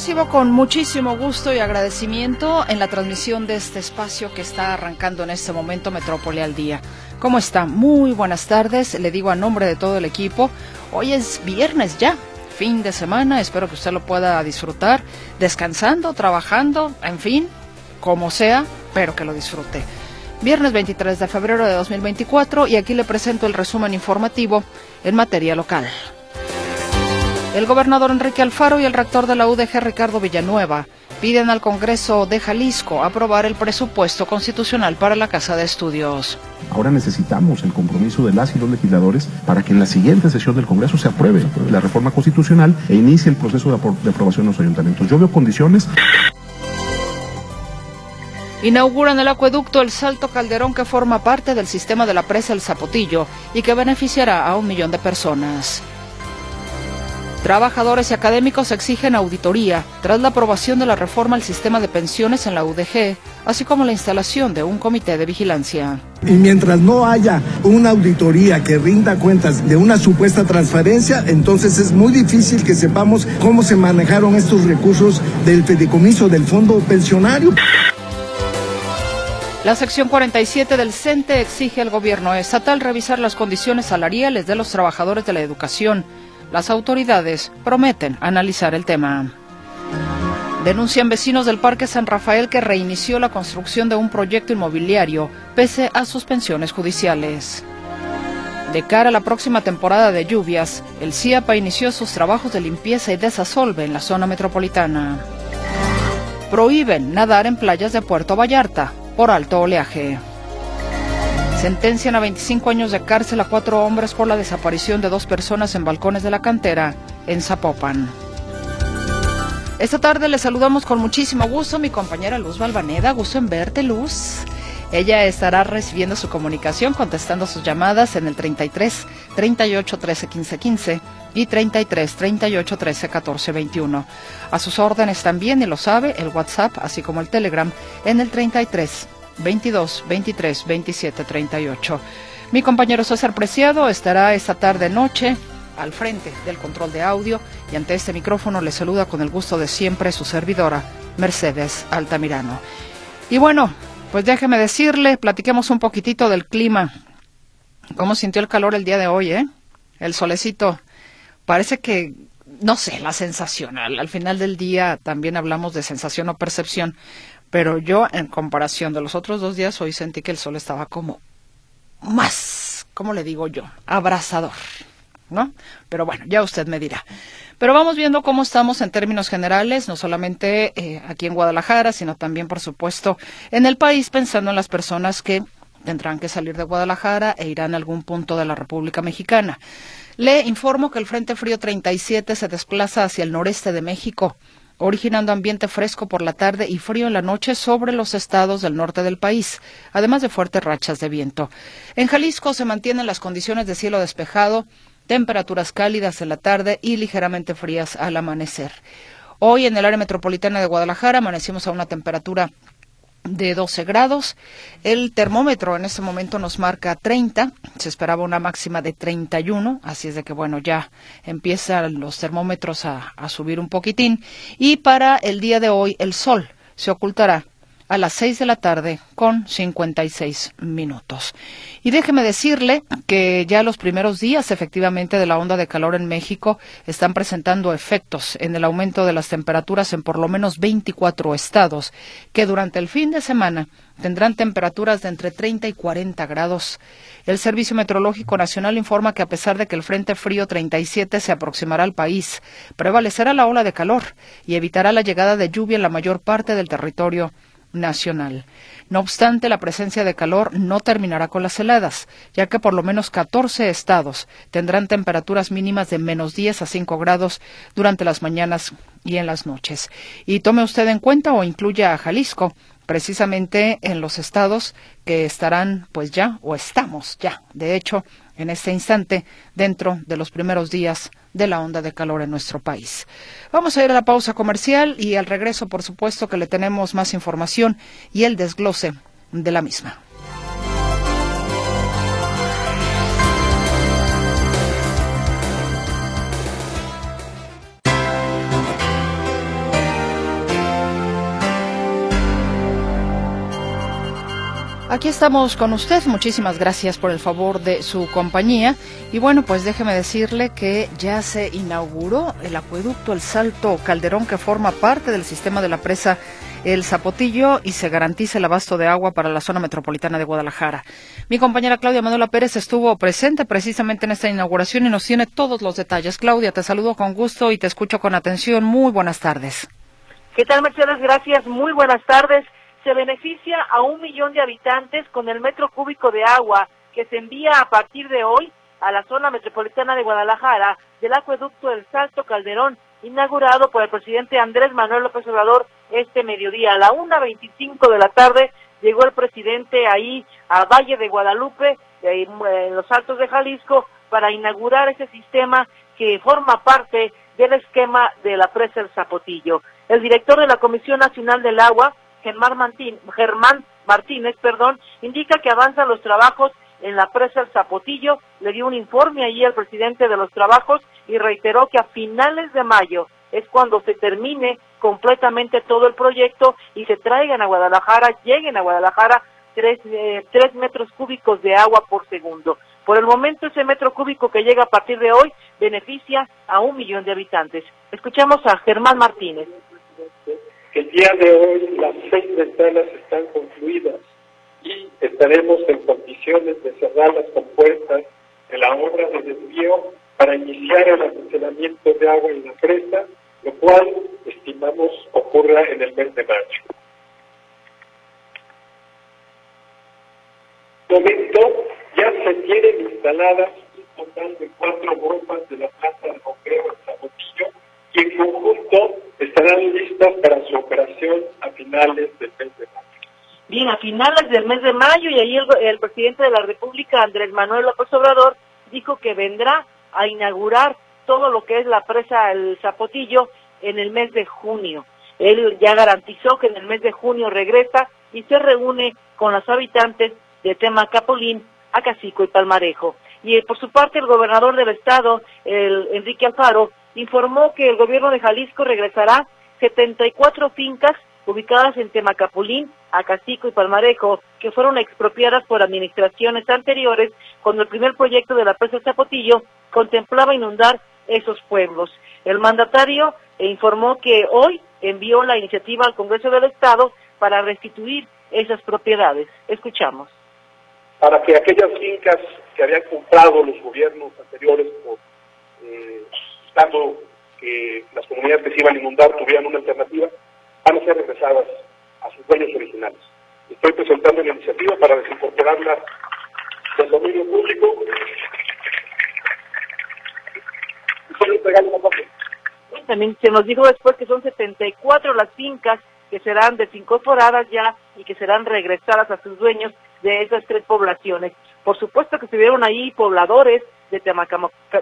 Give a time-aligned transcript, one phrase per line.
[0.00, 5.22] Recibo con muchísimo gusto y agradecimiento en la transmisión de este espacio que está arrancando
[5.24, 6.80] en este momento Metrópoli al Día.
[7.18, 7.66] ¿Cómo está?
[7.66, 10.48] Muy buenas tardes, le digo a nombre de todo el equipo.
[10.90, 12.16] Hoy es viernes ya,
[12.56, 15.02] fin de semana, espero que usted lo pueda disfrutar,
[15.38, 17.48] descansando, trabajando, en fin,
[18.00, 18.64] como sea,
[18.94, 19.82] pero que lo disfrute.
[20.40, 24.64] Viernes 23 de febrero de 2024 y aquí le presento el resumen informativo
[25.04, 25.86] en materia local.
[27.52, 30.86] El gobernador Enrique Alfaro y el rector de la UDG Ricardo Villanueva
[31.20, 36.38] piden al Congreso de Jalisco aprobar el presupuesto constitucional para la Casa de Estudios.
[36.70, 40.54] Ahora necesitamos el compromiso de las y los legisladores para que en la siguiente sesión
[40.54, 44.46] del Congreso se apruebe la reforma constitucional e inicie el proceso de, apro de aprobación
[44.46, 45.08] en los ayuntamientos.
[45.08, 45.88] Yo veo condiciones.
[48.62, 52.60] Inauguran el acueducto El Salto Calderón que forma parte del sistema de la presa El
[52.60, 55.82] Zapotillo y que beneficiará a un millón de personas.
[57.42, 62.46] Trabajadores y académicos exigen auditoría tras la aprobación de la reforma al sistema de pensiones
[62.46, 66.00] en la UDG, así como la instalación de un comité de vigilancia.
[66.22, 71.92] Y mientras no haya una auditoría que rinda cuentas de una supuesta transferencia, entonces es
[71.92, 77.54] muy difícil que sepamos cómo se manejaron estos recursos del fideicomiso del fondo pensionario.
[79.64, 84.70] La sección 47 del CENTE exige al gobierno estatal revisar las condiciones salariales de los
[84.70, 86.04] trabajadores de la educación
[86.52, 89.32] las autoridades prometen analizar el tema.
[90.64, 95.90] Denuncian vecinos del Parque San Rafael que reinició la construcción de un proyecto inmobiliario pese
[95.94, 97.64] a suspensiones judiciales.
[98.72, 103.12] De cara a la próxima temporada de lluvias, el CIAPA inició sus trabajos de limpieza
[103.12, 105.18] y desasolve en la zona metropolitana.
[106.50, 110.18] Prohíben nadar en playas de Puerto Vallarta por alto oleaje.
[111.60, 115.74] Sentencian a 25 años de cárcel a cuatro hombres por la desaparición de dos personas
[115.74, 116.94] en balcones de la cantera
[117.26, 118.08] en Zapopan.
[119.78, 123.10] Esta tarde le saludamos con muchísimo gusto mi compañera Luz Balvaneda.
[123.10, 124.36] Gusto en verte, Luz.
[124.90, 129.06] Ella estará recibiendo su comunicación, contestando sus llamadas en el 33
[129.36, 131.00] 38 13 15 15
[131.34, 134.06] y 33 38 13 14 21.
[134.50, 137.70] A sus órdenes también, y lo sabe, el WhatsApp, así como el Telegram,
[138.06, 139.08] en el 33
[139.42, 142.00] 22 23 27 38.
[142.52, 145.36] Mi compañero César Preciado estará esta tarde noche
[145.78, 147.40] al frente del control de audio
[147.72, 150.82] y ante este micrófono le saluda con el gusto de siempre su servidora
[151.16, 152.58] Mercedes Altamirano.
[153.30, 153.72] Y bueno,
[154.12, 156.92] pues déjeme decirle, platiquemos un poquitito del clima.
[157.96, 159.46] ¿Cómo sintió el calor el día de hoy, eh?
[160.00, 160.80] El solecito.
[161.44, 162.14] Parece que,
[162.60, 163.78] no sé, la sensación.
[163.78, 166.96] Al, al final del día también hablamos de sensación o percepción.
[167.50, 170.86] Pero yo, en comparación de los otros dos días, hoy sentí que el sol estaba
[170.86, 171.20] como
[172.00, 173.64] más, ¿cómo le digo yo?
[173.86, 174.52] Abrasador,
[175.28, 175.52] ¿no?
[175.88, 177.04] Pero bueno, ya usted me dirá.
[177.58, 182.16] Pero vamos viendo cómo estamos en términos generales, no solamente eh, aquí en Guadalajara, sino
[182.16, 183.18] también, por supuesto,
[183.50, 185.42] en el país, pensando en las personas que
[185.84, 189.58] tendrán que salir de Guadalajara e irán a algún punto de la República Mexicana.
[190.16, 194.36] Le informo que el Frente Frío 37 se desplaza hacia el noreste de México
[194.80, 198.74] originando ambiente fresco por la tarde y frío en la noche sobre los estados del
[198.74, 199.60] norte del país,
[199.92, 201.50] además de fuertes rachas de viento.
[201.96, 204.66] En Jalisco se mantienen las condiciones de cielo despejado,
[205.06, 208.72] temperaturas cálidas en la tarde y ligeramente frías al amanecer.
[209.38, 212.50] Hoy en el área metropolitana de Guadalajara amanecimos a una temperatura
[213.24, 214.36] de 12 grados.
[214.82, 217.52] El termómetro en este momento nos marca 30.
[217.78, 219.80] Se esperaba una máxima de 31.
[219.82, 220.90] Así es de que, bueno, ya
[221.24, 224.24] empiezan los termómetros a, a subir un poquitín.
[224.58, 227.44] Y para el día de hoy, el sol se ocultará
[227.90, 231.34] a las 6 de la tarde con 56 minutos.
[231.82, 236.06] Y déjeme decirle que ya los primeros días efectivamente de la onda de calor en
[236.06, 241.34] México están presentando efectos en el aumento de las temperaturas en por lo menos 24
[241.34, 241.92] estados,
[242.32, 243.66] que durante el fin de semana
[244.00, 246.78] tendrán temperaturas de entre 30 y 40 grados.
[247.26, 251.32] El Servicio Meteorológico Nacional informa que a pesar de que el Frente Frío 37 se
[251.32, 252.40] aproximará al país,
[252.76, 254.14] prevalecerá la ola de calor
[254.46, 257.32] y evitará la llegada de lluvia en la mayor parte del territorio
[257.72, 258.44] nacional.
[258.88, 262.82] No obstante, la presencia de calor no terminará con las heladas, ya que por lo
[262.82, 267.40] menos 14 estados tendrán temperaturas mínimas de menos 10 a 5 grados
[267.74, 268.72] durante las mañanas
[269.04, 269.90] y en las noches.
[270.26, 272.54] Y tome usted en cuenta o incluya a Jalisco,
[272.86, 274.74] precisamente en los estados
[275.04, 278.04] que estarán pues ya o estamos ya, de hecho,
[278.42, 282.60] en este instante dentro de los primeros días de la onda de calor en nuestro
[282.60, 283.06] país.
[283.52, 286.94] Vamos a ir a la pausa comercial y al regreso, por supuesto, que le tenemos
[286.94, 287.78] más información
[288.12, 288.92] y el desglose
[289.32, 290.00] de la misma.
[304.90, 306.02] Aquí estamos con usted.
[306.06, 308.74] Muchísimas gracias por el favor de su compañía.
[309.12, 314.36] Y bueno, pues déjeme decirle que ya se inauguró el acueducto El Salto Calderón que
[314.36, 316.18] forma parte del sistema de la presa
[316.64, 320.82] El Zapotillo y se garantiza el abasto de agua para la zona metropolitana de Guadalajara.
[321.28, 325.62] Mi compañera Claudia Manuela Pérez estuvo presente precisamente en esta inauguración y nos tiene todos
[325.62, 326.18] los detalles.
[326.18, 328.64] Claudia, te saludo con gusto y te escucho con atención.
[328.64, 329.68] Muy buenas tardes.
[330.34, 330.98] ¿Qué tal, Mercedes?
[331.00, 331.46] Gracias.
[331.46, 332.44] Muy buenas tardes
[332.84, 337.18] se beneficia a un millón de habitantes con el metro cúbico de agua que se
[337.18, 342.24] envía a partir de hoy a la zona metropolitana de Guadalajara del acueducto del Salto
[342.24, 346.72] Calderón, inaugurado por el presidente Andrés Manuel López Obrador este mediodía.
[346.72, 352.74] A la 1.25 de la tarde llegó el presidente ahí a Valle de Guadalupe, en
[352.74, 358.48] los Altos de Jalisco, para inaugurar ese sistema que forma parte del esquema de la
[358.48, 359.62] presa El Zapotillo.
[359.88, 362.74] El director de la Comisión Nacional del Agua, Germán,
[363.14, 366.52] Germán Martínez, perdón, indica que avanzan los trabajos
[366.82, 370.80] en la presa El Zapotillo, le dio un informe allí al presidente de los trabajos
[371.08, 376.56] y reiteró que a finales de mayo es cuando se termine completamente todo el proyecto
[376.74, 379.22] y se traigan a Guadalajara, lleguen a Guadalajara
[379.54, 382.58] tres, eh, tres metros cúbicos de agua por segundo.
[382.84, 386.76] Por el momento ese metro cúbico que llega a partir de hoy beneficia a un
[386.76, 387.64] millón de habitantes.
[387.92, 389.48] Escuchamos a Germán Martínez
[390.80, 394.00] el día de hoy las seis ventanas están concluidas
[394.62, 398.02] y estaremos en condiciones de cerrar las compuertas
[398.48, 403.04] de la obra de desvío para iniciar el almacenamiento de agua en la presa,
[403.42, 403.88] lo cual
[404.24, 406.62] estimamos ocurra en el mes de mayo.
[410.88, 416.72] momento ya se tienen instaladas un total de cuatro bombas de la planta de bombeo
[416.72, 417.59] en Zapotillo
[417.92, 422.88] y en conjunto estarán listas para su operación a finales del mes de mayo.
[423.48, 427.32] Bien, a finales del mes de mayo y ahí el, presidente de la República, Andrés
[427.32, 428.36] Manuel López Obrador,
[428.70, 430.76] dijo que vendrá a inaugurar
[431.06, 433.28] todo lo que es la presa El Zapotillo
[433.62, 434.86] en el mes de junio.
[435.18, 439.46] Él ya garantizó que en el mes de junio regresa y se reúne con los
[439.48, 442.96] habitantes de Temacapulín, Acacico y Palmarejo.
[443.22, 447.76] Y eh, por su parte el gobernador del estado, el Enrique Alfaro, informó que el
[447.76, 449.26] gobierno de Jalisco regresará
[449.60, 450.92] 74 fincas
[451.26, 457.94] ubicadas en Temacapulín, Acacico y Palmarejo, que fueron expropiadas por administraciones anteriores cuando el primer
[457.94, 461.90] proyecto de la presa Zapotillo contemplaba inundar esos pueblos.
[462.24, 468.60] El mandatario informó que hoy envió la iniciativa al Congreso del Estado para restituir esas
[468.62, 469.28] propiedades.
[469.48, 470.08] Escuchamos.
[470.98, 472.16] Para que aquellas fincas
[472.54, 474.98] que habían comprado los gobiernos anteriores por
[475.62, 476.02] eh,
[476.54, 476.96] buscando
[477.38, 480.08] que las comunidades que se iban a inundar tuvieran una alternativa,
[480.64, 481.46] van a ser regresadas
[482.02, 482.98] a sus dueños originales.
[483.48, 485.78] Estoy presentando una iniciativa para desincorporarlas
[486.78, 487.84] del dominio público.
[492.86, 495.78] También se nos dijo después que son 74 las fincas
[496.10, 501.32] que serán desincorporadas ya y que serán regresadas a sus dueños de esas tres poblaciones.
[501.64, 504.00] Por supuesto que estuvieron ahí pobladores de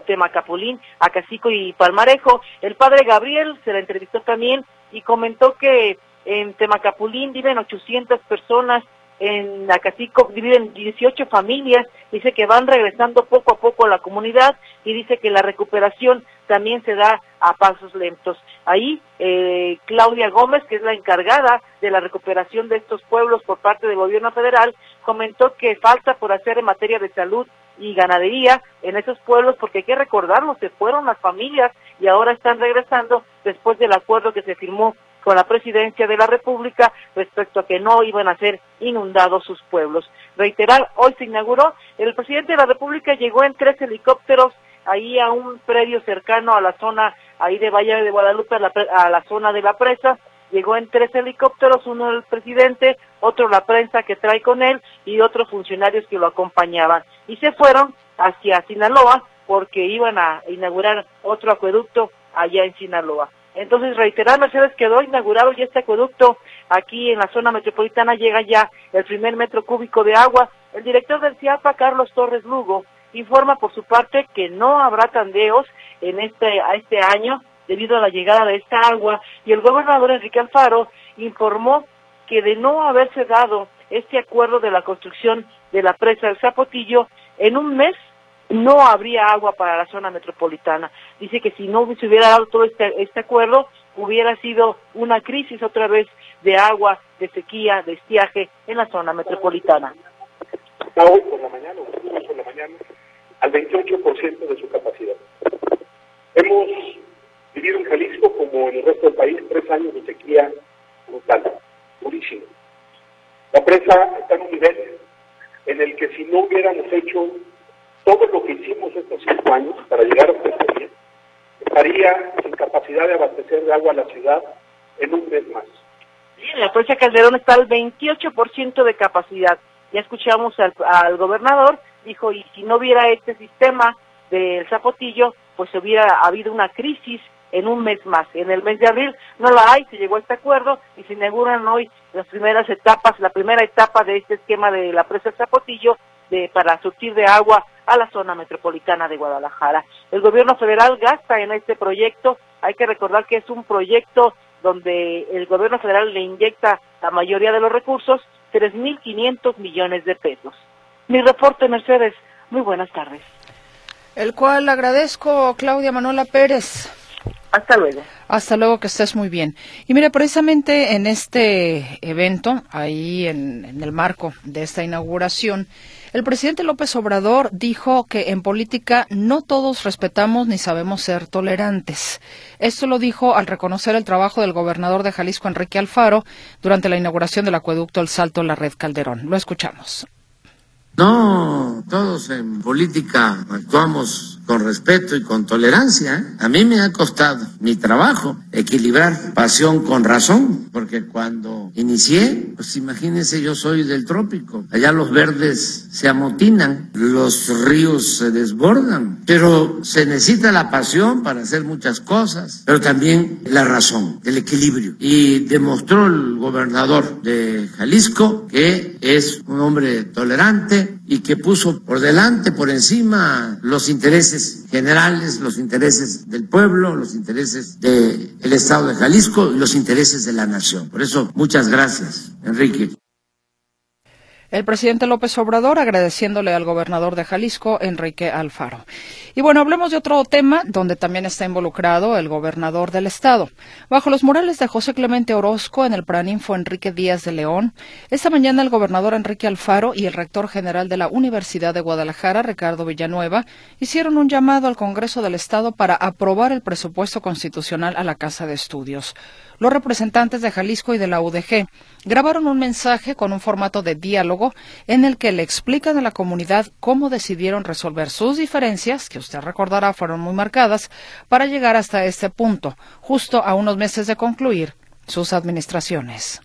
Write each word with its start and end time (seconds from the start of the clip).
Temacapulín, 0.06 0.80
Acacico 0.98 1.50
y 1.50 1.72
Palmarejo. 1.72 2.40
El 2.60 2.74
padre 2.74 3.04
Gabriel 3.06 3.58
se 3.64 3.72
la 3.72 3.80
entrevistó 3.80 4.20
también 4.20 4.64
y 4.92 5.02
comentó 5.02 5.54
que 5.54 5.98
en 6.24 6.52
Temacapulín 6.54 7.32
viven 7.32 7.58
800 7.58 8.20
personas, 8.28 8.84
en 9.20 9.70
Acacico 9.70 10.26
viven 10.26 10.72
18 10.74 11.26
familias, 11.26 11.86
dice 12.12 12.32
que 12.32 12.46
van 12.46 12.66
regresando 12.66 13.24
poco 13.24 13.54
a 13.54 13.58
poco 13.58 13.86
a 13.86 13.88
la 13.88 13.98
comunidad 13.98 14.56
y 14.84 14.92
dice 14.92 15.18
que 15.18 15.30
la 15.30 15.42
recuperación 15.42 16.24
también 16.46 16.84
se 16.84 16.94
da 16.94 17.20
a 17.40 17.54
pasos 17.54 17.94
lentos. 17.94 18.38
Ahí 18.64 19.00
eh, 19.18 19.78
Claudia 19.86 20.28
Gómez, 20.30 20.62
que 20.64 20.76
es 20.76 20.82
la 20.82 20.92
encargada 20.92 21.62
de 21.80 21.90
la 21.90 22.00
recuperación 22.00 22.68
de 22.68 22.76
estos 22.76 23.02
pueblos 23.02 23.42
por 23.44 23.58
parte 23.58 23.86
del 23.86 23.96
gobierno 23.96 24.30
federal, 24.32 24.74
comentó 25.08 25.54
que 25.54 25.74
falta 25.76 26.18
por 26.18 26.32
hacer 26.32 26.58
en 26.58 26.66
materia 26.66 26.98
de 26.98 27.08
salud 27.08 27.46
y 27.78 27.94
ganadería 27.94 28.60
en 28.82 28.94
esos 28.94 29.18
pueblos 29.20 29.56
porque 29.58 29.78
hay 29.78 29.84
que 29.84 29.94
recordarlo, 29.94 30.58
se 30.60 30.68
fueron 30.68 31.06
las 31.06 31.16
familias 31.16 31.72
y 31.98 32.08
ahora 32.08 32.32
están 32.32 32.60
regresando 32.60 33.24
después 33.42 33.78
del 33.78 33.94
acuerdo 33.94 34.34
que 34.34 34.42
se 34.42 34.54
firmó 34.54 34.94
con 35.24 35.34
la 35.34 35.44
presidencia 35.44 36.06
de 36.06 36.18
la 36.18 36.26
República 36.26 36.92
respecto 37.16 37.60
a 37.60 37.66
que 37.66 37.80
no 37.80 38.02
iban 38.02 38.28
a 38.28 38.36
ser 38.36 38.60
inundados 38.80 39.44
sus 39.44 39.62
pueblos. 39.70 40.10
Reiterar, 40.36 40.90
hoy 40.96 41.14
se 41.16 41.24
inauguró, 41.24 41.72
el 41.96 42.14
presidente 42.14 42.52
de 42.52 42.58
la 42.58 42.66
República 42.66 43.14
llegó 43.14 43.44
en 43.44 43.54
tres 43.54 43.80
helicópteros 43.80 44.52
ahí 44.84 45.18
a 45.18 45.30
un 45.30 45.58
predio 45.60 46.02
cercano 46.02 46.52
a 46.52 46.60
la 46.60 46.72
zona 46.72 47.14
ahí 47.38 47.56
de 47.56 47.70
Valle 47.70 48.02
de 48.02 48.10
Guadalupe, 48.10 48.56
a 48.56 48.58
la, 48.58 48.72
a 48.94 49.08
la 49.08 49.22
zona 49.22 49.54
de 49.54 49.62
la 49.62 49.72
presa, 49.78 50.18
llegó 50.50 50.76
en 50.76 50.88
tres 50.88 51.14
helicópteros, 51.14 51.86
uno 51.86 52.10
el 52.10 52.22
presidente, 52.24 52.96
otro 53.20 53.48
la 53.48 53.64
prensa 53.64 54.02
que 54.02 54.16
trae 54.16 54.40
con 54.40 54.62
él 54.62 54.80
y 55.04 55.20
otros 55.20 55.48
funcionarios 55.50 56.06
que 56.06 56.18
lo 56.18 56.26
acompañaban. 56.26 57.02
Y 57.26 57.36
se 57.36 57.52
fueron 57.52 57.94
hacia 58.16 58.62
Sinaloa 58.62 59.24
porque 59.46 59.86
iban 59.86 60.18
a 60.18 60.42
inaugurar 60.48 61.06
otro 61.22 61.52
acueducto 61.52 62.10
allá 62.34 62.64
en 62.64 62.74
Sinaloa. 62.76 63.30
Entonces, 63.54 63.96
reiterar, 63.96 64.38
Mercedes, 64.38 64.72
quedó 64.76 65.02
inaugurado 65.02 65.52
ya 65.52 65.64
este 65.64 65.80
acueducto 65.80 66.38
aquí 66.68 67.10
en 67.10 67.18
la 67.18 67.28
zona 67.32 67.50
metropolitana, 67.50 68.14
llega 68.14 68.40
ya 68.42 68.70
el 68.92 69.04
primer 69.04 69.34
metro 69.36 69.64
cúbico 69.64 70.04
de 70.04 70.14
agua. 70.14 70.50
El 70.72 70.84
director 70.84 71.20
del 71.20 71.36
CIAPA, 71.38 71.74
Carlos 71.74 72.12
Torres 72.14 72.44
Lugo, 72.44 72.84
informa 73.14 73.56
por 73.56 73.74
su 73.74 73.82
parte 73.82 74.28
que 74.34 74.48
no 74.48 74.78
habrá 74.78 75.08
tandeos 75.08 75.66
en 76.00 76.20
este, 76.20 76.60
a 76.60 76.74
este 76.74 77.00
año 77.00 77.42
debido 77.68 77.96
a 77.96 78.00
la 78.00 78.08
llegada 78.08 78.44
de 78.46 78.56
esta 78.56 78.80
agua 78.80 79.20
y 79.46 79.52
el 79.52 79.60
gobernador 79.60 80.10
Enrique 80.10 80.40
Alfaro 80.40 80.88
informó 81.18 81.84
que 82.26 82.42
de 82.42 82.56
no 82.56 82.82
haberse 82.82 83.24
dado 83.24 83.68
este 83.90 84.18
acuerdo 84.18 84.58
de 84.60 84.70
la 84.70 84.82
construcción 84.82 85.46
de 85.72 85.82
la 85.82 85.92
presa 85.92 86.26
del 86.26 86.38
Zapotillo, 86.38 87.08
en 87.38 87.56
un 87.56 87.76
mes 87.76 87.94
no 88.50 88.80
habría 88.80 89.26
agua 89.26 89.52
para 89.52 89.76
la 89.76 89.86
zona 89.86 90.10
metropolitana. 90.10 90.90
Dice 91.20 91.40
que 91.40 91.50
si 91.52 91.68
no 91.68 91.86
se 91.98 92.06
hubiera 92.06 92.28
dado 92.28 92.46
todo 92.46 92.64
este, 92.64 93.02
este 93.02 93.20
acuerdo, 93.20 93.68
hubiera 93.96 94.36
sido 94.36 94.76
una 94.94 95.20
crisis 95.20 95.62
otra 95.62 95.86
vez 95.86 96.06
de 96.42 96.56
agua, 96.56 96.98
de 97.18 97.28
sequía, 97.28 97.82
de 97.82 97.94
estiaje 97.94 98.48
en 98.66 98.76
la 98.76 98.86
zona 98.86 99.12
metropolitana. 99.12 99.94
Hoy 100.96 101.20
por 101.20 101.40
la 101.40 101.48
mañana, 101.48 101.80
por 102.02 102.36
la 102.36 102.44
mañana, 102.44 102.74
al 103.40 103.52
28% 103.52 104.38
de 104.38 104.60
su 104.60 104.68
capacidad. 104.68 105.16
Hemos 106.34 106.68
vivido 107.60 107.78
en 107.78 107.84
Jalisco, 107.86 108.32
como 108.32 108.68
en 108.68 108.76
el 108.76 108.82
resto 108.84 109.06
del 109.06 109.14
país, 109.14 109.38
tres 109.48 109.70
años 109.70 109.94
de 109.94 110.02
sequía 110.02 110.50
brutal, 111.08 111.42
durísimo. 112.00 112.42
La 113.52 113.64
presa 113.64 114.18
está 114.20 114.34
en 114.34 114.42
un 114.42 114.50
nivel 114.50 114.98
en 115.66 115.80
el 115.80 115.96
que 115.96 116.08
si 116.16 116.24
no 116.24 116.40
hubiéramos 116.40 116.86
hecho 116.92 117.28
todo 118.04 118.26
lo 118.26 118.44
que 118.44 118.52
hicimos 118.52 118.94
estos 118.94 119.20
cinco 119.26 119.52
años 119.52 119.74
para 119.88 120.02
llegar 120.02 120.30
a 120.30 120.32
este 120.32 120.78
día, 120.78 120.88
estaría 121.60 122.32
sin 122.42 122.52
capacidad 122.52 123.06
de 123.06 123.14
abastecer 123.14 123.64
de 123.64 123.72
agua 123.72 123.92
a 123.92 123.96
la 123.96 124.04
ciudad 124.06 124.42
en 124.98 125.14
un 125.14 125.28
mes 125.28 125.46
más. 125.48 125.64
la 126.56 126.72
presa 126.72 126.96
Calderón 126.96 127.36
está 127.36 127.54
al 127.54 127.68
28% 127.68 128.84
de 128.84 128.94
capacidad. 128.94 129.58
Ya 129.92 130.00
escuchamos 130.00 130.54
al, 130.58 131.16
gobernador, 131.16 131.78
dijo, 132.04 132.32
y 132.32 132.44
si 132.54 132.62
no 132.62 132.76
hubiera 132.76 133.08
este 133.08 133.34
sistema 133.36 133.96
del 134.30 134.68
zapotillo, 134.68 135.34
pues 135.56 135.74
hubiera 135.74 136.20
habido 136.20 136.52
una 136.52 136.68
crisis 136.68 137.20
en 137.52 137.66
un 137.68 137.82
mes 137.82 138.04
más. 138.06 138.26
En 138.34 138.50
el 138.50 138.62
mes 138.62 138.78
de 138.78 138.88
abril 138.88 139.14
no 139.38 139.50
la 139.50 139.72
hay, 139.72 139.84
se 139.86 139.96
llegó 139.96 140.16
a 140.16 140.20
este 140.20 140.34
acuerdo 140.34 140.78
y 140.96 141.02
se 141.04 141.14
inauguran 141.14 141.66
hoy 141.66 141.90
las 142.12 142.26
primeras 142.26 142.68
etapas, 142.68 143.18
la 143.20 143.30
primera 143.30 143.64
etapa 143.64 144.04
de 144.04 144.18
este 144.18 144.34
esquema 144.34 144.70
de 144.70 144.92
la 144.92 145.04
presa 145.04 145.32
Zapotillo 145.32 145.96
de, 146.30 146.50
para 146.52 146.80
surtir 146.82 147.14
de 147.14 147.24
agua 147.24 147.64
a 147.86 147.96
la 147.96 148.10
zona 148.10 148.34
metropolitana 148.34 149.08
de 149.08 149.16
Guadalajara. 149.16 149.84
El 150.10 150.20
gobierno 150.20 150.56
federal 150.56 150.98
gasta 150.98 151.40
en 151.40 151.52
este 151.52 151.74
proyecto, 151.74 152.38
hay 152.60 152.74
que 152.74 152.86
recordar 152.86 153.26
que 153.26 153.36
es 153.36 153.48
un 153.48 153.64
proyecto 153.64 154.34
donde 154.62 155.22
el 155.32 155.46
gobierno 155.46 155.78
federal 155.78 156.12
le 156.12 156.20
inyecta 156.20 156.80
la 157.00 157.10
mayoría 157.10 157.52
de 157.52 157.60
los 157.60 157.72
recursos, 157.72 158.20
3.500 158.52 159.56
millones 159.58 160.04
de 160.04 160.16
pesos. 160.16 160.54
Mi 161.06 161.22
reporte, 161.22 161.68
Mercedes. 161.68 162.14
Muy 162.50 162.62
buenas 162.62 162.90
tardes. 162.90 163.22
El 164.16 164.34
cual 164.34 164.68
agradezco, 164.68 165.54
Claudia 165.56 165.92
Manuela 165.92 166.24
Pérez. 166.24 166.90
Hasta 167.50 167.76
luego. 167.76 168.02
Hasta 168.28 168.56
luego, 168.56 168.78
que 168.78 168.88
estés 168.88 169.16
muy 169.16 169.28
bien. 169.28 169.56
Y 169.86 169.94
mire, 169.94 170.10
precisamente 170.10 170.94
en 170.94 171.06
este 171.06 171.98
evento, 172.02 172.62
ahí 172.70 173.26
en, 173.26 173.64
en, 173.64 173.82
el 173.82 173.92
marco 173.92 174.34
de 174.44 174.62
esta 174.62 174.84
inauguración, 174.84 175.66
el 176.12 176.24
presidente 176.24 176.62
López 176.62 176.94
Obrador 176.96 177.48
dijo 177.52 178.04
que 178.04 178.30
en 178.30 178.42
política 178.42 179.06
no 179.10 179.42
todos 179.42 179.84
respetamos 179.84 180.46
ni 180.46 180.58
sabemos 180.58 181.02
ser 181.02 181.26
tolerantes. 181.26 182.20
Esto 182.58 182.86
lo 182.86 182.98
dijo 182.98 183.34
al 183.34 183.46
reconocer 183.46 183.94
el 183.94 184.04
trabajo 184.04 184.40
del 184.40 184.52
gobernador 184.52 185.02
de 185.02 185.12
Jalisco, 185.12 185.48
Enrique 185.48 185.78
Alfaro, 185.78 186.24
durante 186.62 186.88
la 186.88 186.96
inauguración 186.96 187.44
del 187.44 187.54
acueducto 187.54 188.00
El 188.00 188.08
Salto 188.08 188.42
La 188.42 188.56
Red 188.56 188.74
Calderón. 188.76 189.28
Lo 189.28 189.36
escuchamos. 189.36 190.06
No, 190.96 191.84
todos 191.88 192.30
en 192.30 192.60
política 192.60 193.46
actuamos 193.50 194.38
con 194.48 194.64
respeto 194.64 195.14
y 195.14 195.22
con 195.22 195.44
tolerancia. 195.44 196.16
¿eh? 196.16 196.36
A 196.38 196.48
mí 196.48 196.64
me 196.64 196.80
ha 196.80 196.90
costado 196.90 197.46
mi 197.60 197.76
trabajo 197.76 198.38
equilibrar 198.50 199.34
pasión 199.34 199.84
con 199.84 200.04
razón, 200.04 200.70
porque 200.72 201.04
cuando 201.04 201.70
inicié, 201.74 202.54
pues 202.56 202.74
imagínense, 202.76 203.42
yo 203.42 203.54
soy 203.54 203.82
del 203.82 204.06
trópico, 204.06 204.64
allá 204.70 204.90
los 204.90 205.10
verdes 205.10 205.88
se 205.92 206.08
amotinan, 206.08 206.90
los 206.94 207.48
ríos 207.66 208.16
se 208.16 208.30
desbordan, 208.30 209.20
pero 209.26 209.80
se 209.82 210.06
necesita 210.06 210.50
la 210.50 210.70
pasión 210.70 211.22
para 211.22 211.42
hacer 211.42 211.64
muchas 211.64 212.00
cosas, 212.00 212.62
pero 212.64 212.80
también 212.80 213.40
la 213.44 213.64
razón, 213.64 214.18
el 214.24 214.38
equilibrio. 214.38 214.96
Y 214.98 215.40
demostró 215.40 216.06
el 216.06 216.36
gobernador 216.38 217.20
de 217.22 217.68
Jalisco 217.76 218.46
que 218.48 218.96
es 219.00 219.42
un 219.46 219.60
hombre 219.60 220.04
tolerante 220.04 220.98
y 221.06 221.20
que 221.20 221.36
puso 221.36 221.80
por 221.82 222.00
delante, 222.00 222.52
por 222.52 222.70
encima, 222.70 223.58
los 223.62 223.88
intereses 223.88 224.64
generales, 224.70 225.40
los 225.40 225.58
intereses 225.58 226.28
del 226.28 226.48
pueblo, 226.48 226.94
los 226.94 227.14
intereses 227.14 227.80
del 227.80 228.52
Estado 228.52 228.88
de 228.88 228.94
Jalisco 228.94 229.52
y 229.52 229.58
los 229.58 229.74
intereses 229.74 230.24
de 230.24 230.32
la 230.32 230.46
nación. 230.46 230.88
Por 230.90 231.02
eso, 231.02 231.30
muchas 231.34 231.68
gracias, 231.68 232.32
Enrique. 232.44 232.90
El 234.50 234.64
presidente 234.64 235.06
López 235.06 235.36
Obrador 235.36 235.78
agradeciéndole 235.78 236.54
al 236.54 236.64
gobernador 236.64 237.16
de 237.16 237.24
Jalisco, 237.26 237.78
Enrique 237.82 238.30
Alfaro. 238.30 238.86
Y 239.34 239.42
bueno, 239.42 239.60
hablemos 239.60 239.90
de 239.90 239.98
otro 239.98 240.24
tema 240.24 240.62
donde 240.64 240.96
también 240.96 241.26
está 241.26 241.44
involucrado 241.44 242.16
el 242.16 242.30
gobernador 242.30 242.90
del 242.90 243.06
estado. 243.06 243.50
Bajo 243.90 244.08
los 244.08 244.24
murales 244.24 244.58
de 244.58 244.66
José 244.66 244.94
Clemente 244.94 245.34
Orozco 245.34 245.84
en 245.84 245.92
el 245.92 246.02
Praninfo 246.02 246.54
Enrique 246.54 246.92
Díaz 246.92 247.24
de 247.24 247.32
León, 247.32 247.74
esta 248.08 248.30
mañana 248.30 248.62
el 248.62 248.70
gobernador 248.70 249.12
Enrique 249.12 249.46
Alfaro 249.46 249.92
y 249.94 250.06
el 250.06 250.14
rector 250.14 250.48
general 250.48 250.88
de 250.88 250.96
la 250.96 251.08
Universidad 251.08 251.74
de 251.74 251.82
Guadalajara, 251.82 252.40
Ricardo 252.42 252.86
Villanueva, 252.86 253.44
hicieron 253.80 254.16
un 254.16 254.30
llamado 254.30 254.66
al 254.66 254.76
Congreso 254.76 255.20
del 255.20 255.34
Estado 255.34 255.72
para 255.72 255.94
aprobar 255.94 256.52
el 256.52 256.62
presupuesto 256.62 257.20
constitucional 257.20 257.96
a 257.98 258.02
la 258.02 258.14
Casa 258.14 258.46
de 258.46 258.54
Estudios 258.54 259.14
los 259.58 259.72
representantes 259.72 260.40
de 260.40 260.50
Jalisco 260.50 260.94
y 260.94 260.98
de 260.98 261.06
la 261.06 261.20
UDG 261.20 261.66
grabaron 262.04 262.46
un 262.46 262.58
mensaje 262.58 263.14
con 263.14 263.32
un 263.32 263.40
formato 263.40 263.82
de 263.82 263.94
diálogo 263.94 264.54
en 264.86 265.04
el 265.04 265.16
que 265.16 265.32
le 265.32 265.42
explican 265.42 265.98
a 265.98 266.02
la 266.02 266.10
comunidad 266.10 266.68
cómo 266.80 267.10
decidieron 267.10 267.64
resolver 267.64 268.10
sus 268.10 268.36
diferencias, 268.36 269.08
que 269.08 269.18
usted 269.18 269.40
recordará 269.40 269.92
fueron 269.92 270.20
muy 270.20 270.34
marcadas, 270.34 270.90
para 271.28 271.46
llegar 271.46 271.76
hasta 271.76 272.04
este 272.04 272.30
punto, 272.30 272.76
justo 273.00 273.42
a 273.44 273.54
unos 273.54 273.76
meses 273.76 274.06
de 274.06 274.16
concluir 274.16 274.74
sus 275.06 275.32
administraciones. 275.32 276.40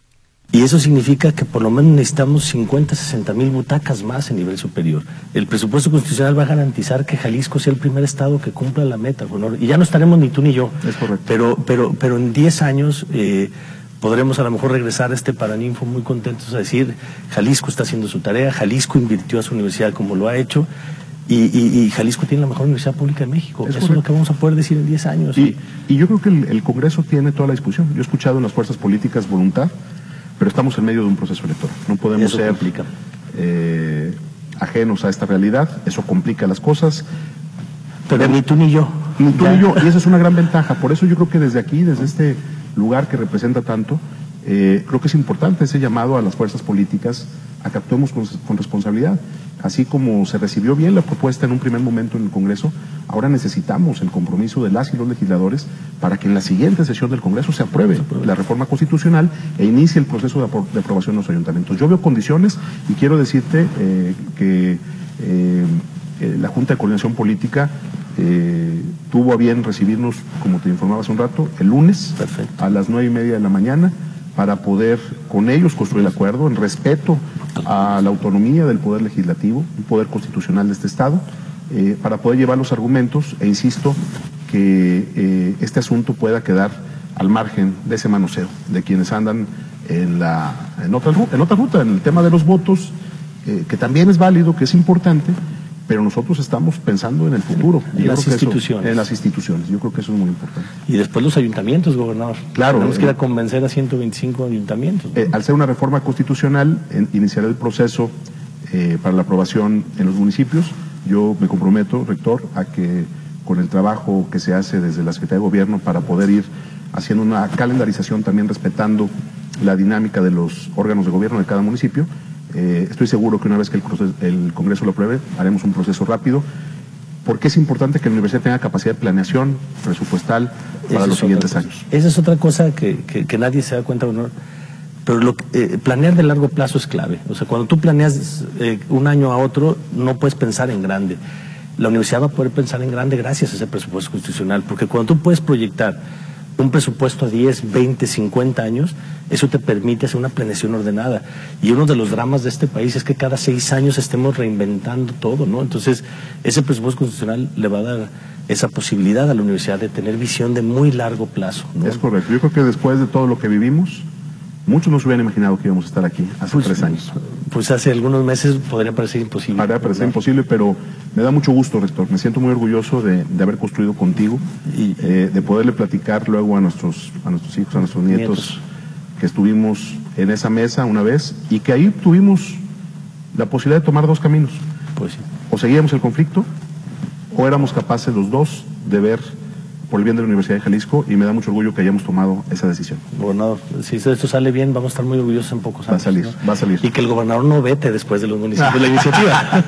Y 0.53 0.61
eso 0.61 0.79
significa 0.79 1.31
que 1.31 1.45
por 1.45 1.63
lo 1.63 1.71
menos 1.71 1.93
necesitamos 1.93 2.45
50, 2.45 2.93
60 2.93 3.33
mil 3.33 3.49
butacas 3.49 4.03
más 4.03 4.29
en 4.29 4.37
nivel 4.37 4.59
superior. 4.59 5.01
El 5.33 5.47
presupuesto 5.47 5.89
constitucional 5.89 6.37
va 6.37 6.43
a 6.43 6.45
garantizar 6.45 7.07
que 7.07 7.17
Jalisco 7.17 7.57
sea 7.57 7.73
el 7.73 7.79
primer 7.79 8.03
estado 8.03 8.39
que 8.39 8.51
cumpla 8.51 8.85
la 8.85 8.97
meta. 8.97 9.25
Y 9.59 9.65
ya 9.65 9.77
no 9.77 9.83
estaremos 9.83 10.19
ni 10.19 10.29
tú 10.29 10.43
ni 10.43 10.53
yo. 10.53 10.69
Es 10.87 10.95
correcto. 10.95 11.23
Pero, 11.27 11.57
pero, 11.65 11.95
pero 11.99 12.17
en 12.17 12.33
10 12.33 12.61
años 12.61 13.07
eh, 13.11 13.49
podremos 13.99 14.37
a 14.37 14.43
lo 14.43 14.51
mejor 14.51 14.73
regresar 14.73 15.09
a 15.09 15.15
este 15.15 15.33
Paraninfo 15.33 15.87
muy 15.87 16.03
contentos 16.03 16.53
a 16.53 16.59
decir, 16.59 16.93
Jalisco 17.31 17.69
está 17.69 17.81
haciendo 17.81 18.07
su 18.07 18.19
tarea, 18.19 18.53
Jalisco 18.53 18.99
invirtió 18.99 19.39
a 19.39 19.41
su 19.41 19.55
universidad 19.55 19.91
como 19.91 20.15
lo 20.15 20.27
ha 20.27 20.37
hecho. 20.37 20.67
Y, 21.27 21.89
Jalisco 21.89 22.27
tiene 22.27 22.41
la 22.41 22.47
mejor 22.47 22.65
universidad 22.65 22.93
pública 22.93 23.21
de 23.21 23.27
México. 23.31 23.65
Eso 23.67 23.79
es 23.79 23.89
lo 23.89 24.03
que 24.03 24.11
vamos 24.11 24.29
a 24.29 24.33
poder 24.33 24.55
decir 24.55 24.77
en 24.77 24.85
10 24.85 25.05
años. 25.07 25.35
Y, 25.35 25.57
y 25.87 25.95
yo 25.95 26.05
creo 26.05 26.21
que 26.21 26.29
el, 26.29 26.43
el 26.43 26.61
Congreso 26.61 27.01
tiene 27.01 27.31
toda 27.31 27.47
la 27.47 27.53
discusión. 27.53 27.87
Yo 27.93 27.99
he 27.99 28.01
escuchado 28.01 28.37
en 28.37 28.43
las 28.43 28.51
fuerzas 28.51 28.77
políticas 28.77 29.27
voluntad 29.27 29.71
pero 30.37 30.49
estamos 30.49 30.77
en 30.77 30.85
medio 30.85 31.01
de 31.01 31.07
un 31.07 31.15
proceso 31.15 31.43
electoral. 31.45 31.75
No 31.87 31.95
podemos 31.95 32.31
ser 32.31 32.55
eh, 33.37 34.15
ajenos 34.59 35.03
a 35.05 35.09
esta 35.09 35.25
realidad, 35.25 35.69
eso 35.85 36.01
complica 36.03 36.47
las 36.47 36.59
cosas. 36.59 37.05
Pero 38.09 38.27
ni 38.27 38.41
tú 38.41 38.55
ni 38.55 38.71
yo. 38.71 38.87
Ni 39.19 39.31
tú 39.31 39.47
ni 39.47 39.59
yo, 39.59 39.75
y 39.83 39.87
esa 39.87 39.97
es 39.97 40.05
una 40.05 40.17
gran 40.17 40.35
ventaja. 40.35 40.75
Por 40.75 40.91
eso 40.91 41.05
yo 41.05 41.15
creo 41.15 41.29
que 41.29 41.39
desde 41.39 41.59
aquí, 41.59 41.83
desde 41.83 42.05
este 42.05 42.35
lugar 42.75 43.07
que 43.07 43.17
representa 43.17 43.61
tanto, 43.61 43.99
eh, 44.45 44.83
creo 44.87 44.99
que 44.99 45.07
es 45.07 45.15
importante 45.15 45.63
ese 45.63 45.79
llamado 45.79 46.17
a 46.17 46.21
las 46.21 46.35
fuerzas 46.35 46.61
políticas 46.61 47.27
a 47.63 47.69
que 47.69 47.77
actuemos 47.77 48.11
con 48.11 48.57
responsabilidad 48.57 49.19
así 49.63 49.85
como 49.85 50.25
se 50.25 50.37
recibió 50.37 50.75
bien 50.75 50.93
la 50.93 51.01
propuesta 51.01 51.45
en 51.45 51.53
un 51.53 51.59
primer 51.59 51.81
momento 51.81 52.17
en 52.17 52.25
el 52.25 52.29
Congreso, 52.29 52.71
ahora 53.07 53.29
necesitamos 53.29 54.01
el 54.01 54.11
compromiso 54.11 54.63
de 54.63 54.69
las 54.69 54.93
y 54.93 54.97
los 54.97 55.07
legisladores 55.07 55.65
para 56.01 56.17
que 56.17 56.27
en 56.27 56.33
la 56.33 56.41
siguiente 56.41 56.83
sesión 56.85 57.09
del 57.09 57.21
Congreso 57.21 57.53
se 57.53 57.63
apruebe 57.63 57.99
la 58.25 58.35
reforma 58.35 58.65
constitucional 58.65 59.31
e 59.57 59.65
inicie 59.65 59.99
el 59.99 60.05
proceso 60.05 60.39
de, 60.39 60.79
aprobación 60.79 61.15
en 61.15 61.21
los 61.21 61.29
ayuntamientos. 61.29 61.77
Yo 61.77 61.87
veo 61.87 62.01
condiciones 62.01 62.59
y 62.89 62.93
quiero 62.93 63.17
decirte 63.17 63.65
eh, 63.79 64.13
que 64.37 64.73
eh, 64.73 65.65
eh, 66.19 66.37
la 66.39 66.49
Junta 66.49 66.73
de 66.73 66.77
Coordinación 66.77 67.13
Política 67.13 67.69
tuvo 69.11 69.33
a 69.33 69.37
bien 69.37 69.63
recibirnos, 69.63 70.17
como 70.43 70.59
te 70.59 70.69
informaba 70.69 71.01
hace 71.01 71.11
un 71.11 71.17
rato, 71.17 71.49
el 71.59 71.67
lunes 71.67 72.13
a 72.59 72.69
las 72.69 72.87
nueve 72.87 73.07
y 73.07 73.09
media 73.09 73.33
de 73.33 73.39
la 73.39 73.49
mañana 73.49 73.91
para 74.35 74.57
poder 74.57 74.99
con 75.29 75.49
ellos 75.49 75.75
construir 75.75 76.05
el 76.05 76.11
acuerdo 76.11 76.47
en 76.47 76.55
respeto 76.55 77.17
a 77.65 77.99
la 78.01 78.09
autonomía 78.09 78.65
del 78.65 78.79
Poder 78.79 79.01
Legislativo, 79.01 79.63
un 79.77 79.83
poder 79.83 80.07
constitucional 80.07 80.67
de 80.67 80.73
este 80.73 80.87
Estado, 80.87 81.21
eh, 81.71 81.97
para 82.01 82.17
poder 82.17 82.39
llevar 82.39 82.57
los 82.57 82.71
argumentos 82.71 83.35
e 83.39 83.47
insisto 83.47 83.95
que 84.51 85.07
eh, 85.15 85.55
este 85.61 85.79
asunto 85.79 86.13
pueda 86.13 86.43
quedar 86.43 86.71
al 87.15 87.29
margen 87.29 87.75
de 87.85 87.95
ese 87.95 88.09
manoseo, 88.09 88.47
de 88.69 88.83
quienes 88.83 89.11
andan 89.11 89.47
en, 89.87 90.19
la, 90.19 90.53
en, 90.83 90.93
otra, 90.95 91.13
en 91.31 91.41
otra 91.41 91.55
ruta, 91.55 91.81
en 91.81 91.89
el 91.89 92.01
tema 92.01 92.21
de 92.23 92.31
los 92.31 92.45
votos, 92.45 92.91
eh, 93.45 93.65
que 93.67 93.77
también 93.77 94.09
es 94.09 94.17
válido, 94.17 94.55
que 94.55 94.63
es 94.63 94.73
importante, 94.73 95.31
pero 95.87 96.01
nosotros 96.01 96.39
estamos 96.39 96.77
pensando 96.77 97.27
en 97.27 97.33
el 97.33 97.41
futuro. 97.41 97.83
En 97.97 98.07
las 98.07 98.25
instituciones. 98.25 98.89
en 98.89 98.97
las 98.97 99.11
instituciones, 99.11 99.67
yo 99.67 99.79
creo 99.79 99.91
que 99.91 100.01
eso 100.01 100.13
es 100.13 100.19
muy 100.19 100.29
importante. 100.29 100.69
Y 100.87 100.93
después 100.93 101.23
los 101.23 101.35
ayuntamientos, 101.37 101.95
gobernador. 101.95 102.35
Claro. 102.53 102.77
Tenemos 102.79 102.97
que 102.97 103.03
ir 103.03 103.09
a 103.09 103.17
convencer 103.17 103.63
a 103.63 103.69
125 103.69 104.45
ayuntamientos. 104.45 105.11
Eh, 105.15 105.29
al 105.31 105.43
ser 105.43 105.55
una 105.55 105.65
reforma 105.65 106.01
constitucional, 106.01 106.79
iniciará 107.13 107.47
el 107.47 107.55
proceso 107.55 108.09
eh, 108.71 108.97
para 109.01 109.15
la 109.15 109.23
aprobación 109.23 109.83
en 109.97 110.05
los 110.05 110.15
municipios. 110.15 110.71
Yo 111.05 111.35
me 111.39 111.47
comprometo, 111.47 112.05
rector, 112.05 112.47
a 112.55 112.65
que 112.65 113.05
con 113.43 113.59
el 113.59 113.67
trabajo 113.67 114.27
que 114.31 114.39
se 114.39 114.53
hace 114.53 114.79
desde 114.79 115.03
la 115.03 115.11
Secretaría 115.11 115.39
de 115.39 115.45
Gobierno 115.45 115.79
para 115.79 116.01
poder 116.01 116.29
ir 116.29 116.45
haciendo 116.93 117.23
una 117.23 117.47
calendarización 117.49 118.23
también 118.23 118.47
respetando 118.47 119.09
la 119.63 119.75
dinámica 119.75 120.21
de 120.21 120.31
los 120.31 120.69
órganos 120.75 121.05
de 121.05 121.11
gobierno 121.11 121.39
de 121.39 121.45
cada 121.45 121.61
municipio, 121.61 122.07
eh, 122.55 122.87
estoy 122.89 123.07
seguro 123.07 123.39
que 123.39 123.47
una 123.47 123.57
vez 123.57 123.69
que 123.69 123.81
el, 124.21 124.53
Congreso 124.53 124.85
lo 124.85 124.91
apruebe, 124.91 125.19
haremos 125.37 125.63
un 125.63 125.73
proceso 125.73 126.05
rápido, 126.05 126.43
porque 127.25 127.47
es 127.47 127.57
importante 127.57 127.99
que 127.99 128.09
la 128.09 128.13
universidad 128.13 128.41
tenga 128.41 128.59
capacidad 128.59 128.93
de 128.93 128.99
planeación 128.99 129.57
presupuestal 129.83 130.51
para 130.91 131.07
los 131.07 131.19
siguientes 131.19 131.55
años. 131.55 131.85
Esa 131.91 132.07
es 132.09 132.17
otra 132.17 132.35
cosa 132.35 132.75
que, 132.75 132.97
que, 133.03 133.37
nadie 133.37 133.61
se 133.61 133.75
da 133.75 133.83
cuenta, 133.83 134.05
honor. 134.05 134.29
Pero 135.05 135.19
lo, 135.19 135.35
eh, 135.53 135.77
planear 135.81 136.15
de 136.15 136.23
largo 136.23 136.49
plazo 136.49 136.77
es 136.77 136.87
clave. 136.87 137.19
O 137.29 137.35
sea, 137.35 137.47
cuando 137.47 137.67
tú 137.67 137.79
planeas 137.79 138.45
eh, 138.59 138.79
un 138.89 139.07
año 139.07 139.31
a 139.31 139.37
otro, 139.37 139.77
no 139.95 140.17
puedes 140.17 140.35
pensar 140.35 140.69
en 140.69 140.81
grande. 140.81 141.17
La 141.77 141.87
universidad 141.87 142.21
va 142.21 142.27
a 142.27 142.29
poder 142.29 142.51
pensar 142.51 142.81
en 142.83 142.91
grande 142.91 143.17
gracias 143.17 143.51
a 143.53 143.55
ese 143.55 143.67
presupuesto 143.67 144.11
constitucional, 144.11 144.63
porque 144.67 144.85
cuando 144.85 145.15
tú 145.15 145.21
puedes 145.21 145.41
proyectar 145.41 145.99
un 146.57 146.71
presupuesto 146.71 147.25
a 147.25 147.29
10, 147.29 147.71
20, 147.71 148.07
50 148.07 148.61
años, 148.61 148.95
eso 149.29 149.47
te 149.47 149.59
permite 149.59 150.05
hacer 150.05 150.17
una 150.17 150.29
planeación 150.29 150.75
ordenada. 150.75 151.23
Y 151.61 151.71
uno 151.71 151.85
de 151.85 151.95
los 151.95 152.11
dramas 152.11 152.43
de 152.43 152.49
este 152.49 152.67
país 152.67 152.95
es 152.95 153.03
que 153.03 153.15
cada 153.15 153.37
seis 153.37 153.73
años 153.73 153.97
estemos 153.97 154.37
reinventando 154.37 155.13
todo, 155.13 155.45
¿no? 155.45 155.61
Entonces, 155.61 156.03
ese 156.43 156.61
presupuesto 156.61 156.99
constitucional 156.99 157.49
le 157.55 157.67
va 157.67 157.79
a 157.79 157.83
dar 157.83 158.09
esa 158.47 158.67
posibilidad 158.67 159.29
a 159.29 159.33
la 159.33 159.41
universidad 159.41 159.79
de 159.79 159.89
tener 159.89 160.17
visión 160.17 160.53
de 160.53 160.61
muy 160.61 160.91
largo 160.91 161.27
plazo. 161.27 161.65
Es 161.85 161.97
correcto. 161.97 162.31
Yo 162.31 162.39
creo 162.39 162.51
que 162.51 162.63
después 162.63 162.99
de 162.99 163.07
todo 163.07 163.25
lo 163.25 163.39
que 163.39 163.47
vivimos, 163.47 164.03
muchos 164.65 164.91
no 164.91 164.99
se 164.99 165.07
hubieran 165.07 165.25
imaginado 165.25 165.57
que 165.57 165.67
íbamos 165.67 165.85
a 165.85 165.87
estar 165.87 166.05
aquí 166.05 166.27
hace 166.39 166.53
pues, 166.53 166.65
tres 166.65 166.83
años. 166.83 167.11
Pues 167.51 167.71
hace 167.71 167.91
algunos 167.91 168.23
meses 168.23 168.55
podría 168.69 168.91
parecer 168.91 169.21
imposible. 169.21 169.57
Podría 169.57 169.79
parecer 169.79 170.07
imposible, 170.07 170.43
pero 170.43 170.75
me 171.15 171.23
da 171.23 171.31
mucho 171.31 171.51
gusto, 171.51 171.79
rector. 171.79 172.09
Me 172.09 172.17
siento 172.17 172.39
muy 172.39 172.51
orgulloso 172.51 173.01
de, 173.01 173.25
haber 173.41 173.57
construido 173.57 173.93
contigo 173.93 174.39
y 174.77 174.95
eh, 174.99 175.29
de 175.33 175.41
poderle 175.41 175.71
platicar 175.71 176.27
luego 176.29 176.57
a 176.57 176.61
nuestros, 176.61 177.11
a 177.25 177.29
nuestros 177.29 177.57
hijos, 177.57 177.75
a 177.75 177.79
nuestros 177.79 178.03
nietos, 178.03 178.59
que 179.19 179.25
estuvimos 179.25 179.95
en 180.17 180.31
esa 180.31 180.49
mesa 180.49 180.85
una 180.85 181.01
vez 181.01 181.35
y 181.49 181.59
que 181.59 181.73
ahí 181.73 181.89
tuvimos 181.89 182.55
la 183.37 183.45
posibilidad 183.45 183.81
de 183.81 183.85
tomar 183.85 184.07
dos 184.07 184.19
caminos. 184.19 184.51
Pues 184.95 185.17
O 185.49 185.57
seguíamos 185.57 185.91
el 185.93 186.01
conflicto 186.01 186.45
o 187.35 187.47
éramos 187.47 187.73
capaces 187.73 188.13
los 188.13 188.29
dos 188.29 188.63
de 188.89 188.99
ver 188.99 189.19
por 189.93 189.99
el 189.99 190.05
bien 190.05 190.15
de 190.15 190.23
la 190.23 190.25
Universidad 190.25 190.55
de 190.55 190.61
Jalisco 190.61 191.05
y 191.07 191.15
me 191.15 191.23
da 191.23 191.33
mucho 191.33 191.51
orgullo 191.51 191.75
que 191.75 191.81
hayamos 191.81 192.03
tomado 192.03 192.43
esa 192.49 192.67
decisión. 192.67 192.97
Gobernador, 193.19 193.59
si 193.83 193.97
esto 193.97 194.15
sale 194.27 194.51
bien, 194.51 194.73
vamos 194.73 194.87
a 194.87 194.93
estar 194.93 195.05
muy 195.05 195.19
orgullosos 195.19 195.51
en 195.51 195.59
pocos 195.59 195.87
años. 195.87 195.91
Va 195.91 195.95
a 195.97 195.99
salir, 195.99 196.27
va 196.49 196.53
a 196.53 196.55
salir. 196.55 196.79
Y 196.81 196.89
que 196.89 196.99
el 196.99 197.05
gobernador 197.05 197.45
no 197.45 197.61
vete 197.61 197.91
después 197.91 198.19
de 198.19 198.25
los 198.27 198.39
municipios 198.39 198.81
la 198.81 198.87
iniciativa. 198.87 199.63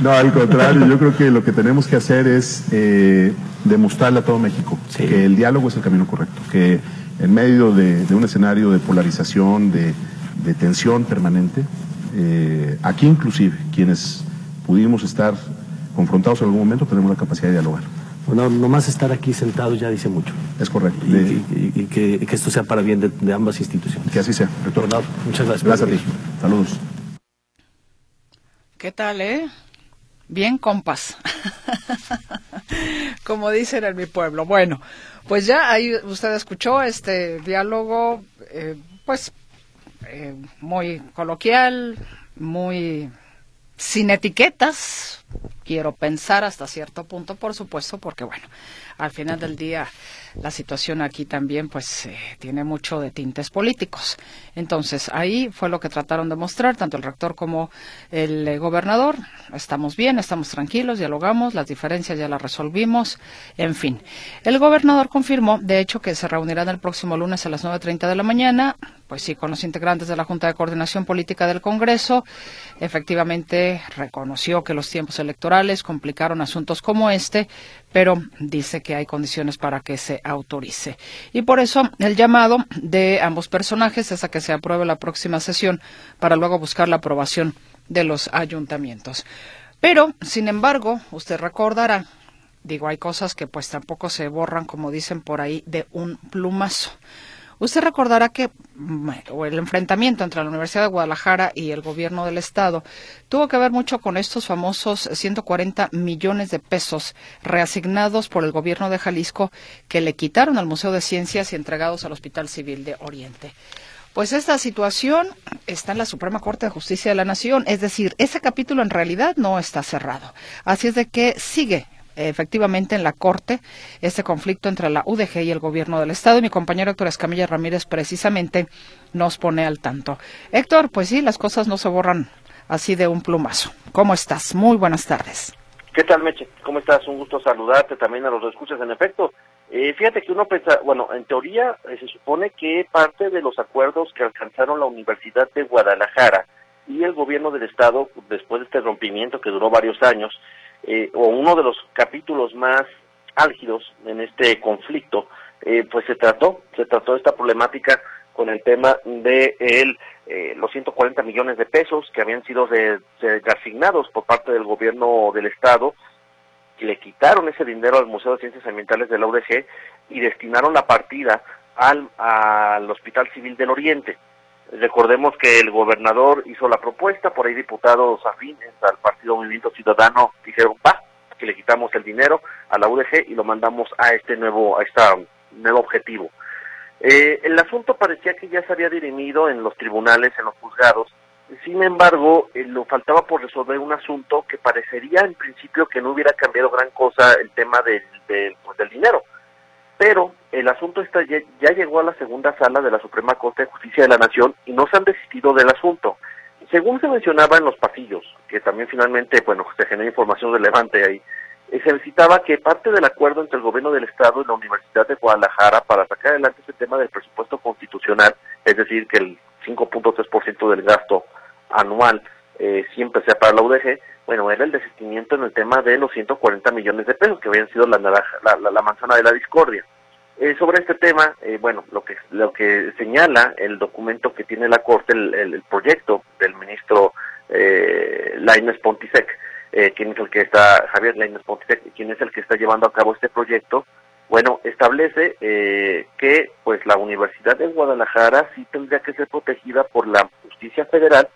no, 0.00 0.12
al 0.12 0.32
contrario, 0.32 0.86
yo 0.86 0.96
creo 0.96 1.16
que 1.16 1.32
lo 1.32 1.42
que 1.42 1.50
tenemos 1.50 1.88
que 1.88 1.96
hacer 1.96 2.28
es 2.28 2.66
eh, 2.70 3.32
demostrarle 3.64 4.20
a 4.20 4.24
todo 4.24 4.38
México 4.38 4.78
que 4.96 5.24
el 5.24 5.34
diálogo 5.34 5.66
es 5.66 5.74
el 5.74 5.82
camino 5.82 6.06
correcto, 6.06 6.40
que 6.52 6.78
en 7.18 7.34
medio 7.34 7.72
de, 7.72 8.06
un 8.14 8.22
escenario 8.22 8.70
de 8.70 8.78
polarización, 8.78 9.72
de, 9.72 9.92
tensión 10.54 11.02
permanente, 11.02 11.64
eh, 12.14 12.78
aquí 12.84 13.08
inclusive 13.08 13.58
quienes 13.74 14.22
pudimos 14.64 15.02
estar 15.02 15.34
confrontados 15.96 16.42
en 16.42 16.44
algún 16.44 16.60
momento 16.60 16.86
tenemos 16.86 17.10
la 17.10 17.16
capacidad 17.16 17.48
de 17.48 17.54
dialogar. 17.54 17.82
Bueno, 18.26 18.48
nomás 18.48 18.88
estar 18.88 19.10
aquí 19.12 19.32
sentado 19.32 19.74
ya 19.74 19.90
dice 19.90 20.08
mucho. 20.08 20.32
Es 20.60 20.70
correcto. 20.70 21.04
Y, 21.06 21.86
que, 21.86 22.26
esto 22.30 22.50
sea 22.50 22.62
para 22.64 22.82
bien 22.82 23.00
de, 23.00 23.32
ambas 23.32 23.58
instituciones. 23.60 24.10
Que 24.12 24.20
así 24.20 24.32
sea. 24.32 24.48
Retornado. 24.64 25.02
Muchas 25.26 25.46
gracias. 25.46 25.64
Gracias 25.64 25.88
a 25.88 25.92
ti. 25.92 26.00
Saludos. 26.40 26.78
¿Qué 28.78 28.92
tal, 28.92 29.20
eh? 29.20 29.48
Bien 30.28 30.56
compas. 30.58 31.16
Como 33.24 33.50
dicen 33.50 33.84
en 33.84 33.96
mi 33.96 34.06
pueblo. 34.06 34.46
Bueno, 34.46 34.80
pues 35.28 35.46
ya 35.46 35.70
ahí 35.70 35.94
usted 36.04 36.34
escuchó 36.34 36.80
este 36.82 37.38
diálogo, 37.40 38.22
eh, 38.50 38.76
pues 39.04 39.32
eh, 40.06 40.34
muy 40.60 41.00
coloquial, 41.14 41.98
muy 42.36 43.10
sin 43.76 44.10
etiquetas, 44.10 45.24
quiero 45.72 45.92
pensar 45.92 46.44
hasta 46.44 46.66
cierto 46.66 47.04
punto, 47.04 47.34
por 47.34 47.54
supuesto, 47.54 47.96
porque 47.96 48.24
bueno, 48.24 48.44
al 48.98 49.10
final 49.10 49.40
del 49.40 49.56
día 49.56 49.88
la 50.34 50.50
situación 50.50 51.02
aquí 51.02 51.24
también 51.24 51.68
pues 51.68 52.06
eh, 52.06 52.16
tiene 52.38 52.64
mucho 52.64 53.00
de 53.00 53.10
tintes 53.10 53.50
políticos. 53.50 54.16
Entonces, 54.54 55.10
ahí 55.12 55.50
fue 55.50 55.68
lo 55.68 55.80
que 55.80 55.88
trataron 55.88 56.28
de 56.28 56.36
mostrar 56.36 56.76
tanto 56.76 56.96
el 56.96 57.02
rector 57.02 57.34
como 57.34 57.70
el 58.10 58.46
eh, 58.48 58.58
gobernador. 58.58 59.16
Estamos 59.52 59.96
bien, 59.96 60.18
estamos 60.18 60.48
tranquilos, 60.48 60.98
dialogamos, 60.98 61.54
las 61.54 61.66
diferencias 61.66 62.18
ya 62.18 62.28
las 62.28 62.40
resolvimos, 62.40 63.18
en 63.56 63.74
fin. 63.74 64.00
El 64.44 64.58
gobernador 64.58 65.08
confirmó, 65.08 65.58
de 65.58 65.80
hecho, 65.80 66.00
que 66.00 66.14
se 66.14 66.28
reunirán 66.28 66.68
el 66.68 66.78
próximo 66.78 67.16
lunes 67.16 67.44
a 67.44 67.48
las 67.48 67.64
9.30 67.64 68.08
de 68.08 68.14
la 68.14 68.22
mañana, 68.22 68.76
pues 69.06 69.22
sí, 69.22 69.34
con 69.34 69.50
los 69.50 69.64
integrantes 69.64 70.08
de 70.08 70.16
la 70.16 70.24
Junta 70.24 70.46
de 70.46 70.54
Coordinación 70.54 71.04
Política 71.04 71.46
del 71.46 71.60
Congreso. 71.60 72.24
Efectivamente, 72.80 73.82
reconoció 73.96 74.64
que 74.64 74.72
los 74.72 74.88
tiempos 74.88 75.18
electorales 75.18 75.82
complicaron 75.82 76.40
asuntos 76.40 76.80
como 76.80 77.10
este, 77.10 77.48
pero 77.92 78.22
dice 78.38 78.82
que 78.82 78.94
hay 78.94 79.04
condiciones 79.04 79.58
para 79.58 79.80
que 79.80 79.98
se 79.98 80.21
autorice. 80.24 80.98
Y 81.32 81.42
por 81.42 81.60
eso 81.60 81.82
el 81.98 82.16
llamado 82.16 82.58
de 82.76 83.20
ambos 83.20 83.48
personajes 83.48 84.12
es 84.12 84.24
a 84.24 84.30
que 84.30 84.40
se 84.40 84.52
apruebe 84.52 84.84
la 84.84 84.96
próxima 84.96 85.40
sesión 85.40 85.80
para 86.18 86.36
luego 86.36 86.58
buscar 86.58 86.88
la 86.88 86.96
aprobación 86.96 87.54
de 87.88 88.04
los 88.04 88.30
ayuntamientos. 88.32 89.24
Pero, 89.80 90.14
sin 90.20 90.48
embargo, 90.48 91.00
usted 91.10 91.40
recordará, 91.40 92.06
digo, 92.62 92.86
hay 92.88 92.98
cosas 92.98 93.34
que 93.34 93.46
pues 93.46 93.68
tampoco 93.68 94.10
se 94.10 94.28
borran, 94.28 94.64
como 94.64 94.90
dicen 94.90 95.20
por 95.20 95.40
ahí, 95.40 95.64
de 95.66 95.86
un 95.90 96.16
plumazo. 96.16 96.92
Usted 97.62 97.80
recordará 97.80 98.30
que 98.30 98.50
el 99.46 99.58
enfrentamiento 99.58 100.24
entre 100.24 100.42
la 100.42 100.48
Universidad 100.48 100.82
de 100.82 100.88
Guadalajara 100.88 101.52
y 101.54 101.70
el 101.70 101.80
gobierno 101.80 102.24
del 102.24 102.36
estado 102.36 102.82
tuvo 103.28 103.46
que 103.46 103.56
ver 103.56 103.70
mucho 103.70 104.00
con 104.00 104.16
estos 104.16 104.46
famosos 104.46 105.08
140 105.12 105.90
millones 105.92 106.50
de 106.50 106.58
pesos 106.58 107.14
reasignados 107.44 108.28
por 108.28 108.42
el 108.42 108.50
gobierno 108.50 108.90
de 108.90 108.98
Jalisco 108.98 109.52
que 109.86 110.00
le 110.00 110.16
quitaron 110.16 110.58
al 110.58 110.66
Museo 110.66 110.90
de 110.90 111.00
Ciencias 111.00 111.52
y 111.52 111.56
entregados 111.56 112.04
al 112.04 112.10
Hospital 112.10 112.48
Civil 112.48 112.84
de 112.84 112.96
Oriente. 112.98 113.54
Pues 114.12 114.32
esta 114.32 114.58
situación 114.58 115.28
está 115.68 115.92
en 115.92 115.98
la 115.98 116.04
Suprema 116.04 116.40
Corte 116.40 116.66
de 116.66 116.70
Justicia 116.70 117.12
de 117.12 117.14
la 117.14 117.24
Nación, 117.24 117.62
es 117.68 117.80
decir, 117.80 118.16
ese 118.18 118.40
capítulo 118.40 118.82
en 118.82 118.90
realidad 118.90 119.36
no 119.36 119.60
está 119.60 119.84
cerrado. 119.84 120.34
Así 120.64 120.88
es 120.88 120.96
de 120.96 121.06
que 121.06 121.36
sigue 121.38 121.86
efectivamente 122.16 122.94
en 122.94 123.02
la 123.02 123.12
Corte 123.12 123.60
este 124.00 124.22
conflicto 124.22 124.68
entre 124.68 124.90
la 124.90 125.02
UDG 125.04 125.42
y 125.42 125.50
el 125.50 125.58
gobierno 125.58 126.00
del 126.00 126.10
Estado. 126.10 126.38
Y 126.38 126.42
mi 126.42 126.50
compañero 126.50 126.90
Héctor 126.90 127.08
Escamilla 127.08 127.46
Ramírez 127.46 127.86
precisamente 127.86 128.66
nos 129.12 129.38
pone 129.38 129.66
al 129.66 129.80
tanto. 129.80 130.18
Héctor, 130.50 130.90
pues 130.90 131.08
sí, 131.08 131.22
las 131.22 131.38
cosas 131.38 131.68
no 131.68 131.76
se 131.76 131.88
borran 131.88 132.28
así 132.68 132.94
de 132.94 133.08
un 133.08 133.22
plumazo. 133.22 133.70
¿Cómo 133.92 134.14
estás? 134.14 134.54
Muy 134.54 134.76
buenas 134.76 135.06
tardes. 135.06 135.54
¿Qué 135.94 136.04
tal, 136.04 136.22
Meche? 136.22 136.48
¿Cómo 136.64 136.78
estás? 136.78 137.06
Un 137.06 137.18
gusto 137.18 137.38
saludarte 137.40 137.96
también 137.96 138.24
a 138.24 138.30
los 138.30 138.42
escuchas. 138.44 138.80
En 138.80 138.90
efecto, 138.90 139.32
eh, 139.70 139.92
fíjate 139.92 140.22
que 140.22 140.32
uno 140.32 140.46
pensa, 140.46 140.80
bueno, 140.84 141.08
en 141.12 141.24
teoría 141.24 141.76
eh, 141.88 141.98
se 142.00 142.06
supone 142.06 142.50
que 142.50 142.86
parte 142.90 143.28
de 143.28 143.42
los 143.42 143.58
acuerdos 143.58 144.12
que 144.14 144.22
alcanzaron 144.22 144.80
la 144.80 144.86
Universidad 144.86 145.50
de 145.54 145.64
Guadalajara 145.64 146.46
y 146.88 147.04
el 147.04 147.12
gobierno 147.12 147.50
del 147.50 147.64
Estado, 147.64 148.08
después 148.28 148.60
de 148.60 148.64
este 148.64 148.80
rompimiento 148.80 149.40
que 149.40 149.50
duró 149.50 149.70
varios 149.70 150.02
años, 150.02 150.32
eh, 150.84 151.10
o 151.14 151.28
uno 151.28 151.54
de 151.54 151.62
los 151.62 151.76
capítulos 151.92 152.54
más 152.54 152.82
álgidos 153.34 153.92
en 154.06 154.20
este 154.20 154.60
conflicto, 154.60 155.28
eh, 155.62 155.84
pues 155.90 156.04
se 156.06 156.16
trató, 156.16 156.62
se 156.76 156.86
trató 156.86 157.16
esta 157.16 157.34
problemática 157.34 158.00
con 158.32 158.48
el 158.48 158.62
tema 158.62 158.96
de 159.04 159.56
el, 159.58 159.98
eh, 160.26 160.54
los 160.56 160.72
140 160.72 161.22
millones 161.22 161.56
de 161.58 161.66
pesos 161.66 162.10
que 162.12 162.22
habían 162.22 162.42
sido 162.44 162.68
asignados 163.46 164.08
por 164.10 164.24
parte 164.24 164.52
del 164.52 164.64
gobierno 164.64 165.30
del 165.34 165.46
estado 165.46 165.94
y 166.78 166.84
le 166.84 166.98
quitaron 166.98 167.48
ese 167.48 167.64
dinero 167.64 167.98
al 167.98 168.06
Museo 168.06 168.32
de 168.32 168.40
Ciencias 168.40 168.66
Ambientales 168.66 169.08
de 169.08 169.18
la 169.18 169.26
UDG 169.26 169.64
y 170.10 170.20
destinaron 170.20 170.72
la 170.72 170.86
partida 170.86 171.42
al, 171.76 172.08
al 172.18 172.90
Hospital 172.90 173.30
Civil 173.32 173.56
del 173.56 173.70
Oriente. 173.70 174.18
Recordemos 174.72 175.34
que 175.36 175.60
el 175.60 175.70
gobernador 175.70 176.42
hizo 176.46 176.66
la 176.66 176.78
propuesta, 176.78 177.30
por 177.30 177.46
ahí 177.46 177.52
diputados 177.54 178.24
afines 178.24 178.72
al 178.80 178.96
Partido 178.96 179.36
Movimiento 179.36 179.70
Ciudadano 179.70 180.32
dijeron, 180.44 180.74
va, 180.86 180.98
que 181.38 181.44
le 181.44 181.54
quitamos 181.54 181.94
el 181.94 182.02
dinero 182.02 182.40
a 182.70 182.78
la 182.78 182.88
UDG 182.88 183.28
y 183.28 183.34
lo 183.34 183.44
mandamos 183.44 183.90
a 183.98 184.14
este 184.14 184.34
nuevo, 184.34 184.78
a 184.78 184.82
este 184.82 185.02
nuevo 185.52 185.80
objetivo. 185.80 186.30
Eh, 187.00 187.40
el 187.42 187.58
asunto 187.58 187.96
parecía 187.96 188.32
que 188.34 188.48
ya 188.48 188.62
se 188.62 188.72
había 188.72 188.88
dirimido 188.88 189.50
en 189.50 189.62
los 189.62 189.76
tribunales, 189.76 190.32
en 190.38 190.46
los 190.46 190.54
juzgados. 190.54 191.12
Sin 191.64 191.82
embargo, 191.82 192.48
eh, 192.54 192.64
lo 192.64 192.86
faltaba 192.86 193.26
por 193.26 193.42
resolver 193.42 193.78
un 193.78 193.92
asunto 193.92 194.46
que 194.48 194.56
parecería 194.56 195.20
en 195.20 195.34
principio 195.34 195.86
que 195.86 196.00
no 196.00 196.12
hubiera 196.12 196.32
cambiado 196.32 196.70
gran 196.70 196.88
cosa 196.90 197.34
el 197.42 197.50
tema 197.50 197.82
del, 197.82 198.02
del, 198.26 198.56
pues, 198.64 198.78
del 198.78 198.88
dinero. 198.88 199.22
Pero 200.02 200.32
el 200.50 200.66
asunto 200.66 201.00
está, 201.00 201.20
ya, 201.24 201.70
llegó 201.70 202.00
a 202.00 202.02
la 202.02 202.14
segunda 202.14 202.58
sala 202.58 202.80
de 202.80 202.90
la 202.90 202.98
Suprema 202.98 203.36
Corte 203.36 203.62
de 203.62 203.70
Justicia 203.70 204.02
de 204.02 204.08
la 204.08 204.18
Nación 204.18 204.52
y 204.66 204.72
no 204.72 204.84
se 204.88 204.96
han 204.96 205.04
desistido 205.04 205.54
del 205.54 205.68
asunto. 205.68 206.16
Según 206.72 207.00
se 207.00 207.06
mencionaba 207.06 207.58
en 207.58 207.64
los 207.66 207.76
pasillos, 207.76 208.24
que 208.48 208.58
también 208.58 208.88
finalmente, 208.88 209.40
bueno, 209.46 209.64
se 209.76 209.86
genera 209.86 210.08
información 210.08 210.52
relevante 210.52 211.04
ahí, 211.04 211.22
eh, 211.70 211.80
se 211.84 211.96
citaba 212.00 212.42
que 212.42 212.58
parte 212.58 212.90
del 212.90 213.04
acuerdo 213.04 213.42
entre 213.42 213.58
el 213.58 213.62
gobierno 213.62 213.92
del 213.92 214.02
Estado 214.02 214.42
y 214.42 214.44
la 214.44 214.54
Universidad 214.54 215.06
de 215.06 215.14
Guadalajara 215.14 215.82
para 215.82 216.04
sacar 216.08 216.32
adelante 216.32 216.62
ese 216.62 216.72
tema 216.72 216.98
del 216.98 217.08
presupuesto 217.08 217.58
constitucional, 217.58 218.34
es 218.64 218.76
decir, 218.76 219.06
que 219.06 219.18
el 219.18 219.38
5.3% 219.64 220.68
del 220.68 220.82
gasto 220.82 221.26
anual 221.70 222.20
eh, 222.58 222.84
siempre 222.96 223.22
sea 223.22 223.36
para 223.36 223.52
la 223.52 223.62
UDG, 223.62 224.00
bueno, 224.26 224.50
era 224.50 224.64
el 224.64 224.72
desistimiento 224.72 225.36
en 225.36 225.44
el 225.44 225.52
tema 225.52 225.80
de 225.80 225.96
los 225.96 226.10
140 226.10 226.72
millones 226.72 227.06
de 227.06 227.14
pesos, 227.14 227.38
que 227.38 227.48
habían 227.48 227.68
sido 227.68 227.86
la, 227.86 227.98
naranja, 227.98 228.38
la 228.42 228.82
manzana 228.82 229.14
de 229.14 229.22
la 229.22 229.30
discordia. 229.30 229.84
Eh, 230.42 230.56
sobre 230.58 230.80
este 230.80 230.94
tema, 230.94 231.36
eh, 231.40 231.56
bueno, 231.60 231.84
lo 231.92 232.02
que 232.02 232.16
lo 232.32 232.52
que 232.52 232.92
señala 232.98 233.54
el 233.56 233.78
documento 233.78 234.34
que 234.34 234.42
tiene 234.42 234.68
la 234.68 234.78
Corte, 234.78 235.12
el, 235.12 235.32
el, 235.34 235.62
proyecto 235.62 236.24
del 236.40 236.56
ministro 236.56 237.12
eh, 237.48 238.34
Lainez 238.38 238.80
Pontisek, 238.80 239.28
eh, 239.70 239.92
quien 239.94 240.10
es 240.10 240.18
el 240.18 240.28
que 240.30 240.40
está, 240.40 240.88
Javier 240.94 241.16
Lainez 241.16 241.44
Pontisek, 241.44 241.92
quien 241.94 242.10
es 242.10 242.20
el 242.20 242.32
que 242.32 242.40
está 242.40 242.56
llevando 242.56 242.88
a 242.88 242.92
cabo 242.92 243.14
este 243.14 243.28
proyecto, 243.28 243.86
bueno, 244.28 244.58
establece 244.64 245.36
eh, 245.40 246.08
que 246.18 246.50
pues 246.64 246.84
la 246.86 246.96
Universidad 246.96 247.56
de 247.56 247.68
Guadalajara 247.68 248.50
sí 248.56 248.66
tendría 248.72 248.98
que 248.98 249.12
ser 249.12 249.28
protegida 249.28 249.84
por 249.84 250.08
la 250.08 250.28
justicia 250.42 250.86
federal 250.86 251.28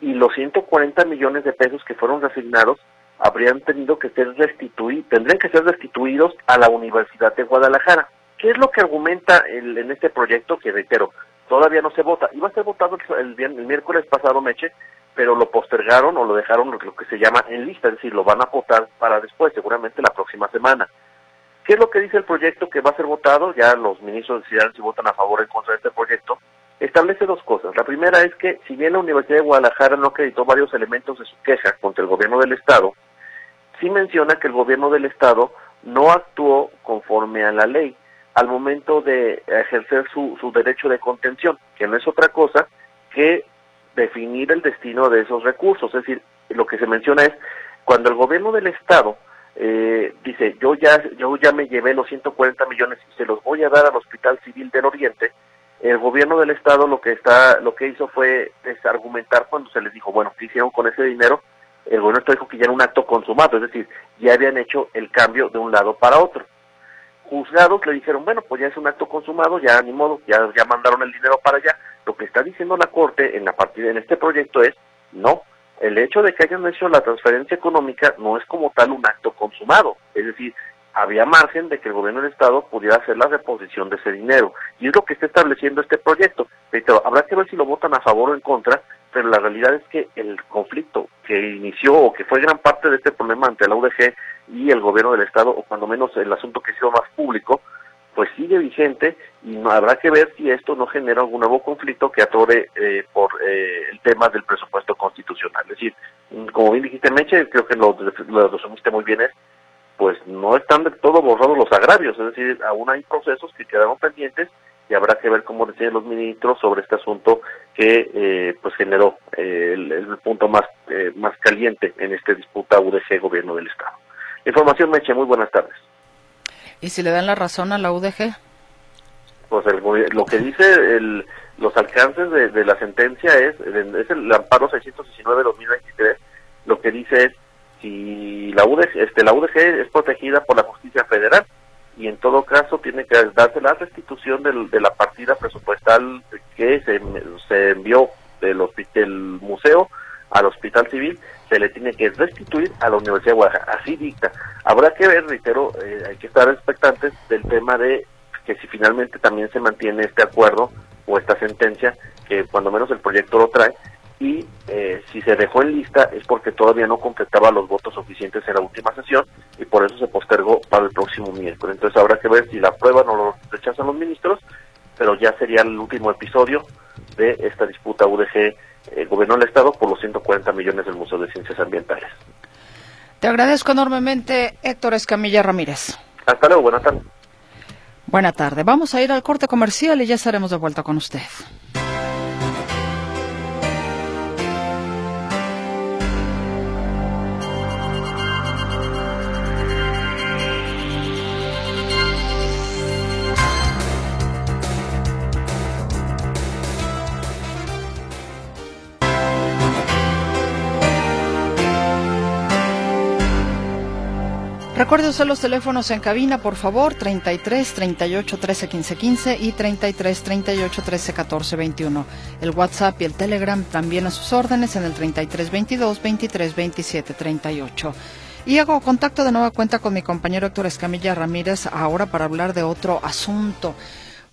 y 0.00 0.14
los 0.14 0.32
140 0.32 1.04
millones 1.04 1.44
de 1.44 1.52
pesos 1.52 1.84
que 1.84 1.94
fueron 1.94 2.22
resignados 2.22 2.80
habrían 3.18 3.60
tenido 3.60 3.98
que 3.98 4.08
ser 4.08 4.34
restituidos, 4.38 5.10
tendrían 5.10 5.38
que 5.38 5.50
ser 5.50 5.62
restituidos 5.62 6.34
a 6.46 6.56
la 6.56 6.70
Universidad 6.70 7.36
de 7.36 7.42
Guadalajara. 7.42 8.08
¿Qué 8.38 8.50
es 8.50 8.58
lo 8.58 8.70
que 8.70 8.82
argumenta 8.82 9.44
el, 9.48 9.76
en 9.78 9.90
este 9.90 10.10
proyecto? 10.10 10.58
Que 10.58 10.72
reitero, 10.72 11.12
todavía 11.48 11.80
no 11.80 11.90
se 11.90 12.02
vota. 12.02 12.28
Iba 12.32 12.48
a 12.48 12.52
ser 12.52 12.64
votado 12.64 12.98
el, 13.18 13.34
el, 13.38 13.58
el, 13.58 13.66
miércoles 13.66 14.04
pasado, 14.06 14.40
Meche, 14.40 14.72
pero 15.14 15.34
lo 15.34 15.50
postergaron 15.50 16.16
o 16.18 16.24
lo 16.24 16.34
dejaron 16.34 16.70
lo 16.70 16.78
que 16.78 17.04
se 17.06 17.18
llama 17.18 17.44
en 17.48 17.66
lista, 17.66 17.88
es 17.88 17.94
decir, 17.94 18.14
lo 18.14 18.24
van 18.24 18.42
a 18.42 18.50
votar 18.52 18.88
para 18.98 19.20
después, 19.20 19.54
seguramente 19.54 20.02
la 20.02 20.12
próxima 20.12 20.48
semana. 20.48 20.86
¿Qué 21.64 21.72
es 21.72 21.78
lo 21.78 21.90
que 21.90 22.00
dice 22.00 22.18
el 22.18 22.24
proyecto 22.24 22.68
que 22.68 22.80
va 22.80 22.90
a 22.90 22.96
ser 22.96 23.06
votado? 23.06 23.54
Ya 23.54 23.74
los 23.74 24.00
ministros 24.02 24.42
decidirán 24.42 24.72
si 24.74 24.82
votan 24.82 25.08
a 25.08 25.14
favor 25.14 25.40
o 25.40 25.42
en 25.42 25.48
contra 25.48 25.72
de 25.72 25.78
este 25.78 25.90
proyecto. 25.90 26.38
Establece 26.78 27.24
dos 27.24 27.42
cosas. 27.42 27.74
La 27.74 27.84
primera 27.84 28.20
es 28.20 28.34
que, 28.34 28.60
si 28.68 28.76
bien 28.76 28.92
la 28.92 28.98
Universidad 28.98 29.38
de 29.38 29.44
Guadalajara 29.44 29.96
no 29.96 30.08
acreditó 30.08 30.44
varios 30.44 30.72
elementos 30.74 31.18
de 31.18 31.24
su 31.24 31.34
queja 31.42 31.72
contra 31.80 32.02
el 32.04 32.10
gobierno 32.10 32.38
del 32.38 32.52
Estado, 32.52 32.92
sí 33.80 33.88
menciona 33.88 34.36
que 34.36 34.46
el 34.46 34.52
gobierno 34.52 34.90
del 34.90 35.06
Estado 35.06 35.52
no 35.82 36.12
actuó 36.12 36.70
conforme 36.82 37.44
a 37.44 37.52
la 37.52 37.66
ley 37.66 37.96
al 38.36 38.48
momento 38.48 39.00
de 39.00 39.42
ejercer 39.46 40.04
su, 40.12 40.36
su 40.38 40.52
derecho 40.52 40.90
de 40.90 40.98
contención, 40.98 41.58
que 41.74 41.86
no 41.86 41.96
es 41.96 42.06
otra 42.06 42.28
cosa 42.28 42.68
que 43.14 43.46
definir 43.94 44.52
el 44.52 44.60
destino 44.60 45.08
de 45.08 45.22
esos 45.22 45.42
recursos. 45.42 45.88
Es 45.94 46.02
decir, 46.02 46.20
lo 46.50 46.66
que 46.66 46.76
se 46.76 46.86
menciona 46.86 47.24
es 47.24 47.32
cuando 47.86 48.10
el 48.10 48.14
gobierno 48.14 48.52
del 48.52 48.66
Estado 48.66 49.16
eh, 49.54 50.14
dice, 50.22 50.54
yo 50.60 50.74
ya, 50.74 51.02
yo 51.16 51.34
ya 51.38 51.50
me 51.52 51.66
llevé 51.66 51.94
los 51.94 52.08
140 52.08 52.66
millones 52.66 52.98
y 53.10 53.16
se 53.16 53.24
los 53.24 53.42
voy 53.42 53.64
a 53.64 53.70
dar 53.70 53.86
al 53.86 53.96
Hospital 53.96 54.38
Civil 54.44 54.68
del 54.68 54.84
Oriente, 54.84 55.32
el 55.80 55.96
gobierno 55.96 56.38
del 56.38 56.50
Estado 56.50 56.86
lo 56.86 57.00
que 57.00 57.12
está, 57.12 57.58
lo 57.60 57.74
que 57.74 57.88
hizo 57.88 58.06
fue 58.08 58.52
es 58.64 58.84
argumentar 58.84 59.46
cuando 59.48 59.70
se 59.70 59.80
les 59.80 59.94
dijo, 59.94 60.12
bueno, 60.12 60.34
¿qué 60.38 60.44
hicieron 60.44 60.70
con 60.70 60.86
ese 60.86 61.04
dinero? 61.04 61.42
El 61.86 62.02
gobierno 62.02 62.22
dijo 62.34 62.48
que 62.48 62.58
ya 62.58 62.64
era 62.64 62.72
un 62.72 62.82
acto 62.82 63.06
consumado, 63.06 63.56
es 63.56 63.62
decir, 63.62 63.88
ya 64.18 64.34
habían 64.34 64.58
hecho 64.58 64.90
el 64.92 65.10
cambio 65.10 65.48
de 65.48 65.58
un 65.58 65.72
lado 65.72 65.96
para 65.96 66.18
otro 66.18 66.44
juzgados 67.28 67.84
le 67.86 67.92
dijeron, 67.92 68.24
bueno, 68.24 68.42
pues 68.42 68.60
ya 68.60 68.68
es 68.68 68.76
un 68.76 68.86
acto 68.86 69.06
consumado, 69.08 69.58
ya 69.58 69.80
ni 69.82 69.92
modo, 69.92 70.20
ya, 70.26 70.48
ya 70.56 70.64
mandaron 70.64 71.02
el 71.02 71.12
dinero 71.12 71.38
para 71.42 71.58
allá. 71.58 71.76
Lo 72.04 72.16
que 72.16 72.24
está 72.24 72.42
diciendo 72.42 72.76
la 72.76 72.86
Corte 72.86 73.36
en 73.36 73.44
la 73.44 73.52
partida 73.52 73.90
en 73.90 73.98
este 73.98 74.16
proyecto 74.16 74.62
es, 74.62 74.74
no, 75.12 75.42
el 75.80 75.98
hecho 75.98 76.22
de 76.22 76.32
que 76.32 76.44
hayan 76.44 76.66
hecho 76.66 76.88
la 76.88 77.00
transferencia 77.00 77.56
económica 77.56 78.14
no 78.18 78.36
es 78.36 78.44
como 78.46 78.72
tal 78.74 78.92
un 78.92 79.06
acto 79.06 79.32
consumado, 79.32 79.96
es 80.14 80.24
decir, 80.24 80.54
había 80.96 81.26
margen 81.26 81.68
de 81.68 81.78
que 81.78 81.88
el 81.90 81.94
gobierno 81.94 82.22
del 82.22 82.32
Estado 82.32 82.62
pudiera 82.70 82.96
hacer 82.96 83.18
la 83.18 83.26
reposición 83.26 83.90
de 83.90 83.96
ese 83.96 84.12
dinero. 84.12 84.54
Y 84.80 84.88
es 84.88 84.96
lo 84.96 85.04
que 85.04 85.12
está 85.12 85.26
estableciendo 85.26 85.82
este 85.82 85.98
proyecto. 85.98 86.48
Pero 86.70 87.02
habrá 87.04 87.20
que 87.26 87.36
ver 87.36 87.46
si 87.50 87.54
lo 87.54 87.66
votan 87.66 87.94
a 87.94 88.00
favor 88.00 88.30
o 88.30 88.34
en 88.34 88.40
contra, 88.40 88.80
pero 89.16 89.30
la 89.30 89.38
realidad 89.38 89.72
es 89.72 89.82
que 89.84 90.08
el 90.14 90.36
conflicto 90.44 91.08
que 91.26 91.54
inició 91.56 91.94
o 91.94 92.12
que 92.12 92.26
fue 92.26 92.38
gran 92.38 92.58
parte 92.58 92.90
de 92.90 92.96
este 92.96 93.12
problema 93.12 93.46
ante 93.46 93.66
la 93.66 93.74
UDG 93.74 94.14
y 94.48 94.70
el 94.70 94.82
gobierno 94.82 95.12
del 95.12 95.22
Estado, 95.22 95.48
o 95.48 95.62
cuando 95.62 95.86
menos 95.86 96.14
el 96.18 96.30
asunto 96.30 96.60
que 96.60 96.72
ha 96.72 96.74
sido 96.74 96.90
más 96.90 97.08
público, 97.16 97.62
pues 98.14 98.28
sigue 98.36 98.58
vigente 98.58 99.16
y 99.42 99.56
habrá 99.66 99.96
que 99.96 100.10
ver 100.10 100.34
si 100.36 100.50
esto 100.50 100.76
no 100.76 100.86
genera 100.86 101.22
algún 101.22 101.40
nuevo 101.40 101.62
conflicto 101.62 102.12
que 102.12 102.20
atore 102.20 102.68
eh, 102.74 103.06
por 103.10 103.30
eh, 103.42 103.84
el 103.90 104.00
tema 104.00 104.28
del 104.28 104.42
presupuesto 104.42 104.94
constitucional. 104.94 105.62
Es 105.62 105.70
decir, 105.70 105.94
como 106.52 106.72
bien 106.72 106.84
dijiste, 106.84 107.10
Meche, 107.10 107.48
creo 107.48 107.66
que 107.66 107.74
lo, 107.74 107.96
lo 108.28 108.48
resumiste 108.48 108.90
muy 108.90 109.04
bien, 109.04 109.22
es 109.22 109.30
pues 109.96 110.18
no 110.26 110.58
están 110.58 110.84
de 110.84 110.90
todo 110.90 111.22
borrados 111.22 111.56
los 111.56 111.72
agravios, 111.72 112.18
es 112.18 112.26
decir, 112.26 112.62
aún 112.68 112.90
hay 112.90 113.00
procesos 113.04 113.50
que 113.56 113.64
quedaron 113.64 113.96
pendientes 113.96 114.50
y 114.88 114.94
habrá 114.94 115.16
que 115.16 115.28
ver 115.28 115.42
cómo 115.44 115.66
deciden 115.66 115.94
los 115.94 116.04
ministros 116.04 116.58
sobre 116.60 116.82
este 116.82 116.94
asunto 116.94 117.40
que 117.74 118.10
eh, 118.14 118.54
pues 118.62 118.74
generó 118.76 119.18
eh, 119.36 119.72
el, 119.74 119.92
el, 119.92 120.18
punto 120.18 120.48
más 120.48 120.62
eh, 120.88 121.12
más 121.16 121.36
caliente 121.38 121.92
en 121.98 122.12
esta 122.12 122.34
disputa 122.34 122.80
UDG 122.80 123.20
gobierno 123.20 123.54
del 123.56 123.66
estado. 123.66 123.96
Información 124.44 124.90
Meche, 124.90 125.12
muy 125.12 125.24
buenas 125.24 125.50
tardes. 125.50 125.74
¿Y 126.80 126.90
si 126.90 127.02
le 127.02 127.10
dan 127.10 127.26
la 127.26 127.34
razón 127.34 127.72
a 127.72 127.78
la 127.78 127.90
UDG? 127.90 128.36
Pues 129.48 129.66
el, 129.66 129.82
lo 130.12 130.24
que 130.24 130.38
dice 130.38 130.96
el, 130.96 131.26
los 131.58 131.76
alcances 131.76 132.30
de, 132.30 132.48
de 132.48 132.64
la 132.64 132.78
sentencia 132.78 133.32
es, 133.34 133.58
es 133.60 134.10
el 134.10 134.32
amparo 134.32 134.68
619-2023, 134.70 136.16
lo 136.66 136.80
que 136.80 136.90
dice 136.90 137.24
es 137.24 137.32
si 137.80 138.52
la 138.52 138.64
UDG, 138.64 138.96
este, 138.96 139.24
la 139.24 139.32
UDG 139.32 139.56
es 139.56 139.88
protegida 139.90 140.42
por 140.44 140.56
la 140.56 140.64
justicia 140.64 141.04
federal 141.04 141.44
y 141.96 142.08
en 142.08 142.18
todo 142.18 142.44
caso 142.44 142.78
tiene 142.78 143.04
que 143.04 143.16
darse 143.34 143.60
la 143.60 143.74
restitución 143.74 144.42
del, 144.42 144.70
de 144.70 144.80
la 144.80 144.90
partida 144.90 145.34
presupuestal 145.34 146.22
que 146.56 146.80
se, 146.82 147.00
se 147.48 147.70
envió 147.70 148.10
del, 148.40 148.62
del 148.94 149.10
museo 149.40 149.88
al 150.30 150.46
hospital 150.46 150.88
civil 150.90 151.18
se 151.48 151.58
le 151.58 151.68
tiene 151.68 151.92
que 151.92 152.10
restituir 152.10 152.72
a 152.80 152.90
la 152.90 152.96
Universidad 152.96 153.32
de 153.32 153.36
Guadalajara. 153.36 153.78
Así 153.80 153.96
dicta. 153.96 154.32
Habrá 154.64 154.92
que 154.94 155.06
ver, 155.06 155.26
reitero, 155.26 155.72
eh, 155.84 156.02
hay 156.08 156.16
que 156.16 156.26
estar 156.26 156.48
expectantes 156.48 157.12
del 157.28 157.42
tema 157.42 157.78
de 157.78 158.06
que 158.44 158.56
si 158.56 158.66
finalmente 158.66 159.18
también 159.18 159.50
se 159.50 159.60
mantiene 159.60 160.02
este 160.04 160.22
acuerdo 160.22 160.70
o 161.06 161.18
esta 161.18 161.38
sentencia, 161.38 161.96
que 162.28 162.44
cuando 162.44 162.70
menos 162.70 162.90
el 162.90 162.98
proyecto 162.98 163.38
lo 163.38 163.48
trae, 163.48 163.72
y 164.18 164.44
eh, 164.68 165.02
si 165.12 165.20
se 165.22 165.36
dejó 165.36 165.62
en 165.62 165.76
lista 165.76 166.04
es 166.12 166.26
porque 166.26 166.52
todavía 166.52 166.86
no 166.86 166.96
completaba 166.96 167.50
los 167.50 167.68
votos 167.68 167.94
suficientes 167.94 168.42
en 168.48 168.54
la 168.54 168.60
última 168.60 168.94
sesión 168.94 169.26
y 169.58 169.64
por 169.64 169.84
eso 169.84 169.98
se 169.98 170.08
postergó 170.08 170.60
para 170.68 170.84
el 170.86 170.90
próximo 170.90 171.30
miércoles. 171.32 171.76
Entonces 171.76 172.00
habrá 172.00 172.18
que 172.18 172.28
ver 172.28 172.48
si 172.50 172.58
la 172.58 172.74
prueba 172.74 173.02
no 173.04 173.16
lo 173.16 173.34
rechazan 173.50 173.86
los 173.86 173.96
ministros, 173.96 174.40
pero 174.96 175.14
ya 175.16 175.36
sería 175.38 175.62
el 175.62 175.78
último 175.78 176.10
episodio 176.10 176.64
de 177.16 177.36
esta 177.40 177.66
disputa 177.66 178.06
UDG 178.06 178.36
eh, 178.36 179.04
Gobierno 179.08 179.36
del 179.36 179.48
Estado 179.48 179.72
por 179.72 179.90
los 179.90 180.00
140 180.00 180.52
millones 180.52 180.86
del 180.86 180.94
Museo 180.94 181.18
de 181.18 181.30
Ciencias 181.32 181.58
Ambientales. 181.58 182.08
Te 183.20 183.28
agradezco 183.28 183.72
enormemente, 183.72 184.58
Héctor 184.62 184.94
Escamilla 184.94 185.42
Ramírez. 185.42 185.98
Hasta 186.24 186.48
luego, 186.48 186.62
buena 186.62 186.80
tarde. 186.80 187.00
Buena 188.06 188.32
tarde. 188.32 188.62
Vamos 188.62 188.94
a 188.94 189.02
ir 189.02 189.10
al 189.10 189.22
corte 189.22 189.48
comercial 189.48 190.00
y 190.00 190.06
ya 190.06 190.14
estaremos 190.14 190.50
de 190.50 190.56
vuelta 190.56 190.82
con 190.82 190.96
usted. 190.96 191.20
Recuerde 214.86 215.08
usar 215.08 215.26
los 215.26 215.40
teléfonos 215.40 215.90
en 215.90 215.98
cabina, 215.98 216.38
por 216.38 216.54
favor, 216.54 216.94
33 216.94 217.74
38 217.74 218.38
13 218.38 218.68
15 218.68 218.94
15 218.94 219.38
y 219.40 219.50
33 219.50 220.22
38 220.22 220.82
13 220.84 221.12
14 221.12 221.56
21. 221.56 222.06
El 222.40 222.50
WhatsApp 222.50 223.02
y 223.02 223.04
el 223.04 223.14
Telegram 223.14 223.64
también 223.64 224.06
a 224.06 224.12
sus 224.12 224.32
órdenes 224.32 224.76
en 224.76 224.84
el 224.84 224.92
33 224.94 225.50
22 225.50 226.00
23 226.00 226.54
27 226.54 227.14
38. 227.14 227.94
Y 228.46 228.58
hago 228.58 228.80
contacto 228.80 229.24
de 229.24 229.32
nueva 229.32 229.50
cuenta 229.50 229.80
con 229.80 229.92
mi 229.92 230.02
compañero 230.02 230.46
Héctor 230.46 230.66
Escamilla 230.66 231.16
Ramírez 231.16 231.66
ahora 231.66 232.06
para 232.06 232.26
hablar 232.26 232.54
de 232.54 232.62
otro 232.62 233.00
asunto. 233.02 233.74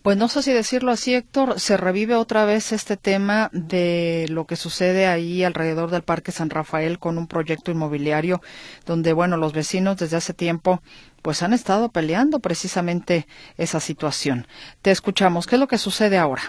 Pues 0.04 0.18
no 0.18 0.28
sé 0.28 0.42
si 0.42 0.52
decirlo 0.52 0.92
así, 0.92 1.16
Héctor, 1.16 1.62
se 1.62 1.78
revive 1.78 2.16
otra 2.16 2.44
vez 2.44 2.74
este 2.74 2.98
tema 2.98 3.50
de 3.54 4.26
lo 4.30 4.44
que 4.44 4.58
sucede 4.58 5.08
ahí 5.08 5.46
alrededor 5.46 5.92
del 5.92 6.02
Parque 6.04 6.34
San 6.34 6.50
Rafael 6.50 7.00
con 7.00 7.18
un 7.18 7.30
proyecto 7.30 7.72
inmobiliario 7.72 8.42
donde, 8.86 9.14
bueno, 9.14 9.38
los 9.38 9.54
vecinos 9.54 9.96
desde 9.96 10.18
hace 10.18 10.34
tiempo 10.34 10.82
pues 11.22 11.42
han 11.42 11.54
estado 11.54 11.88
peleando 11.88 12.42
precisamente 12.42 13.28
esa 13.58 13.80
situación. 13.80 14.46
Te 14.82 14.92
escuchamos. 14.92 15.48
¿Qué 15.48 15.56
es 15.56 15.62
lo 15.62 15.68
que 15.68 15.78
sucede 15.78 16.18
ahora? 16.18 16.42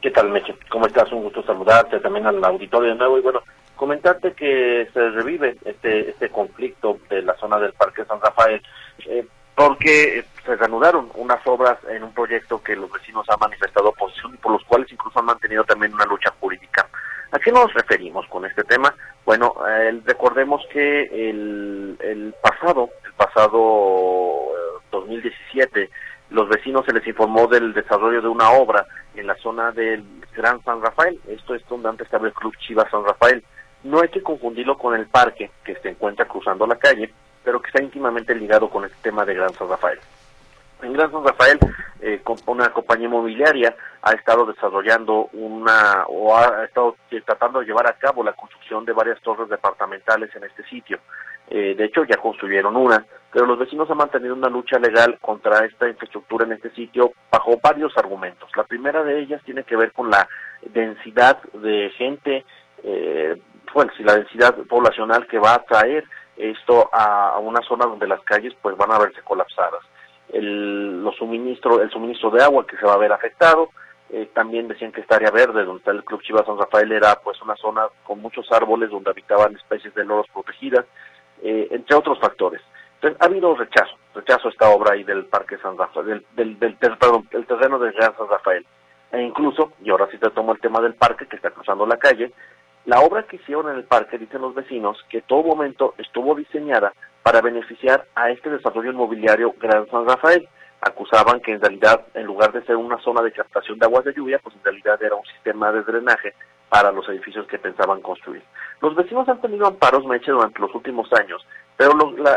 ¿Qué 0.00 0.10
tal, 0.10 0.30
Meche? 0.30 0.56
¿Cómo 0.70 0.86
estás? 0.86 1.12
Un 1.12 1.24
gusto 1.24 1.42
saludarte 1.42 2.00
también 2.00 2.26
al 2.26 2.42
auditorio 2.42 2.88
de 2.88 2.96
nuevo 2.96 3.18
y 3.18 3.20
bueno, 3.20 3.42
comentarte 3.74 4.32
que 4.32 4.88
se 4.94 5.10
revive 5.10 5.58
este 5.66 6.08
este 6.08 6.30
conflicto 6.30 7.00
de 7.10 7.20
la 7.20 7.36
zona 7.36 7.58
del 7.58 7.74
Parque 7.74 8.06
San 8.06 8.18
Rafael. 8.18 8.62
Eh, 9.04 9.26
porque 9.56 10.24
se 10.44 10.54
reanudaron 10.54 11.10
unas 11.14 11.44
obras 11.46 11.78
en 11.88 12.04
un 12.04 12.12
proyecto 12.12 12.62
que 12.62 12.76
los 12.76 12.92
vecinos 12.92 13.26
han 13.28 13.40
manifestado 13.40 13.88
oposición 13.88 14.34
y 14.34 14.36
por 14.36 14.52
los 14.52 14.62
cuales 14.64 14.92
incluso 14.92 15.18
han 15.18 15.24
mantenido 15.24 15.64
también 15.64 15.94
una 15.94 16.04
lucha 16.04 16.32
jurídica. 16.38 16.86
¿A 17.32 17.38
qué 17.38 17.50
nos 17.50 17.72
referimos 17.72 18.26
con 18.28 18.44
este 18.44 18.62
tema? 18.64 18.94
Bueno, 19.24 19.54
eh, 19.68 20.00
recordemos 20.04 20.62
que 20.70 21.04
el, 21.04 21.96
el 22.00 22.34
pasado, 22.40 22.90
el 23.04 23.12
pasado 23.14 24.52
2017, 24.92 25.82
eh, 25.82 25.90
los 26.30 26.48
vecinos 26.48 26.84
se 26.84 26.92
les 26.92 27.06
informó 27.06 27.46
del 27.46 27.72
desarrollo 27.72 28.20
de 28.20 28.28
una 28.28 28.50
obra 28.50 28.86
en 29.14 29.26
la 29.26 29.36
zona 29.36 29.72
del 29.72 30.04
Gran 30.36 30.62
San 30.64 30.82
Rafael. 30.82 31.18
Esto 31.28 31.54
es 31.54 31.66
donde 31.66 31.88
antes 31.88 32.04
estaba 32.04 32.26
el 32.26 32.34
Club 32.34 32.54
Chivas 32.58 32.90
San 32.90 33.04
Rafael. 33.04 33.42
No 33.84 34.00
hay 34.00 34.08
que 34.08 34.22
confundirlo 34.22 34.76
con 34.76 34.94
el 34.94 35.06
parque 35.06 35.50
que 35.64 35.76
se 35.76 35.90
encuentra 35.90 36.26
cruzando 36.26 36.66
la 36.66 36.76
calle, 36.76 37.10
pero 37.46 37.62
que 37.62 37.68
está 37.68 37.80
íntimamente 37.80 38.34
ligado 38.34 38.68
con 38.68 38.84
este 38.84 38.96
tema 39.02 39.24
de 39.24 39.34
Gran 39.34 39.54
San 39.54 39.68
Rafael. 39.68 40.00
En 40.82 40.92
Gran 40.92 41.12
San 41.12 41.24
Rafael, 41.24 41.60
eh, 42.00 42.20
una 42.46 42.72
compañía 42.72 43.06
inmobiliaria 43.06 43.76
ha 44.02 44.10
estado 44.14 44.44
desarrollando 44.46 45.28
una, 45.32 46.04
o 46.08 46.36
ha 46.36 46.64
estado 46.64 46.96
tratando 47.24 47.60
de 47.60 47.66
llevar 47.66 47.86
a 47.86 47.92
cabo 47.92 48.24
la 48.24 48.32
construcción 48.32 48.84
de 48.84 48.92
varias 48.92 49.20
torres 49.20 49.48
departamentales 49.48 50.34
en 50.34 50.42
este 50.42 50.64
sitio. 50.64 50.98
Eh, 51.48 51.76
de 51.78 51.84
hecho, 51.84 52.02
ya 52.02 52.16
construyeron 52.16 52.74
una, 52.76 53.06
pero 53.32 53.46
los 53.46 53.60
vecinos 53.60 53.88
han 53.92 53.98
mantenido 53.98 54.34
una 54.34 54.48
lucha 54.48 54.80
legal 54.80 55.16
contra 55.20 55.64
esta 55.64 55.88
infraestructura 55.88 56.46
en 56.46 56.52
este 56.54 56.70
sitio 56.70 57.12
bajo 57.30 57.60
varios 57.62 57.96
argumentos. 57.96 58.50
La 58.56 58.64
primera 58.64 59.04
de 59.04 59.20
ellas 59.20 59.40
tiene 59.44 59.62
que 59.62 59.76
ver 59.76 59.92
con 59.92 60.10
la 60.10 60.28
densidad 60.62 61.40
de 61.52 61.90
gente, 61.96 62.44
eh, 62.82 63.40
bueno, 63.72 63.92
si 63.96 64.02
la 64.02 64.16
densidad 64.16 64.56
poblacional 64.68 65.28
que 65.28 65.38
va 65.38 65.54
a 65.54 65.62
traer 65.62 66.04
esto 66.36 66.88
a, 66.92 67.38
una 67.38 67.62
zona 67.62 67.86
donde 67.86 68.06
las 68.06 68.20
calles 68.22 68.54
pues 68.60 68.76
van 68.76 68.92
a 68.92 68.98
verse 68.98 69.22
colapsadas. 69.22 69.82
El, 70.32 71.02
los 71.02 71.16
suministro, 71.16 71.80
el 71.80 71.90
suministro 71.90 72.30
de 72.30 72.42
agua 72.42 72.66
que 72.66 72.76
se 72.76 72.84
va 72.86 72.94
a 72.94 72.98
ver 72.98 73.12
afectado, 73.12 73.70
eh, 74.10 74.28
también 74.34 74.68
decían 74.68 74.92
que 74.92 75.00
esta 75.00 75.16
área 75.16 75.30
verde 75.30 75.64
donde 75.64 75.78
está 75.78 75.90
el 75.90 76.04
Club 76.04 76.22
Chivas 76.22 76.46
San 76.46 76.58
Rafael 76.58 76.92
era 76.92 77.16
pues 77.16 77.40
una 77.42 77.56
zona 77.56 77.86
con 78.04 78.20
muchos 78.20 78.50
árboles 78.52 78.90
donde 78.90 79.10
habitaban 79.10 79.56
especies 79.56 79.94
de 79.94 80.04
loros 80.04 80.26
protegidas, 80.32 80.84
eh, 81.42 81.68
entre 81.70 81.96
otros 81.96 82.18
factores. 82.20 82.60
Entonces 82.96 83.20
ha 83.20 83.26
habido 83.26 83.54
rechazo, 83.54 83.96
rechazo 84.14 84.48
a 84.48 84.50
esta 84.50 84.68
obra 84.70 84.92
ahí 84.94 85.04
del 85.04 85.26
Parque 85.26 85.58
San 85.58 85.76
Rafael, 85.76 86.24
del, 86.34 86.58
del, 86.58 86.76
perdón, 86.76 87.28
el 87.32 87.46
terreno 87.46 87.78
de 87.78 87.92
Gran 87.92 88.16
San 88.16 88.28
Rafael. 88.28 88.64
E 89.12 89.22
incluso, 89.22 89.72
y 89.82 89.90
ahora 89.90 90.08
sí 90.10 90.18
te 90.18 90.30
tomo 90.30 90.52
el 90.52 90.60
tema 90.60 90.80
del 90.80 90.94
parque 90.94 91.26
que 91.26 91.36
está 91.36 91.50
cruzando 91.50 91.86
la 91.86 91.96
calle, 91.96 92.32
la 92.86 93.00
obra 93.00 93.24
que 93.24 93.36
hicieron 93.36 93.68
en 93.68 93.76
el 93.76 93.84
parque, 93.84 94.16
dicen 94.16 94.40
los 94.40 94.54
vecinos, 94.54 94.96
que 95.08 95.22
todo 95.22 95.42
momento 95.42 95.94
estuvo 95.98 96.34
diseñada 96.34 96.92
para 97.22 97.40
beneficiar 97.40 98.06
a 98.14 98.30
este 98.30 98.48
desarrollo 98.48 98.92
inmobiliario 98.92 99.54
Gran 99.60 99.88
San 99.90 100.06
Rafael. 100.06 100.48
Acusaban 100.80 101.40
que 101.40 101.52
en 101.52 101.60
realidad, 101.60 102.06
en 102.14 102.26
lugar 102.26 102.52
de 102.52 102.62
ser 102.64 102.76
una 102.76 102.98
zona 102.98 103.22
de 103.22 103.32
captación 103.32 103.78
de 103.78 103.86
aguas 103.86 104.04
de 104.04 104.14
lluvia, 104.14 104.38
pues 104.38 104.54
en 104.54 104.62
realidad 104.62 105.02
era 105.02 105.16
un 105.16 105.26
sistema 105.26 105.72
de 105.72 105.82
drenaje 105.82 106.34
para 106.68 106.92
los 106.92 107.08
edificios 107.08 107.46
que 107.48 107.58
pensaban 107.58 108.00
construir. 108.00 108.42
Los 108.80 108.94
vecinos 108.94 109.28
han 109.28 109.40
tenido 109.40 109.66
amparos, 109.66 110.04
Meche, 110.04 110.30
durante 110.30 110.60
los 110.60 110.74
últimos 110.74 111.12
años, 111.14 111.44
pero 111.76 111.92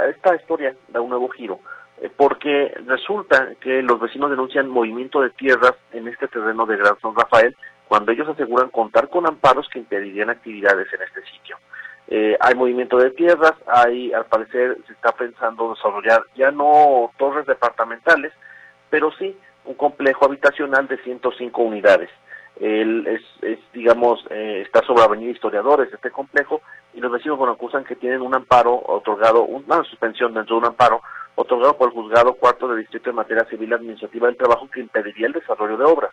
esta 0.09 0.35
historia 0.35 0.75
da 0.87 1.01
un 1.01 1.09
nuevo 1.09 1.29
giro, 1.29 1.59
eh, 2.01 2.09
porque 2.15 2.73
resulta 2.87 3.53
que 3.61 3.81
los 3.83 3.99
vecinos 3.99 4.31
denuncian 4.31 4.67
movimiento 4.67 5.21
de 5.21 5.29
tierras 5.31 5.75
en 5.91 6.07
este 6.07 6.27
terreno 6.27 6.65
de 6.65 6.77
Gran 6.77 6.99
San 7.01 7.15
Rafael, 7.15 7.55
cuando 7.89 8.11
ellos 8.11 8.29
aseguran 8.29 8.69
contar 8.69 9.09
con 9.09 9.25
amparos 9.27 9.67
que 9.67 9.79
impedirían 9.79 10.29
actividades 10.29 10.87
en 10.93 11.01
este 11.01 11.21
sitio. 11.23 11.57
Eh, 12.07 12.37
hay 12.39 12.55
movimiento 12.55 12.97
de 12.97 13.09
tierras, 13.11 13.53
hay, 13.67 14.13
al 14.13 14.25
parecer 14.25 14.77
se 14.87 14.93
está 14.93 15.11
pensando 15.11 15.73
desarrollar 15.73 16.23
ya 16.35 16.51
no 16.51 17.11
torres 17.17 17.45
departamentales, 17.47 18.31
pero 18.89 19.11
sí 19.17 19.35
un 19.65 19.73
complejo 19.73 20.25
habitacional 20.25 20.87
de 20.87 20.97
105 20.99 21.61
unidades. 21.61 22.09
El, 22.59 23.07
es, 23.07 23.59
digamos, 23.73 24.23
eh, 24.29 24.63
está 24.65 24.81
sobre 24.83 25.03
Avenida 25.03 25.31
Historiadores 25.31 25.93
este 25.93 26.11
complejo 26.11 26.61
y 26.93 26.99
los 26.99 27.11
vecinos 27.11 27.37
bueno, 27.37 27.53
acusan 27.53 27.83
que 27.83 27.95
tienen 27.95 28.21
un 28.21 28.35
amparo 28.35 28.81
otorgado, 28.85 29.43
una 29.43 29.83
suspensión 29.83 30.33
dentro 30.33 30.55
de 30.55 30.59
un 30.59 30.67
amparo 30.67 31.01
otorgado 31.35 31.77
por 31.77 31.89
el 31.89 31.95
juzgado 31.95 32.33
cuarto 32.33 32.67
de 32.67 32.81
Distrito 32.81 33.09
de 33.09 33.15
Materia 33.15 33.45
Civil 33.45 33.73
Administrativa 33.73 34.27
del 34.27 34.37
Trabajo 34.37 34.69
que 34.69 34.81
impediría 34.81 35.27
el 35.27 35.33
desarrollo 35.33 35.77
de 35.77 35.85
obras. 35.85 36.11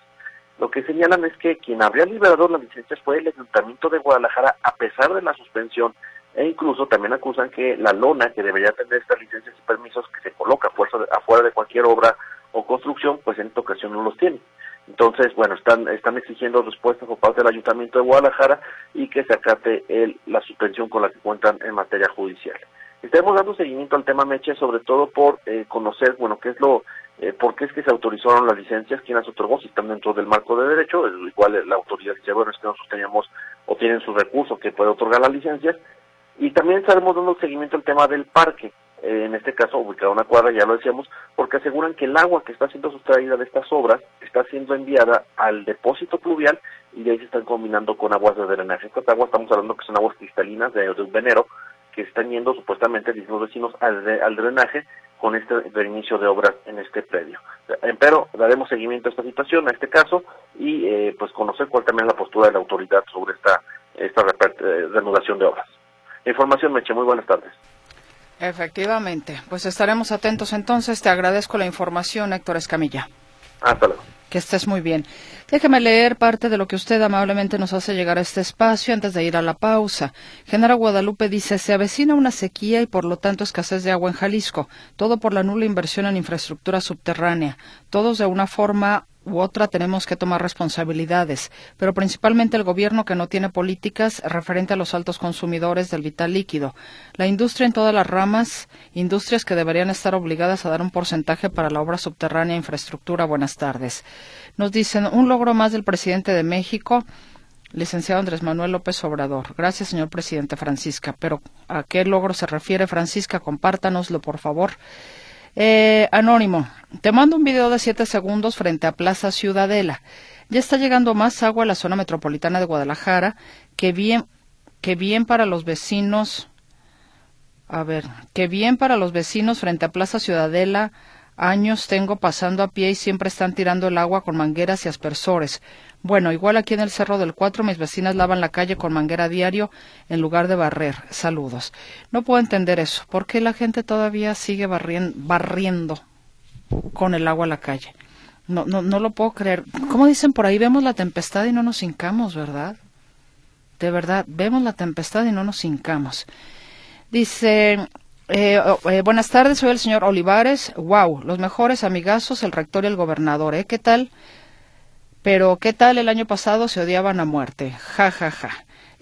Lo 0.59 0.71
que 0.71 0.83
señalan 0.85 1.25
es 1.25 1.37
que 1.37 1.59
quien 1.59 1.83
habría 1.83 2.07
liberado 2.07 2.49
las 2.49 2.61
licencias 2.61 2.99
fue 3.01 3.19
el 3.19 3.29
Ayuntamiento 3.29 3.89
de 3.89 3.99
Guadalajara 3.99 4.57
a 4.63 4.75
pesar 4.75 5.13
de 5.13 5.23
la 5.23 5.35
suspensión 5.35 5.95
e 6.35 6.47
incluso 6.47 6.87
también 6.87 7.13
acusan 7.13 7.51
que 7.51 7.77
la 7.77 7.93
lona 7.93 8.33
que 8.33 8.43
debería 8.43 8.73
tener 8.73 9.01
estas 9.01 9.21
licencias 9.21 9.55
y 9.59 9.67
permisos 9.67 10.05
que 10.09 10.21
se 10.21 10.37
coloca 10.37 10.71
afuera 11.11 11.43
de 11.43 11.53
cualquier 11.53 11.85
obra 11.87 12.17
o 12.53 12.67
construcción, 12.67 13.21
pues 13.25 13.39
en 13.39 13.49
esta 13.49 13.61
ocasión 13.61 13.93
no 13.93 14.03
los 14.03 14.17
tiene. 14.17 14.41
Entonces, 14.89 15.35
bueno, 15.35 15.55
están, 15.55 15.89
están 15.89 16.17
exigiendo 16.17 16.63
respuestas 16.63 17.09
por 17.09 17.19
parte 17.19 17.41
del 17.41 17.53
Ayuntamiento 17.53 17.99
de 17.99 18.05
Guadalajara 18.05 18.61
y 18.95 19.09
que 19.09 19.25
se 19.25 19.35
acate 19.35 19.85
el, 19.89 20.19
la 20.27 20.41
suspensión 20.43 20.89
con 20.89 21.03
la 21.03 21.11
que 21.11 21.19
cuentan 21.19 21.59
en 21.65 21.75
materia 21.75 22.09
judicial. 22.15 22.57
Estamos 23.03 23.35
dando 23.35 23.55
seguimiento 23.55 23.97
al 23.97 24.05
tema 24.05 24.25
Meche, 24.25 24.55
sobre 24.55 24.81
todo 24.81 25.09
por 25.09 25.41
eh, 25.47 25.65
conocer, 25.69 26.17
bueno, 26.19 26.39
qué 26.39 26.51
es 26.51 26.61
lo, 26.61 26.83
eh, 27.19 27.33
por 27.33 27.55
qué 27.55 27.65
es 27.65 27.73
que 27.73 27.83
se 27.83 27.91
autorizaron 27.91 28.47
las 28.47 28.59
licencias, 28.59 29.01
quién 29.03 29.17
las 29.17 29.29
otorgó, 29.29 29.59
si 29.61 29.69
están 29.69 29.89
dentro 29.89 30.13
del 30.13 30.27
marco 30.27 30.57
de 30.57 30.69
derecho, 30.69 31.07
igual 31.09 31.67
la 31.67 31.77
autoridad 31.77 32.15
dice, 32.15 32.33
bueno, 32.33 32.51
es 32.51 32.59
que 32.59 32.67
nosotros 32.67 32.89
teníamos 32.91 33.31
o 33.67 33.77
tienen 33.77 34.01
su 34.01 34.13
recurso 34.13 34.59
que 34.59 34.73
puede 34.73 34.91
otorgar 34.91 35.21
las 35.21 35.33
licencias, 35.33 35.77
y 36.39 36.51
también 36.51 36.81
estaremos 36.81 37.17
dando 37.17 37.35
seguimiento 37.37 37.77
al 37.77 37.85
tema 37.85 38.07
del 38.07 38.27
parque, 38.27 38.73
eh, 39.03 39.25
en 39.25 39.35
este 39.35 39.55
caso 39.55 39.79
ubicado 39.79 40.13
una 40.13 40.25
cuadra, 40.25 40.53
ya 40.53 40.67
lo 40.67 40.77
decíamos, 40.77 41.09
porque 41.35 41.59
aseguran 41.59 41.95
que 41.95 42.07
el 42.07 42.17
agua 42.17 42.43
que 42.45 42.53
está 42.53 42.69
siendo 42.69 42.91
sustraída 42.91 43.37
de 43.37 43.45
estas 43.45 43.67
obras 43.71 44.01
está 44.21 44.45
siendo 44.45 44.75
enviada 44.75 45.25
al 45.37 45.65
depósito 45.65 46.19
pluvial 46.19 46.59
y 46.93 47.03
de 47.03 47.13
ahí 47.13 47.19
se 47.19 47.25
están 47.25 47.45
combinando 47.45 47.97
con 47.97 48.13
aguas 48.13 48.37
de 48.37 48.47
drenaje. 48.47 48.87
Estas 48.87 49.09
aguas 49.09 49.29
estamos 49.29 49.51
hablando 49.53 49.77
que 49.77 49.85
son 49.85 49.97
aguas 49.97 50.17
cristalinas 50.17 50.73
de, 50.73 50.93
de 50.93 51.03
un 51.03 51.13
venero, 51.13 51.47
que 51.97 52.03
están 52.03 52.31
yendo 52.31 52.55
supuestamente 52.55 53.13
los 53.15 53.41
vecinos 53.41 53.75
al, 53.81 54.07
al 54.23 54.37
drenaje 54.37 54.85
con 55.19 55.35
este 55.35 55.61
reinicio 55.73 56.19
de 56.19 56.27
obras 56.27 56.53
en 56.67 56.79
este 56.79 57.03
predio. 57.03 57.41
Pero 57.99 58.29
daremos 58.35 58.69
seguimiento 58.69 59.09
a 59.09 59.11
esta 59.11 59.23
situación, 59.23 59.67
a 59.67 59.73
este 59.73 59.89
caso, 59.89 60.23
y 60.59 60.87
eh, 60.87 61.17
pues 61.19 61.33
conocer 61.33 61.69
cuál 61.69 61.85
también 61.85 62.07
es 62.07 62.13
la 62.13 62.19
postura 62.19 62.49
de 62.49 62.53
la 62.53 62.59
autoridad 62.59 63.03
sobre 63.11 63.35
esta, 63.35 63.63
esta 63.95 64.21
eh, 64.21 64.89
reanudación 64.93 65.39
de 65.39 65.47
obras. 65.47 65.67
Información, 66.27 66.73
Meche, 66.73 66.93
muy 66.93 67.05
buenas 67.05 67.27
tardes. 67.27 67.53
Efectivamente, 68.39 69.41
pues 69.49 69.65
estaremos 69.65 70.13
atentos 70.13 70.53
entonces. 70.53 71.01
Te 71.01 71.09
agradezco 71.09 71.57
la 71.57 71.65
información, 71.65 72.35
Héctor 72.35 72.57
Escamilla. 72.57 73.09
Que 74.29 74.39
estés 74.39 74.67
muy 74.67 74.81
bien. 74.81 75.07
Déjeme 75.51 75.79
leer 75.79 76.17
parte 76.17 76.49
de 76.49 76.59
lo 76.59 76.67
que 76.67 76.75
usted 76.75 77.01
amablemente 77.01 77.59
nos 77.59 77.73
hace 77.73 77.95
llegar 77.95 78.19
a 78.19 78.23
este 78.23 78.41
espacio 78.41 78.93
antes 78.93 79.15
de 79.15 79.23
ir 79.23 79.37
a 79.37 79.43
la 79.43 79.55
pausa. 79.55 80.13
Genara 80.45 80.75
Guadalupe 80.75 81.29
dice, 81.29 81.59
se 81.59 81.73
avecina 81.73 82.15
una 82.15 82.33
sequía 82.33 82.83
y 82.83 82.87
por 82.87 83.05
lo 83.05 83.19
tanto 83.19 83.45
escasez 83.45 83.85
de 83.85 83.93
agua 83.93 84.11
en 84.11 84.17
Jalisco, 84.17 84.69
todo 84.97 85.19
por 85.19 85.33
la 85.33 85.45
nula 85.45 85.65
inversión 85.65 86.07
en 86.07 86.17
infraestructura 86.17 86.81
subterránea, 86.81 87.57
todos 87.89 88.19
de 88.19 88.27
una 88.27 88.49
forma 88.49 89.07
u 89.27 89.41
otra 89.41 89.67
tenemos 89.67 90.07
que 90.07 90.17
tomar 90.17 90.41
responsabilidades, 90.41 91.51
pero 91.77 91.93
principalmente 91.93 92.57
el 92.57 92.63
gobierno 92.63 93.05
que 93.05 93.17
no 93.17 93.27
tiene 93.29 93.51
políticas 93.51 94.23
referente 94.25 94.73
a 94.73 94.77
los 94.77 94.95
altos 94.95 95.19
consumidores 95.19 95.91
del 95.91 96.03
vital 96.03 96.33
líquido. 96.33 96.75
La 97.15 97.27
industria 97.27 97.67
en 97.67 97.73
todas 97.73 97.93
las 97.93 98.07
ramas, 98.07 98.69
industrias 98.95 99.45
que 99.45 99.57
deberían 99.57 99.91
estar 99.91 100.15
obligadas 100.15 100.65
a 100.65 100.71
dar 100.71 100.81
un 100.81 100.91
porcentaje 100.91 101.51
para 101.51 101.71
la 101.71 101.81
obra 101.81 101.99
subterránea 101.99 102.55
e 102.55 102.59
infraestructura. 102.59 103.25
Buenas 103.25 103.57
tardes. 103.57 104.05
Nos 104.57 104.71
dicen 104.71 105.07
un 105.07 105.29
logro 105.29 105.53
más 105.53 105.73
del 105.73 105.85
presidente 105.85 106.33
de 106.33 106.43
México. 106.43 107.05
Licenciado 107.73 108.21
Andrés 108.21 108.43
Manuel 108.43 108.71
López 108.71 109.03
Obrador. 109.05 109.55
Gracias, 109.59 109.89
señor 109.91 110.09
presidente 110.09 110.57
Francisca. 110.57 111.17
Pero 111.19 111.43
¿a 111.69 111.83
qué 111.83 112.05
logro 112.05 112.33
se 112.33 112.47
refiere 112.47 112.87
Francisca? 112.87 113.41
Compártanoslo, 113.41 114.21
por 114.21 114.39
favor. 114.39 114.73
Eh, 115.59 116.07
anónimo, 116.13 116.69
te 117.01 117.13
mando 117.13 117.35
un 117.35 117.43
video 117.43 117.71
de 117.71 117.79
siete 117.79 118.05
segundos 118.05 118.57
frente 118.57 118.87
a 118.87 118.93
Plaza 118.93 119.33
Ciudadela. 119.33 120.03
Ya 120.51 120.61
está 120.61 120.77
llegando 120.77 121.15
más 121.15 121.43
agua 121.43 121.65
a 121.65 121.67
la 121.67 121.75
zona 121.75 121.97
metropolitana 121.97 122.61
de 122.61 122.67
Guadalajara, 122.67 123.37
que 123.75 123.93
bien, 123.93 124.27
que 124.83 124.97
bien 124.97 125.25
para 125.25 125.47
los 125.47 125.65
vecinos. 125.65 126.51
A 127.69 127.85
ver, 127.85 128.05
que 128.35 128.49
bien 128.49 128.77
para 128.77 128.99
los 128.99 129.13
vecinos 129.13 129.59
frente 129.59 129.87
a 129.87 129.93
Plaza 129.93 130.21
Ciudadela 130.21 130.93
Años 131.37 131.87
tengo 131.87 132.17
pasando 132.17 132.63
a 132.63 132.69
pie 132.69 132.91
y 132.91 132.95
siempre 132.95 133.29
están 133.29 133.55
tirando 133.55 133.89
el 133.89 133.99
agua 133.99 134.23
con 134.23 134.37
mangueras 134.37 134.87
y 134.87 134.89
aspersores. 134.89 135.61
Bueno, 136.03 136.33
igual 136.33 136.57
aquí 136.57 136.73
en 136.73 136.81
el 136.81 136.91
Cerro 136.91 137.19
del 137.19 137.35
Cuatro 137.35 137.63
mis 137.63 137.77
vecinas 137.77 138.15
lavan 138.15 138.41
la 138.41 138.49
calle 138.49 138.77
con 138.77 138.93
manguera 138.93 139.29
diario 139.29 139.71
en 140.09 140.21
lugar 140.21 140.49
de 140.49 140.55
barrer. 140.55 140.97
Saludos. 141.11 141.75
No 142.11 142.23
puedo 142.23 142.41
entender 142.41 142.81
eso. 142.81 143.05
¿Por 143.11 143.27
qué 143.27 143.41
la 143.43 143.53
gente 143.53 143.83
todavía 143.83 144.35
sigue 144.35 144.67
barriendo 144.67 146.01
con 146.95 147.15
el 147.15 147.29
agua 147.29 147.45
a 147.45 147.49
la 147.49 147.61
calle? 147.61 147.95
No, 148.49 148.65
no, 148.65 148.81
no 148.81 148.99
lo 148.99 149.11
puedo 149.11 149.33
creer. 149.33 149.65
Como 149.91 150.07
dicen 150.07 150.33
por 150.33 150.47
ahí, 150.47 150.57
vemos 150.57 150.83
la 150.83 150.95
tempestad 150.95 151.45
y 151.45 151.53
no 151.53 151.63
nos 151.63 151.83
hincamos, 151.83 152.35
¿verdad? 152.35 152.77
De 153.79 153.91
verdad, 153.91 154.25
vemos 154.27 154.63
la 154.63 154.73
tempestad 154.73 155.27
y 155.27 155.33
no 155.33 155.45
nos 155.45 155.65
hincamos. 155.65 156.27
Dice, 157.11 157.89
eh, 158.29 158.59
oh, 158.59 158.91
eh, 158.91 159.03
buenas 159.03 159.29
tardes, 159.29 159.59
soy 159.59 159.71
el 159.71 159.79
señor 159.79 160.05
Olivares. 160.05 160.73
Wow, 160.77 161.23
los 161.23 161.39
mejores 161.39 161.85
amigazos, 161.85 162.43
el 162.43 162.53
rector 162.53 162.85
y 162.85 162.89
el 162.89 162.97
gobernador, 162.97 163.55
¿eh? 163.55 163.65
¿Qué 163.65 163.79
tal? 163.79 164.11
Pero, 165.23 165.59
¿qué 165.59 165.73
tal 165.73 165.99
el 165.99 166.09
año 166.09 166.27
pasado 166.27 166.69
se 166.69 166.81
odiaban 166.81 167.21
a 167.21 167.25
muerte? 167.25 167.73
Ja, 167.73 168.11
ja, 168.11 168.31
ja. 168.31 168.51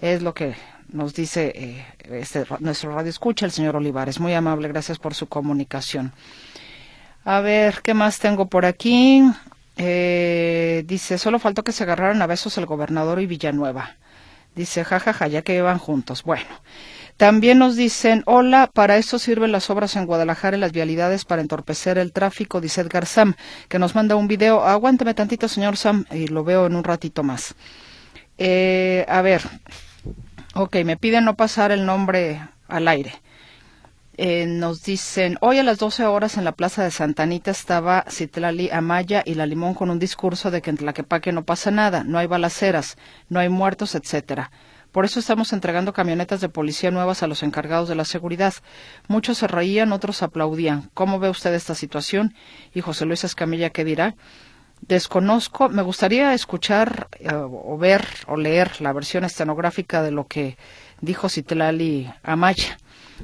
Es 0.01 0.23
lo 0.23 0.35
que 0.35 0.55
nos 0.89 1.15
dice 1.15 1.53
eh, 1.55 1.85
este, 2.11 2.45
nuestro 2.61 2.95
radio 2.95 3.11
escucha 3.11 3.47
el 3.47 3.53
señor 3.53 3.77
Olivares. 3.77 4.21
Muy 4.21 4.35
amable, 4.35 4.69
gracias 4.69 4.99
por 4.99 5.15
su 5.15 5.27
comunicación. 5.29 6.13
A 7.25 7.41
ver, 7.41 7.81
¿qué 7.83 7.95
más 7.95 8.19
tengo 8.19 8.47
por 8.47 8.67
aquí? 8.67 9.23
Eh, 9.77 10.85
dice, 10.87 11.19
solo 11.19 11.39
faltó 11.39 11.65
que 11.65 11.73
se 11.73 11.83
agarraran 11.83 12.23
a 12.23 12.27
besos 12.27 12.59
el 12.59 12.67
gobernador 12.67 13.21
y 13.21 13.27
Villanueva. 13.27 13.97
Dice, 14.55 14.85
jajaja, 14.85 15.13
ja, 15.13 15.19
ja, 15.19 15.27
ya 15.29 15.43
que 15.43 15.57
iban 15.57 15.79
juntos. 15.79 16.23
Bueno, 16.23 16.47
también 17.16 17.59
nos 17.59 17.77
dicen, 17.77 18.22
hola, 18.27 18.68
para 18.72 18.96
eso 18.96 19.18
sirven 19.18 19.53
las 19.53 19.70
obras 19.70 19.94
en 19.94 20.07
Guadalajara 20.07 20.57
y 20.57 20.61
las 20.61 20.72
vialidades 20.72 21.24
para 21.24 21.42
entorpecer 21.42 21.96
el 21.96 22.12
tráfico, 22.12 22.61
dice 22.61 22.81
Edgar 22.81 23.07
Sam, 23.07 23.35
que 23.68 23.79
nos 23.79 23.94
manda 23.94 24.16
un 24.16 24.27
video. 24.27 24.64
Aguánteme 24.64 25.14
tantito, 25.14 25.46
señor 25.46 25.77
Sam, 25.77 26.07
y 26.11 26.27
lo 26.27 26.42
veo 26.42 26.66
en 26.66 26.74
un 26.74 26.83
ratito 26.83 27.22
más. 27.22 27.55
Eh, 28.37 29.07
a 29.09 29.22
ver, 29.22 29.42
ok, 30.55 30.77
me 30.85 30.96
piden 30.96 31.24
no 31.24 31.37
pasar 31.37 31.70
el 31.70 31.87
nombre 31.87 32.40
al 32.66 32.88
aire. 32.88 33.12
Eh, 34.16 34.46
nos 34.46 34.85
dicen, 34.85 35.38
hoy 35.40 35.59
a 35.59 35.64
las 35.64 35.79
12 35.79 36.07
horas 36.07 36.37
en 36.37 36.44
la 36.44 36.53
plaza 36.53 36.85
de 36.85 36.92
Santanita 36.92 37.50
estaba 37.50 38.05
Citlali 38.09 38.70
Amaya 38.70 39.22
y 39.24 39.35
La 39.35 39.46
Limón 39.46 39.74
con 39.74 39.90
un 39.90 39.98
discurso 39.98 40.50
de 40.53 40.62
que 40.62 40.70
en 40.70 40.77
Tlaquepaque 40.77 41.33
no 41.33 41.44
pasa 41.44 41.70
nada, 41.72 42.05
no 42.05 42.18
hay 42.18 42.27
balaceras, 42.27 42.96
no 43.29 43.40
hay 43.40 43.48
muertos, 43.48 43.94
etcétera. 43.96 44.53
Por 44.95 45.05
eso 45.05 45.19
estamos 45.19 45.53
entregando 45.53 45.93
camionetas 45.93 46.41
de 46.41 46.49
policía 46.49 46.93
nuevas 46.93 47.25
a 47.25 47.27
los 47.27 47.43
encargados 47.43 47.89
de 47.89 47.97
la 47.97 48.05
seguridad. 48.05 48.55
Muchos 49.09 49.39
se 49.39 49.49
reían, 49.49 49.91
otros 49.91 50.23
aplaudían. 50.23 50.89
¿Cómo 50.95 51.19
ve 51.19 51.29
usted 51.31 51.53
esta 51.53 51.75
situación? 51.75 52.33
Y 52.73 52.81
José 52.81 53.05
Luis 53.05 53.25
Escamilla, 53.25 53.71
¿qué 53.71 53.85
dirá? 53.85 54.15
Desconozco, 54.83 55.69
me 55.69 55.83
gustaría 55.83 56.33
escuchar 56.33 57.09
eh, 57.19 57.29
o 57.35 57.77
ver 57.77 58.07
o 58.29 58.37
leer 58.37 58.81
la 58.81 58.93
versión 58.93 59.25
estenográfica 59.25 60.01
de 60.01 60.13
lo 60.13 60.29
que 60.29 60.57
dijo 61.01 61.29
Citlali 61.29 62.09
Amaya 62.23 62.79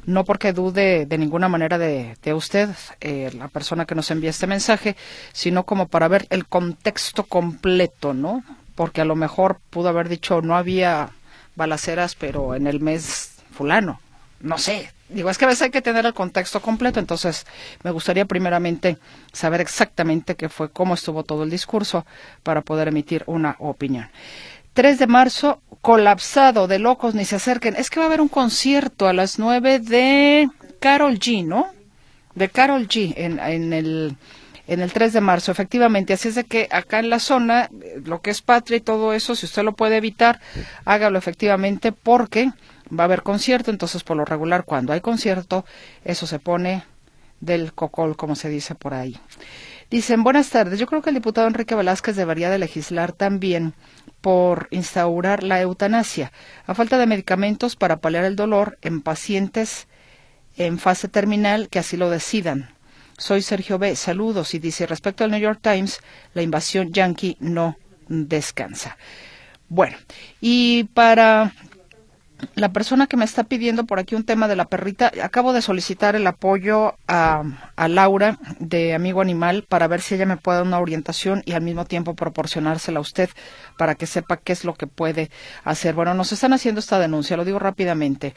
no 0.06 0.24
porque 0.24 0.52
dude 0.52 1.06
de 1.06 1.18
ninguna 1.18 1.48
manera 1.48 1.78
de, 1.78 2.16
usted, 2.34 2.70
eh, 3.00 3.30
la 3.36 3.46
persona 3.46 3.86
que 3.86 3.94
nos 3.94 4.10
envía 4.10 4.30
este 4.30 4.46
mensaje, 4.48 4.96
sino 5.32 5.64
como 5.64 5.86
para 5.86 6.08
ver 6.08 6.26
el 6.30 6.46
contexto 6.46 7.24
completo, 7.24 8.12
¿no? 8.12 8.42
Porque 8.74 9.00
a 9.00 9.04
lo 9.04 9.14
mejor 9.14 9.60
pudo 9.70 9.88
haber 9.88 10.08
dicho 10.08 10.42
no 10.42 10.56
había 10.56 11.10
balaceras, 11.60 12.14
pero 12.14 12.54
en 12.54 12.66
el 12.66 12.80
mes 12.80 13.34
fulano, 13.52 14.00
no 14.40 14.56
sé. 14.56 14.90
Digo, 15.10 15.28
es 15.28 15.36
que 15.36 15.44
a 15.44 15.48
veces 15.48 15.62
hay 15.62 15.70
que 15.70 15.82
tener 15.82 16.06
el 16.06 16.14
contexto 16.14 16.62
completo, 16.62 17.00
entonces 17.00 17.46
me 17.82 17.90
gustaría 17.90 18.24
primeramente 18.24 18.96
saber 19.32 19.60
exactamente 19.60 20.36
qué 20.36 20.48
fue, 20.48 20.70
cómo 20.70 20.94
estuvo 20.94 21.22
todo 21.22 21.42
el 21.42 21.50
discurso 21.50 22.06
para 22.42 22.62
poder 22.62 22.88
emitir 22.88 23.24
una 23.26 23.56
opinión. 23.58 24.08
3 24.72 24.98
de 24.98 25.06
marzo, 25.06 25.60
colapsado 25.82 26.66
de 26.66 26.78
locos, 26.78 27.14
ni 27.14 27.26
se 27.26 27.36
acerquen. 27.36 27.76
Es 27.76 27.90
que 27.90 28.00
va 28.00 28.06
a 28.06 28.08
haber 28.08 28.22
un 28.22 28.28
concierto 28.28 29.06
a 29.06 29.12
las 29.12 29.38
9 29.38 29.80
de 29.80 30.48
Carol 30.80 31.18
G, 31.18 31.44
¿no? 31.44 31.66
De 32.34 32.48
Carol 32.48 32.88
G 32.88 33.12
en, 33.16 33.38
en 33.40 33.72
el 33.74 34.16
en 34.70 34.80
el 34.80 34.92
3 34.92 35.12
de 35.12 35.20
marzo, 35.20 35.50
efectivamente. 35.50 36.12
Así 36.12 36.28
es 36.28 36.36
de 36.36 36.44
que 36.44 36.68
acá 36.70 37.00
en 37.00 37.10
la 37.10 37.18
zona, 37.18 37.68
lo 38.04 38.22
que 38.22 38.30
es 38.30 38.40
patria 38.40 38.76
y 38.76 38.80
todo 38.80 39.12
eso, 39.12 39.34
si 39.34 39.46
usted 39.46 39.64
lo 39.64 39.72
puede 39.72 39.96
evitar, 39.96 40.40
hágalo 40.84 41.18
efectivamente 41.18 41.90
porque 41.90 42.52
va 42.88 43.02
a 43.02 43.06
haber 43.06 43.22
concierto. 43.22 43.72
Entonces, 43.72 44.04
por 44.04 44.16
lo 44.16 44.24
regular, 44.24 44.64
cuando 44.64 44.92
hay 44.92 45.00
concierto, 45.00 45.64
eso 46.04 46.24
se 46.28 46.38
pone 46.38 46.84
del 47.40 47.72
cocol, 47.72 48.16
como 48.16 48.36
se 48.36 48.48
dice 48.48 48.76
por 48.76 48.94
ahí. 48.94 49.18
Dicen, 49.90 50.22
buenas 50.22 50.50
tardes. 50.50 50.78
Yo 50.78 50.86
creo 50.86 51.02
que 51.02 51.10
el 51.10 51.16
diputado 51.16 51.48
Enrique 51.48 51.74
Velázquez 51.74 52.14
debería 52.14 52.48
de 52.48 52.58
legislar 52.58 53.10
también 53.10 53.74
por 54.20 54.68
instaurar 54.70 55.42
la 55.42 55.60
eutanasia, 55.60 56.30
a 56.66 56.76
falta 56.76 56.96
de 56.96 57.08
medicamentos 57.08 57.74
para 57.74 57.96
paliar 57.96 58.24
el 58.24 58.36
dolor 58.36 58.78
en 58.82 59.00
pacientes 59.00 59.88
en 60.56 60.78
fase 60.78 61.08
terminal 61.08 61.68
que 61.68 61.80
así 61.80 61.96
lo 61.96 62.08
decidan. 62.08 62.70
Soy 63.20 63.42
Sergio 63.42 63.78
B. 63.78 63.94
Saludos. 63.96 64.54
Y 64.54 64.58
dice, 64.58 64.86
respecto 64.86 65.24
al 65.24 65.30
New 65.30 65.38
York 65.38 65.60
Times, 65.60 66.00
la 66.32 66.40
invasión 66.40 66.90
yankee 66.90 67.36
no 67.38 67.76
descansa. 68.08 68.96
Bueno, 69.68 69.98
y 70.40 70.84
para 70.94 71.52
la 72.54 72.72
persona 72.72 73.06
que 73.06 73.18
me 73.18 73.26
está 73.26 73.44
pidiendo 73.44 73.84
por 73.84 73.98
aquí 73.98 74.14
un 74.14 74.24
tema 74.24 74.48
de 74.48 74.56
la 74.56 74.64
perrita, 74.64 75.12
acabo 75.22 75.52
de 75.52 75.60
solicitar 75.60 76.16
el 76.16 76.26
apoyo 76.26 76.94
a, 77.06 77.44
a, 77.76 77.88
Laura 77.88 78.38
de 78.58 78.94
Amigo 78.94 79.20
Animal 79.20 79.66
para 79.68 79.86
ver 79.86 80.00
si 80.00 80.14
ella 80.14 80.24
me 80.24 80.38
puede 80.38 80.56
dar 80.56 80.66
una 80.66 80.80
orientación 80.80 81.42
y 81.44 81.52
al 81.52 81.60
mismo 81.60 81.84
tiempo 81.84 82.14
proporcionársela 82.14 83.00
a 83.00 83.02
usted 83.02 83.28
para 83.76 83.96
que 83.96 84.06
sepa 84.06 84.38
qué 84.38 84.54
es 84.54 84.64
lo 84.64 84.72
que 84.72 84.86
puede 84.86 85.30
hacer. 85.62 85.94
Bueno, 85.94 86.14
nos 86.14 86.32
están 86.32 86.54
haciendo 86.54 86.78
esta 86.78 86.98
denuncia, 86.98 87.36
lo 87.36 87.44
digo 87.44 87.58
rápidamente. 87.58 88.34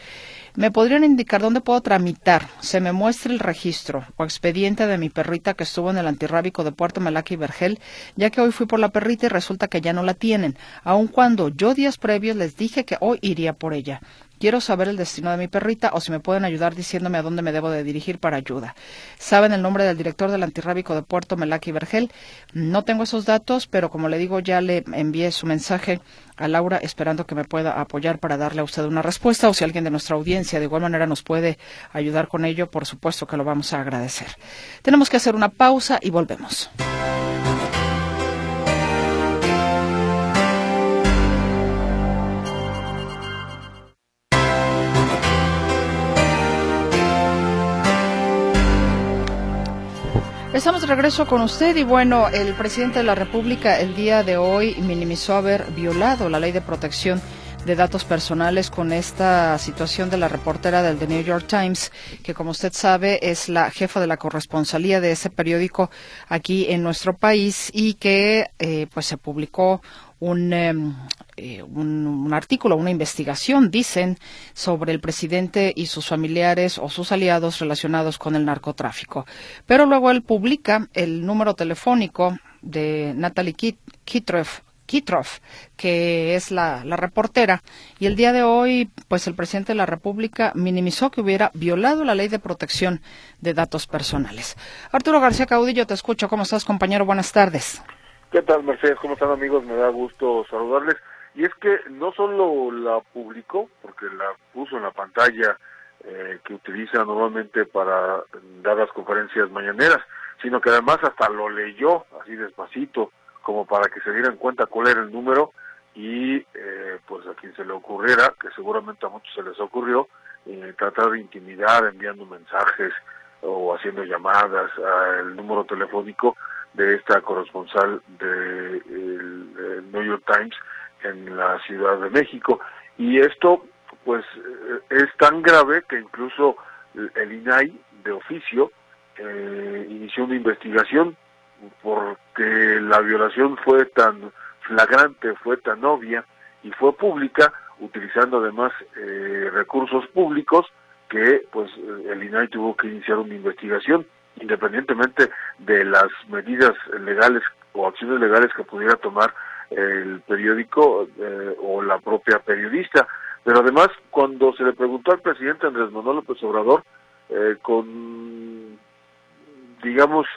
¿Me 0.56 0.70
podrían 0.70 1.04
indicar 1.04 1.42
dónde 1.42 1.62
puedo 1.62 1.82
tramitar? 1.82 2.48
Se 2.60 2.80
me 2.80 2.92
muestra 2.92 3.34
el 3.34 3.40
registro 3.40 4.06
o 4.18 4.24
expediente 4.24 4.86
de 4.86 5.00
mi 5.00 5.10
perrita 5.10 5.56
que 5.56 5.64
estuvo 5.64 5.90
en 5.90 5.98
el 5.98 6.06
antirrábico 6.06 6.64
de 6.64 6.72
Puerto 6.72 7.02
Malaca 7.02 7.34
y 7.34 7.38
Vergel, 7.38 7.80
ya 8.16 8.30
que 8.30 8.40
hoy 8.40 8.52
fui 8.52 8.68
por 8.68 8.80
la 8.80 8.90
perrita 8.90 9.26
y 9.26 9.30
resulta 9.30 9.68
que 9.68 9.82
ya 9.82 9.94
no 9.94 10.04
la 10.04 10.14
tienen, 10.14 10.56
aun 10.84 11.08
cuando 11.08 11.50
yo 11.50 11.74
días 11.74 11.98
previos 11.98 12.38
les 12.38 12.56
dije 12.56 12.86
que 12.86 12.98
hoy 13.00 13.18
iría 13.24 13.54
por 13.54 13.74
ella. 13.74 14.02
Quiero 14.44 14.60
saber 14.60 14.90
el 14.90 14.98
destino 14.98 15.32
de 15.32 15.38
mi 15.38 15.48
perrita 15.48 15.92
o 15.94 16.02
si 16.02 16.12
me 16.12 16.20
pueden 16.20 16.44
ayudar 16.44 16.76
diciéndome 16.76 17.18
a 17.18 17.22
dónde 17.22 17.42
me 17.42 17.54
debo 17.54 17.70
de 17.70 17.82
dirigir 17.82 18.20
para 18.20 18.36
ayuda. 18.36 18.76
¿Saben 19.18 19.54
el 19.54 19.62
nombre 19.62 19.86
del 19.86 19.96
director 19.96 20.30
del 20.30 20.44
antirrábico 20.44 20.96
de 20.96 21.02
Puerto 21.02 21.38
Melaque 21.38 21.70
y 21.70 21.72
Vergel? 21.72 22.12
No 22.52 22.84
tengo 22.84 23.04
esos 23.04 23.24
datos, 23.24 23.68
pero 23.68 23.90
como 23.90 24.10
le 24.10 24.18
digo, 24.18 24.42
ya 24.42 24.60
le 24.60 24.84
envié 24.92 25.32
su 25.32 25.46
mensaje 25.46 26.02
a 26.36 26.50
Laura 26.50 26.76
esperando 26.76 27.26
que 27.26 27.36
me 27.36 27.46
pueda 27.46 27.80
apoyar 27.80 28.20
para 28.20 28.36
darle 28.36 28.60
a 28.60 28.66
usted 28.66 28.84
una 28.84 29.02
respuesta 29.02 29.48
o 29.48 29.54
si 29.54 29.64
alguien 29.64 29.86
de 29.86 29.92
nuestra 29.92 30.18
audiencia 30.18 30.60
de 30.60 30.66
igual 30.66 30.82
manera 30.82 31.08
nos 31.08 31.24
puede 31.24 31.58
ayudar 31.94 32.28
con 32.28 32.44
ello, 32.44 32.70
por 32.70 32.86
supuesto 32.86 33.26
que 33.26 33.38
lo 33.38 33.46
vamos 33.46 33.72
a 33.72 33.80
agradecer. 33.80 34.28
Tenemos 34.82 35.10
que 35.10 35.16
hacer 35.16 35.36
una 35.36 35.48
pausa 35.48 36.00
y 36.02 36.10
volvemos. 36.10 36.70
Estamos 50.54 50.82
de 50.82 50.88
regreso 50.88 51.26
con 51.26 51.42
usted 51.42 51.76
y 51.78 51.84
bueno, 51.84 52.28
el 52.30 52.54
presidente 52.54 53.00
de 53.00 53.04
la 53.04 53.16
República 53.16 53.80
el 53.80 53.96
día 53.96 54.22
de 54.22 54.38
hoy 54.38 54.76
minimizó 54.76 55.36
haber 55.36 55.72
violado 55.72 56.30
la 56.30 56.40
ley 56.40 56.52
de 56.52 56.62
protección 56.62 57.20
de 57.66 57.76
datos 57.76 58.04
personales 58.06 58.70
con 58.70 58.92
esta 58.92 59.58
situación 59.58 60.12
de 60.12 60.18
la 60.18 60.28
reportera 60.28 60.84
del 60.84 61.00
The 61.00 61.08
New 61.08 61.24
York 61.24 61.48
Times, 61.48 61.92
que 62.22 62.36
como 62.36 62.52
usted 62.52 62.72
sabe 62.72 63.32
es 63.32 63.50
la 63.50 63.72
jefa 63.72 64.00
de 64.00 64.06
la 64.06 64.18
corresponsalía 64.18 65.02
de 65.02 65.14
ese 65.14 65.32
periódico 65.32 65.90
aquí 66.28 66.68
en 66.70 66.84
nuestro 66.84 67.18
país 67.18 67.72
y 67.74 67.96
que 67.96 68.52
eh, 68.60 68.86
pues 68.94 69.08
se 69.08 69.18
publicó 69.18 69.82
Em, 70.26 70.96
eh, 71.36 71.62
un, 71.64 72.08
un, 72.08 72.34
artículo, 72.34 72.78
una 72.78 72.92
investigación, 72.92 73.70
dicen, 73.70 74.18
sobre 74.54 74.94
el 74.94 75.02
presidente 75.02 75.74
y 75.76 75.88
sus 75.88 76.08
familiares 76.08 76.78
o 76.78 76.90
sus 76.90 77.12
aliados 77.12 77.60
relacionados 77.60 78.18
con 78.18 78.36
el 78.36 78.46
narcotráfico. 78.46 79.26
Pero 79.66 79.86
luego 79.86 80.12
él 80.12 80.22
publica 80.22 80.88
el 80.94 81.26
número 81.26 81.56
telefónico 81.56 82.38
de 82.62 83.14
Natalie 83.18 83.76
Kitroff, 84.06 84.62
Kitroff, 84.86 85.40
que 85.76 86.36
es 86.36 86.52
la, 86.52 86.86
la, 86.86 86.96
reportera, 86.96 87.62
y 88.00 88.06
el 88.06 88.16
día 88.16 88.32
de 88.32 88.44
hoy, 88.44 88.90
pues 89.10 89.28
el 89.28 89.36
presidente 89.36 89.74
de 89.74 89.78
la 89.78 89.86
República 89.86 90.54
minimizó 90.56 91.12
que 91.12 91.20
hubiera 91.20 91.52
violado 91.54 92.06
la 92.06 92.16
ley 92.16 92.30
de 92.30 92.40
protección 92.40 93.02
de 93.42 93.54
datos 93.54 93.88
personales. 93.88 94.56
Arturo 94.92 95.20
García 95.20 95.48
Caudillo, 95.48 95.86
te 95.86 95.96
escucho. 95.96 96.30
¿Cómo 96.30 96.44
estás, 96.44 96.64
compañero? 96.64 97.06
Buenas 97.06 97.34
tardes. 97.34 97.82
¿Qué 98.34 98.42
tal, 98.42 98.64
Mercedes? 98.64 98.98
¿Cómo 99.00 99.14
están, 99.14 99.30
amigos? 99.30 99.64
Me 99.64 99.76
da 99.76 99.90
gusto 99.90 100.44
saludarles. 100.50 100.96
Y 101.36 101.46
es 101.46 101.54
que 101.62 101.82
no 101.92 102.12
solo 102.14 102.72
la 102.72 103.00
publicó, 103.00 103.70
porque 103.80 104.08
la 104.08 104.26
puso 104.52 104.76
en 104.76 104.82
la 104.82 104.90
pantalla 104.90 105.56
eh, 106.04 106.40
que 106.44 106.56
utiliza 106.56 107.06
normalmente 107.06 107.68
para 107.68 108.24
dar 108.64 108.78
las 108.78 108.90
conferencias 108.90 109.52
mañaneras, 109.52 110.00
sino 110.42 110.60
que 110.60 110.72
además 110.72 110.98
hasta 111.04 111.30
lo 111.30 111.48
leyó 111.48 112.06
así 112.20 112.36
despacito, 112.36 113.12
como 113.44 113.68
para 113.68 113.88
que 113.88 114.02
se 114.02 114.12
dieran 114.12 114.38
cuenta 114.38 114.66
cuál 114.66 114.88
era 114.88 115.02
el 115.02 115.12
número 115.12 115.52
y 115.94 116.38
eh, 116.38 116.98
pues 117.06 117.28
a 117.28 117.36
quien 117.36 117.56
se 117.56 117.64
le 117.64 117.74
ocurriera, 117.74 118.34
que 118.42 118.50
seguramente 118.56 119.06
a 119.06 119.10
muchos 119.10 119.32
se 119.36 119.44
les 119.44 119.60
ocurrió, 119.60 120.08
eh, 120.48 120.74
tratar 120.76 121.12
de 121.12 121.20
intimidar 121.20 121.86
enviando 121.86 122.26
mensajes 122.26 122.94
o 123.42 123.76
haciendo 123.76 124.04
llamadas 124.04 124.72
al 124.80 125.36
número 125.36 125.66
telefónico 125.66 126.36
de 126.74 126.96
esta 126.96 127.22
corresponsal 127.22 128.02
del 128.20 128.82
de 129.54 129.82
New 129.92 130.04
York 130.04 130.24
Times 130.26 130.56
en 131.04 131.36
la 131.36 131.60
Ciudad 131.60 132.00
de 132.00 132.10
México. 132.10 132.60
Y 132.98 133.20
esto 133.20 133.64
pues 134.04 134.26
eh, 134.36 134.80
es 134.90 135.18
tan 135.18 135.42
grave 135.42 135.84
que 135.88 136.00
incluso 136.00 136.58
el 136.94 137.32
INAI 137.32 137.74
de 138.04 138.12
oficio 138.12 138.72
eh, 139.18 139.88
inició 139.90 140.26
una 140.26 140.36
investigación 140.36 141.16
porque 141.82 142.80
la 142.82 143.00
violación 143.00 143.58
fue 143.58 143.86
tan 143.86 144.32
flagrante, 144.62 145.34
fue 145.36 145.58
tan 145.58 145.84
obvia 145.86 146.26
y 146.64 146.72
fue 146.72 146.96
pública, 146.96 147.54
utilizando 147.80 148.38
además 148.38 148.72
eh, 148.98 149.50
recursos 149.52 150.06
públicos 150.08 150.66
que 151.10 151.44
pues 151.52 151.72
el 152.10 152.24
INAI 152.24 152.48
tuvo 152.48 152.76
que 152.76 152.88
iniciar 152.88 153.18
una 153.18 153.36
investigación 153.36 154.06
independientemente 154.40 155.30
de 155.60 155.86
las 155.86 156.08
medidas 156.30 156.74
legales 157.00 157.44
o 157.74 157.88
acciones 157.88 158.20
legales 158.20 158.52
que 158.56 158.64
pudiera 158.64 158.96
tomar 158.96 159.34
el 159.70 160.22
periódico 160.22 161.08
eh, 161.18 161.56
o 161.62 161.82
la 161.82 162.00
propia 162.00 162.40
periodista. 162.40 163.08
Pero 163.44 163.60
además, 163.60 163.90
cuando 164.10 164.54
se 164.54 164.64
le 164.64 164.74
preguntó 164.74 165.12
al 165.12 165.22
presidente 165.22 165.68
Andrés 165.68 165.92
Manuel 165.92 166.18
López 166.18 166.42
Obrador, 166.44 166.84
eh, 167.30 167.58
con, 167.62 168.78
digamos, 169.84 170.28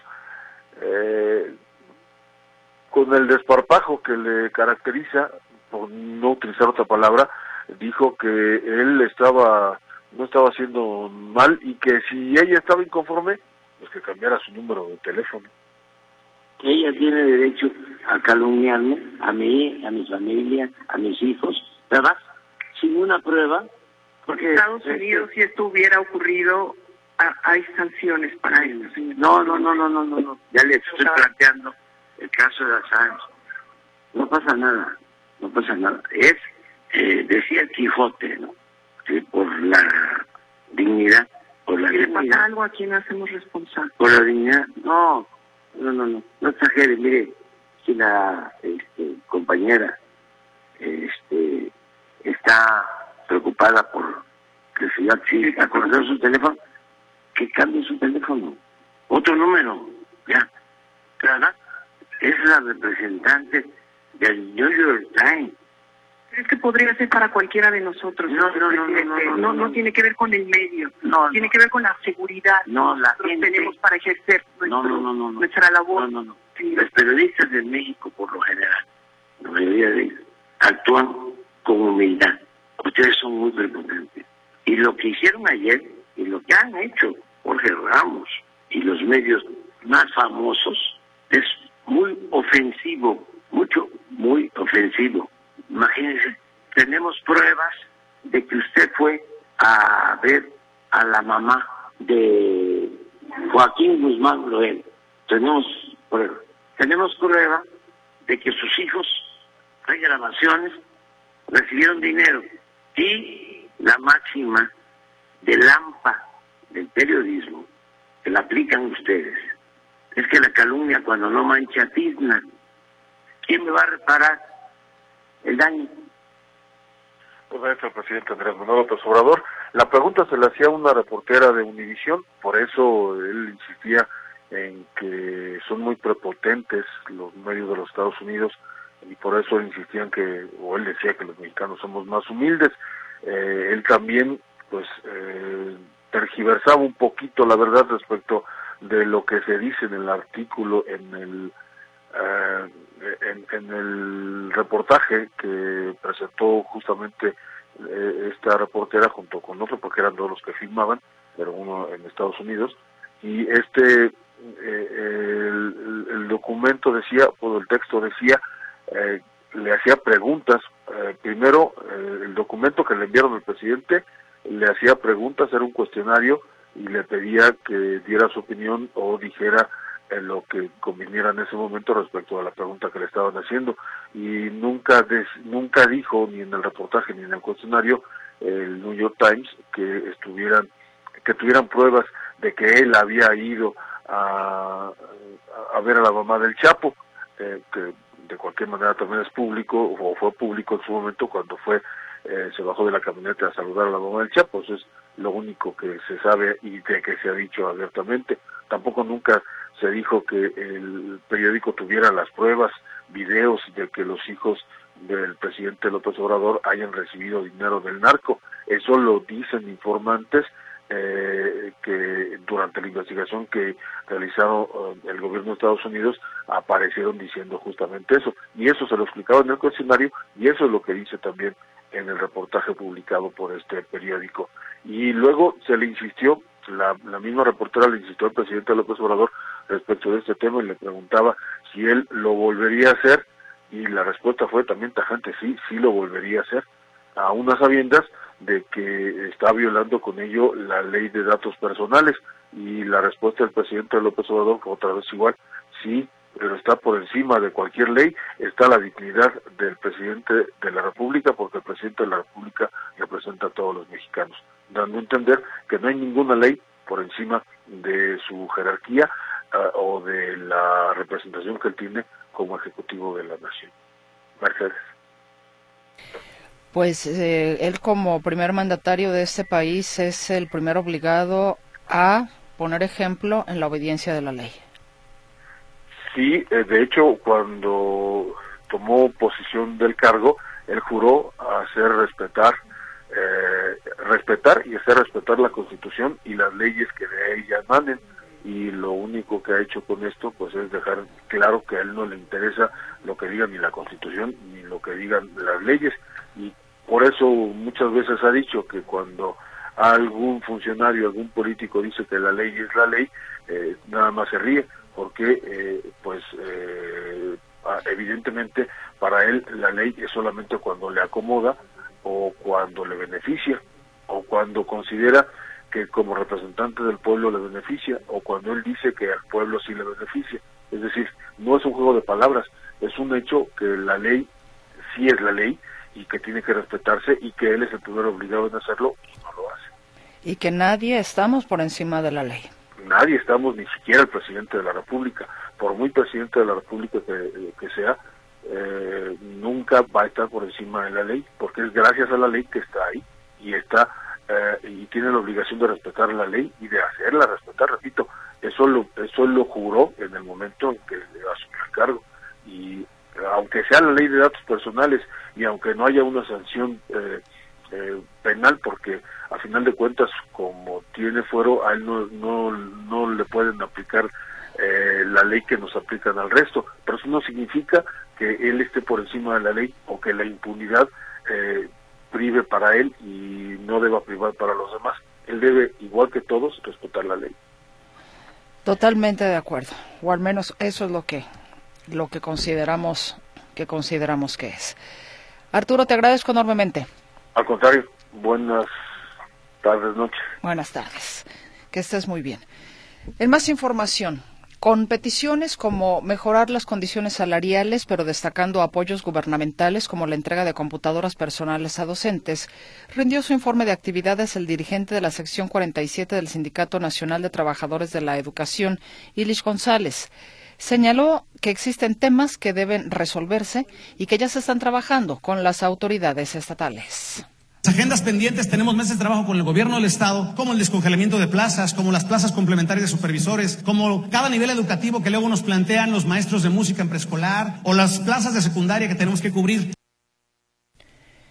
eh, 0.80 1.54
con 2.90 3.14
el 3.14 3.28
desparpajo 3.28 4.02
que 4.02 4.16
le 4.16 4.50
caracteriza, 4.50 5.30
por 5.70 5.90
no 5.90 6.30
utilizar 6.32 6.68
otra 6.68 6.84
palabra, 6.84 7.28
dijo 7.78 8.16
que 8.16 8.28
él 8.28 9.00
estaba 9.02 9.78
no 10.12 10.24
estaba 10.24 10.48
haciendo 10.48 11.08
mal 11.10 11.58
y 11.62 11.74
que 11.74 12.00
si 12.08 12.30
ella 12.38 12.58
estaba 12.58 12.82
inconforme, 12.82 13.38
pues 13.78 13.90
que 13.90 14.00
cambiara 14.00 14.38
su 14.40 14.52
número 14.52 14.88
de 14.88 14.96
teléfono. 14.98 15.48
Ella 16.62 16.92
tiene 16.92 17.22
derecho 17.22 17.70
a 18.08 18.18
calumniarme, 18.20 18.98
a 19.20 19.32
mí, 19.32 19.84
a 19.86 19.90
mi 19.90 20.06
familia, 20.06 20.70
a 20.88 20.96
mis 20.96 21.20
hijos, 21.22 21.54
¿verdad? 21.90 22.16
Sin 22.80 22.96
una 22.96 23.18
prueba. 23.18 23.64
Porque 24.24 24.54
Estados 24.54 24.80
este, 24.80 24.94
Unidos, 24.94 25.30
si 25.34 25.40
esto 25.42 25.66
hubiera 25.66 26.00
ocurrido, 26.00 26.74
hay 27.44 27.62
sanciones 27.76 28.36
para 28.38 28.64
ellos. 28.64 28.90
No, 29.16 29.42
no, 29.44 29.58
no, 29.58 29.74
no, 29.74 29.88
no, 29.88 30.04
no, 30.04 30.20
no. 30.20 30.38
Ya 30.52 30.62
le 30.64 30.76
estoy 30.76 31.06
planteando 31.14 31.74
el 32.18 32.30
caso 32.30 32.66
de 32.66 32.76
Assange. 32.76 33.22
No 34.14 34.28
pasa 34.28 34.56
nada, 34.56 34.96
no 35.40 35.50
pasa 35.50 35.76
nada. 35.76 36.02
Es, 36.10 36.36
eh, 36.92 37.24
decía 37.28 37.60
el 37.62 37.70
Quijote, 37.70 38.36
¿no? 38.38 38.54
Que 39.06 39.20
por 39.22 39.46
la 39.60 40.26
dignidad 40.72 41.28
por 41.66 41.80
la 41.80 41.90
pasa 42.14 42.44
algo 42.44 42.62
a 42.62 42.68
quien 42.68 42.94
hacemos 42.94 43.30
responsable. 43.30 43.92
Por 43.98 44.10
la 44.12 44.24
dignidad, 44.24 44.66
no, 44.84 45.26
no, 45.74 45.92
no, 45.92 46.06
no, 46.06 46.22
no 46.40 46.48
exagere, 46.48 46.96
mire, 46.96 47.32
si 47.84 47.94
la 47.94 48.52
este, 48.62 49.16
compañera 49.26 49.98
este, 50.78 51.70
está 52.22 52.86
preocupada 53.28 53.82
por 53.90 54.24
que 54.78 54.88
si 54.90 55.08
a 55.08 55.68
conocer 55.68 56.06
su 56.06 56.18
teléfono, 56.18 56.56
que 57.34 57.50
cambie 57.50 57.82
su 57.84 57.98
teléfono, 57.98 58.54
otro 59.08 59.34
número, 59.34 59.88
ya, 60.28 60.48
¿verdad? 61.22 61.54
Es 62.20 62.38
la 62.44 62.60
representante 62.60 63.64
del 64.14 64.54
New 64.54 64.70
York 64.70 65.06
Times 65.16 65.52
es 66.36 66.46
que 66.48 66.56
podría 66.56 66.94
ser 66.94 67.08
para 67.08 67.30
cualquiera 67.30 67.70
de 67.70 67.80
nosotros. 67.80 68.30
No, 68.30 68.50
no, 68.56 68.72
no, 68.72 68.86
no, 68.86 69.36
no, 69.36 69.52
no, 69.52 69.72
tiene 69.72 69.92
que 69.92 70.02
ver 70.02 70.14
con 70.14 70.32
el 70.34 70.46
medio. 70.46 70.90
No, 71.02 71.30
tiene 71.30 71.48
que 71.48 71.58
ver 71.58 71.70
con 71.70 71.82
la 71.82 71.96
seguridad. 72.04 72.58
No, 72.66 72.96
la 72.96 73.16
que 73.22 73.36
tenemos 73.38 73.76
para 73.78 73.96
ejercer 73.96 74.44
nuestra 74.60 75.70
labor. 75.70 76.10
No, 76.10 76.22
no, 76.22 76.24
no. 76.24 76.36
Los 76.58 76.90
periodistas 76.90 77.50
de 77.50 77.62
México, 77.62 78.10
por 78.10 78.32
lo 78.32 78.40
general, 78.40 78.86
la 79.40 79.50
mayoría 79.50 79.90
de 79.90 80.02
ellos, 80.04 80.20
actúan 80.60 81.14
con 81.62 81.80
humildad. 81.80 82.34
Ustedes 82.84 83.16
son 83.20 83.32
muy 83.32 83.50
prepotentes. 83.52 84.24
Y 84.64 84.76
lo 84.76 84.96
que 84.96 85.08
hicieron 85.08 85.48
ayer 85.50 85.82
y 86.16 86.24
lo 86.24 86.40
que 86.42 86.54
han 86.54 86.74
hecho 86.76 87.14
Jorge 87.42 87.68
Ramos 87.68 88.28
y 88.70 88.80
los 88.80 89.02
medios 89.02 89.42
más 89.84 90.06
famosos 90.14 90.98
es 91.30 91.44
muy 91.86 92.18
ofensivo, 92.30 93.26
mucho, 93.50 93.88
muy 94.10 94.50
ofensivo 94.56 95.30
Imagínense, 95.68 96.36
tenemos 96.74 97.20
pruebas 97.24 97.74
de 98.24 98.46
que 98.46 98.56
usted 98.56 98.90
fue 98.96 99.24
a 99.58 100.18
ver 100.22 100.48
a 100.90 101.04
la 101.04 101.22
mamá 101.22 101.66
de 101.98 102.90
Joaquín 103.52 104.02
Guzmán 104.02 104.50
Loel. 104.50 104.84
Tenemos 105.28 105.64
pruebas. 106.08 106.38
Tenemos 106.76 107.14
prueba 107.16 107.62
de 108.26 108.38
que 108.38 108.52
sus 108.52 108.78
hijos, 108.78 109.06
hay 109.86 109.98
grabaciones, 110.00 110.72
recibieron 111.48 112.00
dinero. 112.00 112.42
Y 112.96 113.66
la 113.78 113.96
máxima 113.98 114.70
del 115.42 115.68
AMPA 115.68 116.28
del 116.70 116.86
periodismo, 116.88 117.64
que 118.22 118.30
la 118.30 118.40
aplican 118.40 118.86
ustedes, 118.86 119.38
es 120.14 120.26
que 120.28 120.40
la 120.40 120.50
calumnia 120.50 121.02
cuando 121.04 121.30
no 121.30 121.44
mancha 121.44 121.86
tizna. 121.90 122.42
¿Quién 123.46 123.64
me 123.64 123.70
va 123.70 123.82
a 123.82 123.86
reparar 123.86 124.40
el 125.46 125.56
daño. 125.56 125.88
Pues 127.48 127.78
el 127.82 127.92
presidente 127.92 128.32
Andrés 128.32 128.56
Manuel 128.56 128.80
López 128.80 128.98
Obrador. 129.04 129.42
La 129.72 129.88
pregunta 129.88 130.26
se 130.28 130.36
le 130.36 130.46
hacía 130.46 130.66
a 130.66 130.70
una 130.70 130.92
reportera 130.92 131.52
de 131.52 131.62
Univisión, 131.62 132.24
por 132.42 132.58
eso 132.58 133.14
él 133.14 133.50
insistía 133.54 134.08
en 134.50 134.86
que 134.98 135.58
son 135.66 135.80
muy 135.80 135.96
prepotentes 135.96 136.84
los 137.08 137.34
medios 137.36 137.68
de 137.68 137.76
los 137.76 137.88
Estados 137.88 138.20
Unidos 138.20 138.52
y 139.08 139.14
por 139.14 139.38
eso 139.38 139.60
insistían 139.60 140.10
que, 140.10 140.46
o 140.60 140.76
él 140.76 140.84
decía 140.84 141.14
que 141.14 141.24
los 141.24 141.38
mexicanos 141.38 141.78
somos 141.80 142.04
más 142.06 142.28
humildes. 142.28 142.72
Eh, 143.22 143.70
él 143.72 143.84
también, 143.84 144.40
pues, 144.70 144.86
eh, 145.04 145.76
tergiversaba 146.10 146.76
un 146.76 146.94
poquito 146.94 147.46
la 147.46 147.56
verdad 147.56 147.86
respecto 147.88 148.44
de 148.80 149.06
lo 149.06 149.24
que 149.24 149.40
se 149.42 149.58
dice 149.58 149.86
en 149.86 149.94
el 149.94 150.08
artículo, 150.08 150.84
en 150.86 151.14
el 151.14 151.52
eh, 152.14 152.70
en, 153.52 153.70
el 153.72 154.52
reportaje 154.52 155.28
que 155.38 155.94
presentó 156.00 156.62
justamente 156.64 157.34
eh, 157.88 158.32
esta 158.32 158.56
reportera 158.56 159.08
junto 159.08 159.40
con 159.40 159.60
otro, 159.60 159.78
porque 159.78 160.00
eran 160.00 160.16
dos 160.16 160.30
los 160.30 160.42
que 160.42 160.52
filmaban, 160.54 161.00
pero 161.36 161.52
uno 161.52 161.88
en 161.92 162.04
Estados 162.06 162.38
Unidos, 162.40 162.76
y 163.22 163.46
este, 163.48 164.06
eh, 164.62 164.88
el, 164.98 166.28
documento 166.28 166.92
decía, 166.92 167.28
o 167.40 167.58
el 167.58 167.66
texto 167.68 168.00
decía, 168.00 168.40
le 169.54 169.72
hacía 169.72 169.96
preguntas, 169.96 170.60
primero 171.22 171.72
el 172.22 172.34
documento 172.34 172.84
que 172.84 172.94
le 172.94 173.06
enviaron 173.06 173.34
al 173.34 173.42
presidente 173.42 174.04
le 174.50 174.66
hacía 174.66 174.96
preguntas, 174.96 175.52
era 175.52 175.62
un 175.62 175.72
cuestionario 175.72 176.40
y 176.74 176.86
le 176.86 177.02
pedía 177.04 177.54
que 177.66 178.00
diera 178.06 178.28
su 178.28 178.40
opinión 178.40 178.90
o 178.94 179.18
dijera 179.18 179.68
en 180.10 180.28
lo 180.28 180.44
que 180.48 180.70
conviniera 180.80 181.30
en 181.30 181.40
ese 181.40 181.56
momento 181.56 181.94
respecto 181.94 182.38
a 182.38 182.44
la 182.44 182.50
pregunta 182.50 182.90
que 182.90 182.98
le 182.98 183.06
estaban 183.06 183.34
haciendo. 183.36 183.76
Y 184.14 184.50
nunca 184.50 185.04
nunca 185.44 185.86
dijo 185.86 186.28
ni 186.30 186.40
en 186.40 186.52
el 186.52 186.62
reportaje 186.62 187.14
ni 187.14 187.24
en 187.24 187.32
el 187.32 187.40
cuestionario 187.40 188.02
el 188.40 188.82
New 188.82 188.94
York 188.94 189.16
Times 189.18 189.48
que 189.74 190.10
estuvieran 190.10 190.68
que 191.24 191.34
tuvieran 191.34 191.68
pruebas 191.68 192.04
de 192.38 192.54
que 192.54 192.66
él 192.66 192.94
había 192.94 193.34
ido 193.34 193.74
a, 194.08 194.92
a 195.74 195.80
ver 195.80 195.96
a 195.96 196.02
la 196.02 196.12
mamá 196.12 196.38
del 196.38 196.54
Chapo 196.56 196.94
eh, 197.38 197.60
que 197.72 197.92
de 198.28 198.36
cualquier 198.36 198.68
manera 198.68 198.94
también 198.94 199.22
es 199.22 199.32
público 199.32 199.96
o 199.98 200.14
fue 200.16 200.32
público 200.32 200.74
en 200.76 200.82
su 200.82 200.92
momento 200.92 201.28
cuando 201.28 201.56
fue 201.58 201.80
eh, 202.28 202.50
se 202.56 202.62
bajó 202.62 202.84
de 202.84 202.92
la 202.92 203.00
camioneta 203.00 203.46
a 203.46 203.54
saludar 203.54 203.86
a 203.86 203.90
la 203.90 203.98
mamá 203.98 204.20
del 204.20 204.30
Chapo. 204.30 204.60
Eso 204.60 204.74
es 204.74 204.86
lo 205.16 205.30
único 205.30 205.76
que 205.76 205.98
se 206.08 206.18
sabe 206.20 206.58
y 206.62 206.80
de 206.80 207.02
que 207.02 207.16
se 207.18 207.28
ha 207.28 207.32
dicho 207.32 207.68
abiertamente. 207.68 208.38
Tampoco 208.68 209.04
nunca 209.04 209.42
se 209.80 209.90
dijo 209.90 210.24
que 210.24 210.36
el 210.56 211.20
periódico 211.28 211.72
tuviera 211.72 212.12
las 212.12 212.30
pruebas, 212.30 212.72
videos 213.08 213.60
de 213.74 213.88
que 213.88 214.04
los 214.04 214.26
hijos 214.28 214.58
del 215.02 215.36
presidente 215.36 215.90
López 215.90 216.18
Obrador 216.18 216.60
hayan 216.64 216.92
recibido 216.92 217.44
dinero 217.44 217.80
del 217.80 218.00
narco. 218.00 218.40
Eso 218.66 218.96
lo 218.98 219.20
dicen 219.20 219.68
informantes 219.68 220.44
eh, 220.88 221.72
que 221.82 222.38
durante 222.46 222.80
la 222.80 222.88
investigación 222.88 223.46
que 223.46 223.76
realizaron 224.06 224.62
eh, 224.64 225.10
el 225.10 225.20
gobierno 225.20 225.48
de 225.48 225.52
Estados 225.54 225.84
Unidos 225.84 226.20
aparecieron 226.46 227.18
diciendo 227.18 227.58
justamente 227.58 228.16
eso. 228.16 228.34
Y 228.54 228.70
eso 228.70 228.86
se 228.86 228.96
lo 228.96 229.04
explicaba 229.04 229.40
en 229.40 229.50
el 229.50 229.58
cuestionario 229.58 230.10
y 230.38 230.48
eso 230.48 230.64
es 230.64 230.70
lo 230.70 230.80
que 230.80 230.94
dice 230.94 231.18
también 231.18 231.54
en 231.92 232.08
el 232.08 232.18
reportaje 232.18 232.72
publicado 232.74 233.30
por 233.30 233.52
este 233.52 233.82
periódico. 233.82 234.48
Y 234.84 235.12
luego 235.12 235.56
se 235.66 235.76
le 235.76 235.86
insistió, 235.86 236.40
la, 236.68 236.96
la 237.04 237.18
misma 237.18 237.44
reportera 237.44 237.88
le 237.88 237.98
insistió 237.98 238.28
al 238.28 238.32
presidente 238.32 238.74
López 238.74 238.98
Obrador 239.00 239.30
respecto 239.68 240.12
de 240.12 240.20
este 240.20 240.34
tema 240.34 240.62
y 240.62 240.66
le 240.66 240.74
preguntaba 240.74 241.36
si 241.72 241.84
él 241.84 242.06
lo 242.10 242.32
volvería 242.32 242.90
a 242.90 242.92
hacer 242.92 243.26
y 243.70 243.86
la 243.86 244.04
respuesta 244.04 244.46
fue 244.48 244.64
también 244.64 244.92
tajante, 244.92 245.34
sí, 245.40 245.56
sí 245.68 245.76
lo 245.76 245.90
volvería 245.90 246.40
a 246.40 246.42
hacer, 246.42 246.64
a 247.16 247.32
unas 247.32 247.58
sabiendas 247.58 248.02
de 248.40 248.64
que 248.64 249.28
está 249.28 249.52
violando 249.52 250.00
con 250.00 250.20
ello 250.20 250.54
la 250.54 250.82
ley 250.82 251.08
de 251.08 251.22
datos 251.22 251.56
personales 251.56 252.14
y 252.52 252.84
la 252.84 253.00
respuesta 253.00 253.44
del 253.44 253.52
presidente 253.52 254.00
López 254.00 254.28
Obrador 254.30 254.60
fue 254.60 254.72
otra 254.74 254.92
vez 254.92 255.04
igual, 255.12 255.34
sí, 255.82 256.08
pero 256.38 256.54
está 256.54 256.76
por 256.76 257.00
encima 257.00 257.40
de 257.40 257.50
cualquier 257.50 257.88
ley, 257.88 258.14
está 258.38 258.68
la 258.68 258.78
dignidad 258.78 259.32
del 259.58 259.76
presidente 259.76 260.34
de 260.34 260.70
la 260.70 260.82
República, 260.82 261.32
porque 261.32 261.58
el 261.58 261.64
presidente 261.64 262.04
de 262.04 262.10
la 262.10 262.16
República 262.18 262.70
representa 262.98 263.46
a 263.46 263.50
todos 263.50 263.74
los 263.74 263.88
mexicanos, 263.88 264.36
dando 264.70 264.98
a 264.98 265.00
entender 265.00 265.42
que 265.68 265.78
no 265.78 265.88
hay 265.88 265.94
ninguna 265.94 266.36
ley 266.36 266.60
por 266.86 267.00
encima 267.00 267.42
de 267.66 268.18
su 268.28 268.46
jerarquía 268.48 269.10
uh, 269.54 269.78
o 269.78 270.00
de 270.00 270.36
la 270.36 270.94
representación 270.94 271.58
que 271.58 271.68
él 271.68 271.74
tiene 271.74 272.04
como 272.32 272.56
ejecutivo 272.58 273.16
de 273.16 273.24
la 273.24 273.36
nación. 273.36 273.70
Mercedes. 274.40 274.76
Pues 276.72 277.06
eh, 277.06 277.56
él 277.66 277.80
como 277.80 278.20
primer 278.20 278.52
mandatario 278.52 279.10
de 279.10 279.22
este 279.22 279.44
país 279.44 279.98
es 279.98 280.28
el 280.28 280.48
primer 280.48 280.76
obligado 280.76 281.56
a 281.88 282.28
poner 282.58 282.82
ejemplo 282.82 283.44
en 283.48 283.60
la 283.60 283.66
obediencia 283.66 284.12
de 284.12 284.20
la 284.20 284.32
ley. 284.32 284.52
Sí, 286.14 286.44
eh, 286.50 286.64
de 286.64 286.82
hecho, 286.82 287.18
cuando 287.24 288.34
tomó 288.68 289.10
posición 289.12 289.78
del 289.78 289.94
cargo, 289.96 290.36
él 290.66 290.80
juró 290.80 291.32
hacer 291.38 291.88
respetar, 291.92 292.54
eh, 293.10 293.76
respetar 293.98 294.66
y 294.66 294.74
hacer 294.76 294.98
respetar 294.98 295.38
la 295.38 295.50
Constitución 295.50 296.18
y 296.24 296.34
las 296.34 296.52
leyes 296.54 296.88
que 296.92 297.06
de 297.06 297.38
ella 297.38 297.60
emanen. 297.68 298.00
Y 298.46 298.70
lo 298.70 298.92
único 298.92 299.42
que 299.42 299.52
ha 299.52 299.60
hecho 299.60 299.80
con 299.80 300.06
esto, 300.06 300.30
pues, 300.30 300.54
es 300.54 300.70
dejar 300.70 301.04
claro 301.26 301.64
que 301.68 301.76
a 301.76 301.80
él 301.80 301.92
no 301.92 302.06
le 302.06 302.16
interesa 302.16 302.70
lo 303.04 303.16
que 303.16 303.28
diga 303.28 303.48
ni 303.48 303.58
la 303.58 303.72
Constitución 303.72 304.36
ni 304.52 304.62
lo 304.62 304.80
que 304.80 304.92
digan 304.92 305.28
las 305.36 305.60
leyes. 305.62 305.92
Y 306.36 306.52
por 306.86 307.02
eso 307.02 307.26
muchas 307.26 307.92
veces 307.92 308.22
ha 308.22 308.30
dicho 308.30 308.64
que 308.68 308.82
cuando 308.82 309.36
algún 309.74 310.40
funcionario, 310.42 311.08
algún 311.08 311.28
político 311.30 311.82
dice 311.82 312.04
que 312.06 312.20
la 312.20 312.30
ley 312.30 312.54
es 312.56 312.72
la 312.76 312.86
ley, 312.86 313.10
eh, 313.48 313.76
nada 313.88 314.12
más 314.12 314.28
se 314.28 314.38
ríe 314.38 314.64
porque 314.94 315.42
eh, 315.44 315.90
pues 316.02 316.22
eh, 316.38 317.36
evidentemente 317.90 318.68
para 319.00 319.24
él 319.24 319.44
la 319.56 319.70
ley 319.72 319.94
es 319.98 320.10
solamente 320.10 320.56
cuando 320.56 320.88
le 320.88 321.02
acomoda 321.02 321.56
o 322.04 322.32
cuando 322.38 322.84
le 322.84 322.96
beneficia 322.96 323.60
o 324.06 324.22
cuando 324.22 324.64
considera 324.64 325.26
que 325.76 325.88
como 325.88 326.14
representante 326.14 326.82
del 326.82 326.96
pueblo 326.96 327.30
le 327.30 327.38
beneficia 327.38 327.98
o 328.06 328.20
cuando 328.20 328.52
él 328.52 328.62
dice 328.62 328.94
que 328.94 329.12
al 329.12 329.20
pueblo 329.30 329.58
sí 329.60 329.74
le 329.74 329.84
beneficia. 329.84 330.40
Es 330.70 330.80
decir, 330.80 331.06
no 331.36 331.58
es 331.58 331.64
un 331.66 331.72
juego 331.72 331.94
de 331.94 332.00
palabras, 332.00 332.46
es 332.80 332.98
un 332.98 333.14
hecho 333.14 333.48
que 333.58 333.66
la 333.66 333.98
ley 333.98 334.26
sí 334.94 335.06
es 335.06 335.20
la 335.20 335.32
ley 335.32 335.58
y 335.94 336.04
que 336.06 336.18
tiene 336.18 336.42
que 336.42 336.54
respetarse 336.54 337.18
y 337.20 337.32
que 337.32 337.54
él 337.54 337.62
es 337.62 337.72
el 337.72 337.80
primer 337.80 338.06
obligado 338.06 338.46
en 338.46 338.56
hacerlo 338.56 338.94
y 339.04 339.18
no 339.18 339.32
lo 339.32 339.50
hace. 339.50 339.70
Y 340.24 340.36
que 340.36 340.50
nadie 340.50 340.98
estamos 340.98 341.44
por 341.44 341.60
encima 341.60 342.00
de 342.00 342.12
la 342.12 342.22
ley 342.22 342.42
nadie 342.86 343.16
estamos, 343.16 343.56
ni 343.56 343.66
siquiera 343.66 344.02
el 344.02 344.08
presidente 344.08 344.56
de 344.56 344.62
la 344.62 344.72
República, 344.72 345.26
por 345.58 345.74
muy 345.74 345.90
presidente 345.90 346.40
de 346.40 346.46
la 346.46 346.54
República 346.54 346.98
que, 347.00 347.68
sea, 347.70 347.96
eh, 348.44 349.16
nunca 349.20 349.84
va 349.94 350.02
a 350.02 350.06
estar 350.06 350.28
por 350.28 350.44
encima 350.44 350.84
de 350.84 350.90
la 350.92 351.04
ley, 351.04 351.24
porque 351.38 351.62
es 351.62 351.72
gracias 351.72 352.10
a 352.10 352.16
la 352.16 352.28
ley 352.28 352.44
que 352.44 352.60
está 352.60 352.78
ahí 352.86 353.02
y 353.40 353.54
está 353.54 353.88
eh, 354.28 354.58
y 354.64 354.86
tiene 354.86 355.10
la 355.10 355.18
obligación 355.18 355.58
de 355.60 355.68
respetar 355.68 356.12
la 356.12 356.26
ley 356.26 356.52
y 356.60 356.68
de 356.68 356.80
hacerla 356.80 357.26
respetar. 357.26 357.70
Repito, 357.70 358.08
eso 358.42 358.66
lo 358.66 358.86
eso 358.96 359.26
lo 359.26 359.44
juró 359.44 359.92
en 359.98 360.14
el 360.14 360.22
momento 360.22 360.70
en 360.70 360.78
que 360.88 360.96
asumió 360.96 361.64
el 361.64 361.70
cargo 361.72 362.02
y 362.46 362.86
aunque 363.32 363.64
sea 363.64 363.80
la 363.80 363.92
ley 363.92 364.08
de 364.08 364.18
datos 364.18 364.42
personales 364.46 365.00
y 365.34 365.44
aunque 365.44 365.74
no 365.74 365.86
haya 365.86 366.02
una 366.02 366.26
sanción 366.26 366.80
eh, 366.88 367.20
eh, 367.72 368.00
penal 368.22 368.58
porque 368.62 369.00
a 369.30 369.38
final 369.38 369.64
de 369.64 369.74
cuentas 369.74 370.10
como 370.32 370.82
tiene 370.94 371.22
fuero 371.22 371.66
a 371.66 371.72
él 371.72 371.84
no, 371.84 372.06
no, 372.06 372.52
no 372.52 373.10
le 373.10 373.24
pueden 373.24 373.60
aplicar 373.62 374.08
eh, 374.58 375.02
la 375.06 375.24
ley 375.24 375.42
que 375.42 375.56
nos 375.56 375.74
aplican 375.74 376.18
al 376.18 376.30
resto 376.30 376.66
pero 376.84 376.98
eso 376.98 377.08
no 377.08 377.20
significa 377.22 377.84
que 378.18 378.30
él 378.48 378.60
esté 378.60 378.82
por 378.82 379.00
encima 379.00 379.34
de 379.34 379.40
la 379.40 379.52
ley 379.52 379.74
o 379.86 380.00
que 380.00 380.12
la 380.12 380.24
impunidad 380.24 380.88
eh, 381.30 381.68
prive 382.10 382.42
para 382.42 382.76
él 382.76 382.94
y 383.00 383.58
no 383.64 383.80
deba 383.80 384.00
privar 384.00 384.34
para 384.34 384.54
los 384.54 384.72
demás 384.72 384.96
él 385.26 385.40
debe 385.40 385.72
igual 385.80 386.10
que 386.10 386.20
todos 386.20 386.60
respetar 386.62 387.04
la 387.04 387.16
ley 387.16 387.34
totalmente 388.64 389.24
de 389.24 389.36
acuerdo 389.36 389.72
o 390.02 390.12
al 390.12 390.20
menos 390.20 390.54
eso 390.58 390.84
es 390.84 390.90
lo 390.90 391.02
que 391.02 391.24
lo 391.88 392.08
que 392.08 392.20
consideramos 392.20 393.16
que 393.54 393.66
consideramos 393.66 394.36
que 394.36 394.48
es 394.48 394.76
Arturo 395.52 395.86
te 395.86 395.94
agradezco 395.94 396.32
enormemente 396.32 396.86
al 397.36 397.44
contrario, 397.44 397.84
buenas 398.12 398.64
tardes, 399.62 399.94
noches. 399.94 400.18
Buenas 400.40 400.72
tardes. 400.72 401.26
Que 401.70 401.80
estés 401.80 402.08
muy 402.08 402.22
bien. 402.22 402.40
En 403.18 403.28
más 403.28 403.50
información, 403.50 404.22
con 404.60 404.86
peticiones 404.86 405.56
como 405.56 406.00
mejorar 406.00 406.50
las 406.50 406.66
condiciones 406.66 407.14
salariales, 407.14 407.86
pero 407.86 408.04
destacando 408.04 408.62
apoyos 408.62 409.02
gubernamentales 409.02 409.86
como 409.86 410.06
la 410.06 410.14
entrega 410.14 410.44
de 410.44 410.54
computadoras 410.54 411.14
personales 411.14 411.78
a 411.78 411.84
docentes, 411.84 412.48
rindió 412.94 413.22
su 413.22 413.32
informe 413.32 413.64
de 413.64 413.72
actividades 413.72 414.34
el 414.36 414.46
dirigente 414.46 414.94
de 414.94 415.00
la 415.00 415.10
sección 415.10 415.48
47 415.48 416.16
del 416.16 416.28
Sindicato 416.28 416.80
Nacional 416.80 417.22
de 417.22 417.30
Trabajadores 417.30 417.92
de 417.92 418.00
la 418.00 418.18
Educación, 418.18 418.80
Ilish 419.14 419.42
González. 419.42 420.08
Señaló 420.58 421.26
que 421.40 421.50
existen 421.50 421.94
temas 421.94 422.38
que 422.38 422.54
deben 422.54 422.90
resolverse 422.90 423.66
y 423.98 424.06
que 424.06 424.18
ya 424.18 424.28
se 424.28 424.38
están 424.38 424.58
trabajando 424.58 425.18
con 425.18 425.44
las 425.44 425.62
autoridades 425.62 426.34
estatales 426.34 427.26
agendas 427.68 428.02
pendientes 428.02 428.48
tenemos 428.48 428.74
meses 428.74 428.92
de 428.92 428.98
trabajo 428.98 429.26
con 429.26 429.36
el 429.36 429.42
gobierno 429.42 429.76
del 429.76 429.84
Estado, 429.84 430.34
como 430.34 430.52
el 430.52 430.58
descongelamiento 430.58 431.18
de 431.18 431.28
plazas, 431.28 431.74
como 431.74 431.92
las 431.92 432.04
plazas 432.04 432.32
complementarias 432.32 432.90
de 432.90 432.96
supervisores, 432.96 433.58
como 433.64 434.08
cada 434.10 434.28
nivel 434.28 434.50
educativo 434.50 435.02
que 435.02 435.10
luego 435.10 435.28
nos 435.28 435.42
plantean 435.42 435.92
los 435.92 436.06
maestros 436.06 436.42
de 436.42 436.50
música 436.50 436.82
en 436.82 436.88
preescolar 436.88 437.60
o 437.62 437.74
las 437.74 438.00
plazas 438.00 438.34
de 438.34 438.42
secundaria 438.42 438.88
que 438.88 438.94
tenemos 438.94 439.20
que 439.20 439.30
cubrir. 439.30 439.75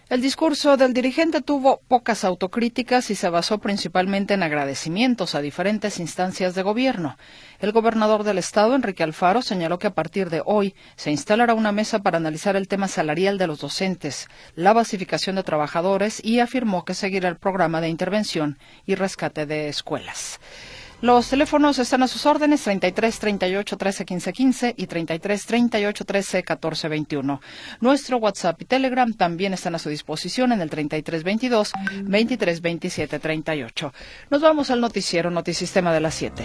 El 0.08 0.22
discurso 0.22 0.76
del 0.76 0.94
dirigente 0.94 1.42
tuvo 1.42 1.80
pocas 1.88 2.22
autocríticas 2.22 3.10
y 3.10 3.16
se 3.16 3.28
basó 3.28 3.58
principalmente 3.58 4.34
en 4.34 4.44
agradecimientos 4.44 5.34
a 5.34 5.40
diferentes 5.40 5.98
instancias 5.98 6.54
de 6.54 6.62
gobierno. 6.62 7.18
El 7.58 7.72
gobernador 7.72 8.22
del 8.22 8.38
estado, 8.38 8.76
Enrique 8.76 9.02
Alfaro, 9.02 9.42
señaló 9.42 9.80
que 9.80 9.88
a 9.88 9.94
partir 9.94 10.30
de 10.30 10.42
hoy 10.46 10.76
se 10.94 11.10
instalará 11.10 11.54
una 11.54 11.72
mesa 11.72 12.04
para 12.04 12.18
analizar 12.18 12.54
el 12.54 12.68
tema 12.68 12.86
salarial 12.86 13.36
de 13.36 13.48
los 13.48 13.58
docentes, 13.58 14.28
la 14.54 14.72
basificación 14.72 15.34
de 15.34 15.42
trabajadores 15.42 16.24
y 16.24 16.38
afirmó 16.38 16.84
que 16.84 16.94
seguirá 16.94 17.28
el 17.28 17.38
programa 17.38 17.80
de 17.80 17.88
intervención 17.88 18.58
y 18.86 18.94
rescate 18.94 19.44
de 19.44 19.68
escuelas. 19.68 20.38
Los 21.02 21.28
teléfonos 21.28 21.78
están 21.78 22.02
a 22.02 22.08
sus 22.08 22.24
órdenes 22.24 22.62
33 22.62 23.18
38 23.18 23.76
13 23.76 24.04
15 24.06 24.32
15 24.32 24.74
y 24.78 24.86
33 24.86 25.46
38 25.46 26.04
13 26.04 26.42
14 26.42 26.88
21. 26.88 27.40
Nuestro 27.80 28.16
WhatsApp 28.16 28.62
y 28.62 28.64
Telegram 28.64 29.12
también 29.12 29.52
están 29.52 29.74
a 29.74 29.78
su 29.78 29.90
disposición 29.90 30.52
en 30.52 30.62
el 30.62 30.70
33 30.70 31.22
22 31.22 31.72
23 32.02 32.60
27 32.62 33.18
38. 33.18 33.92
Nos 34.30 34.40
vamos 34.40 34.70
al 34.70 34.80
noticiero 34.80 35.30
Notisistema 35.30 35.92
de 35.92 36.00
las 36.00 36.14
7. 36.14 36.44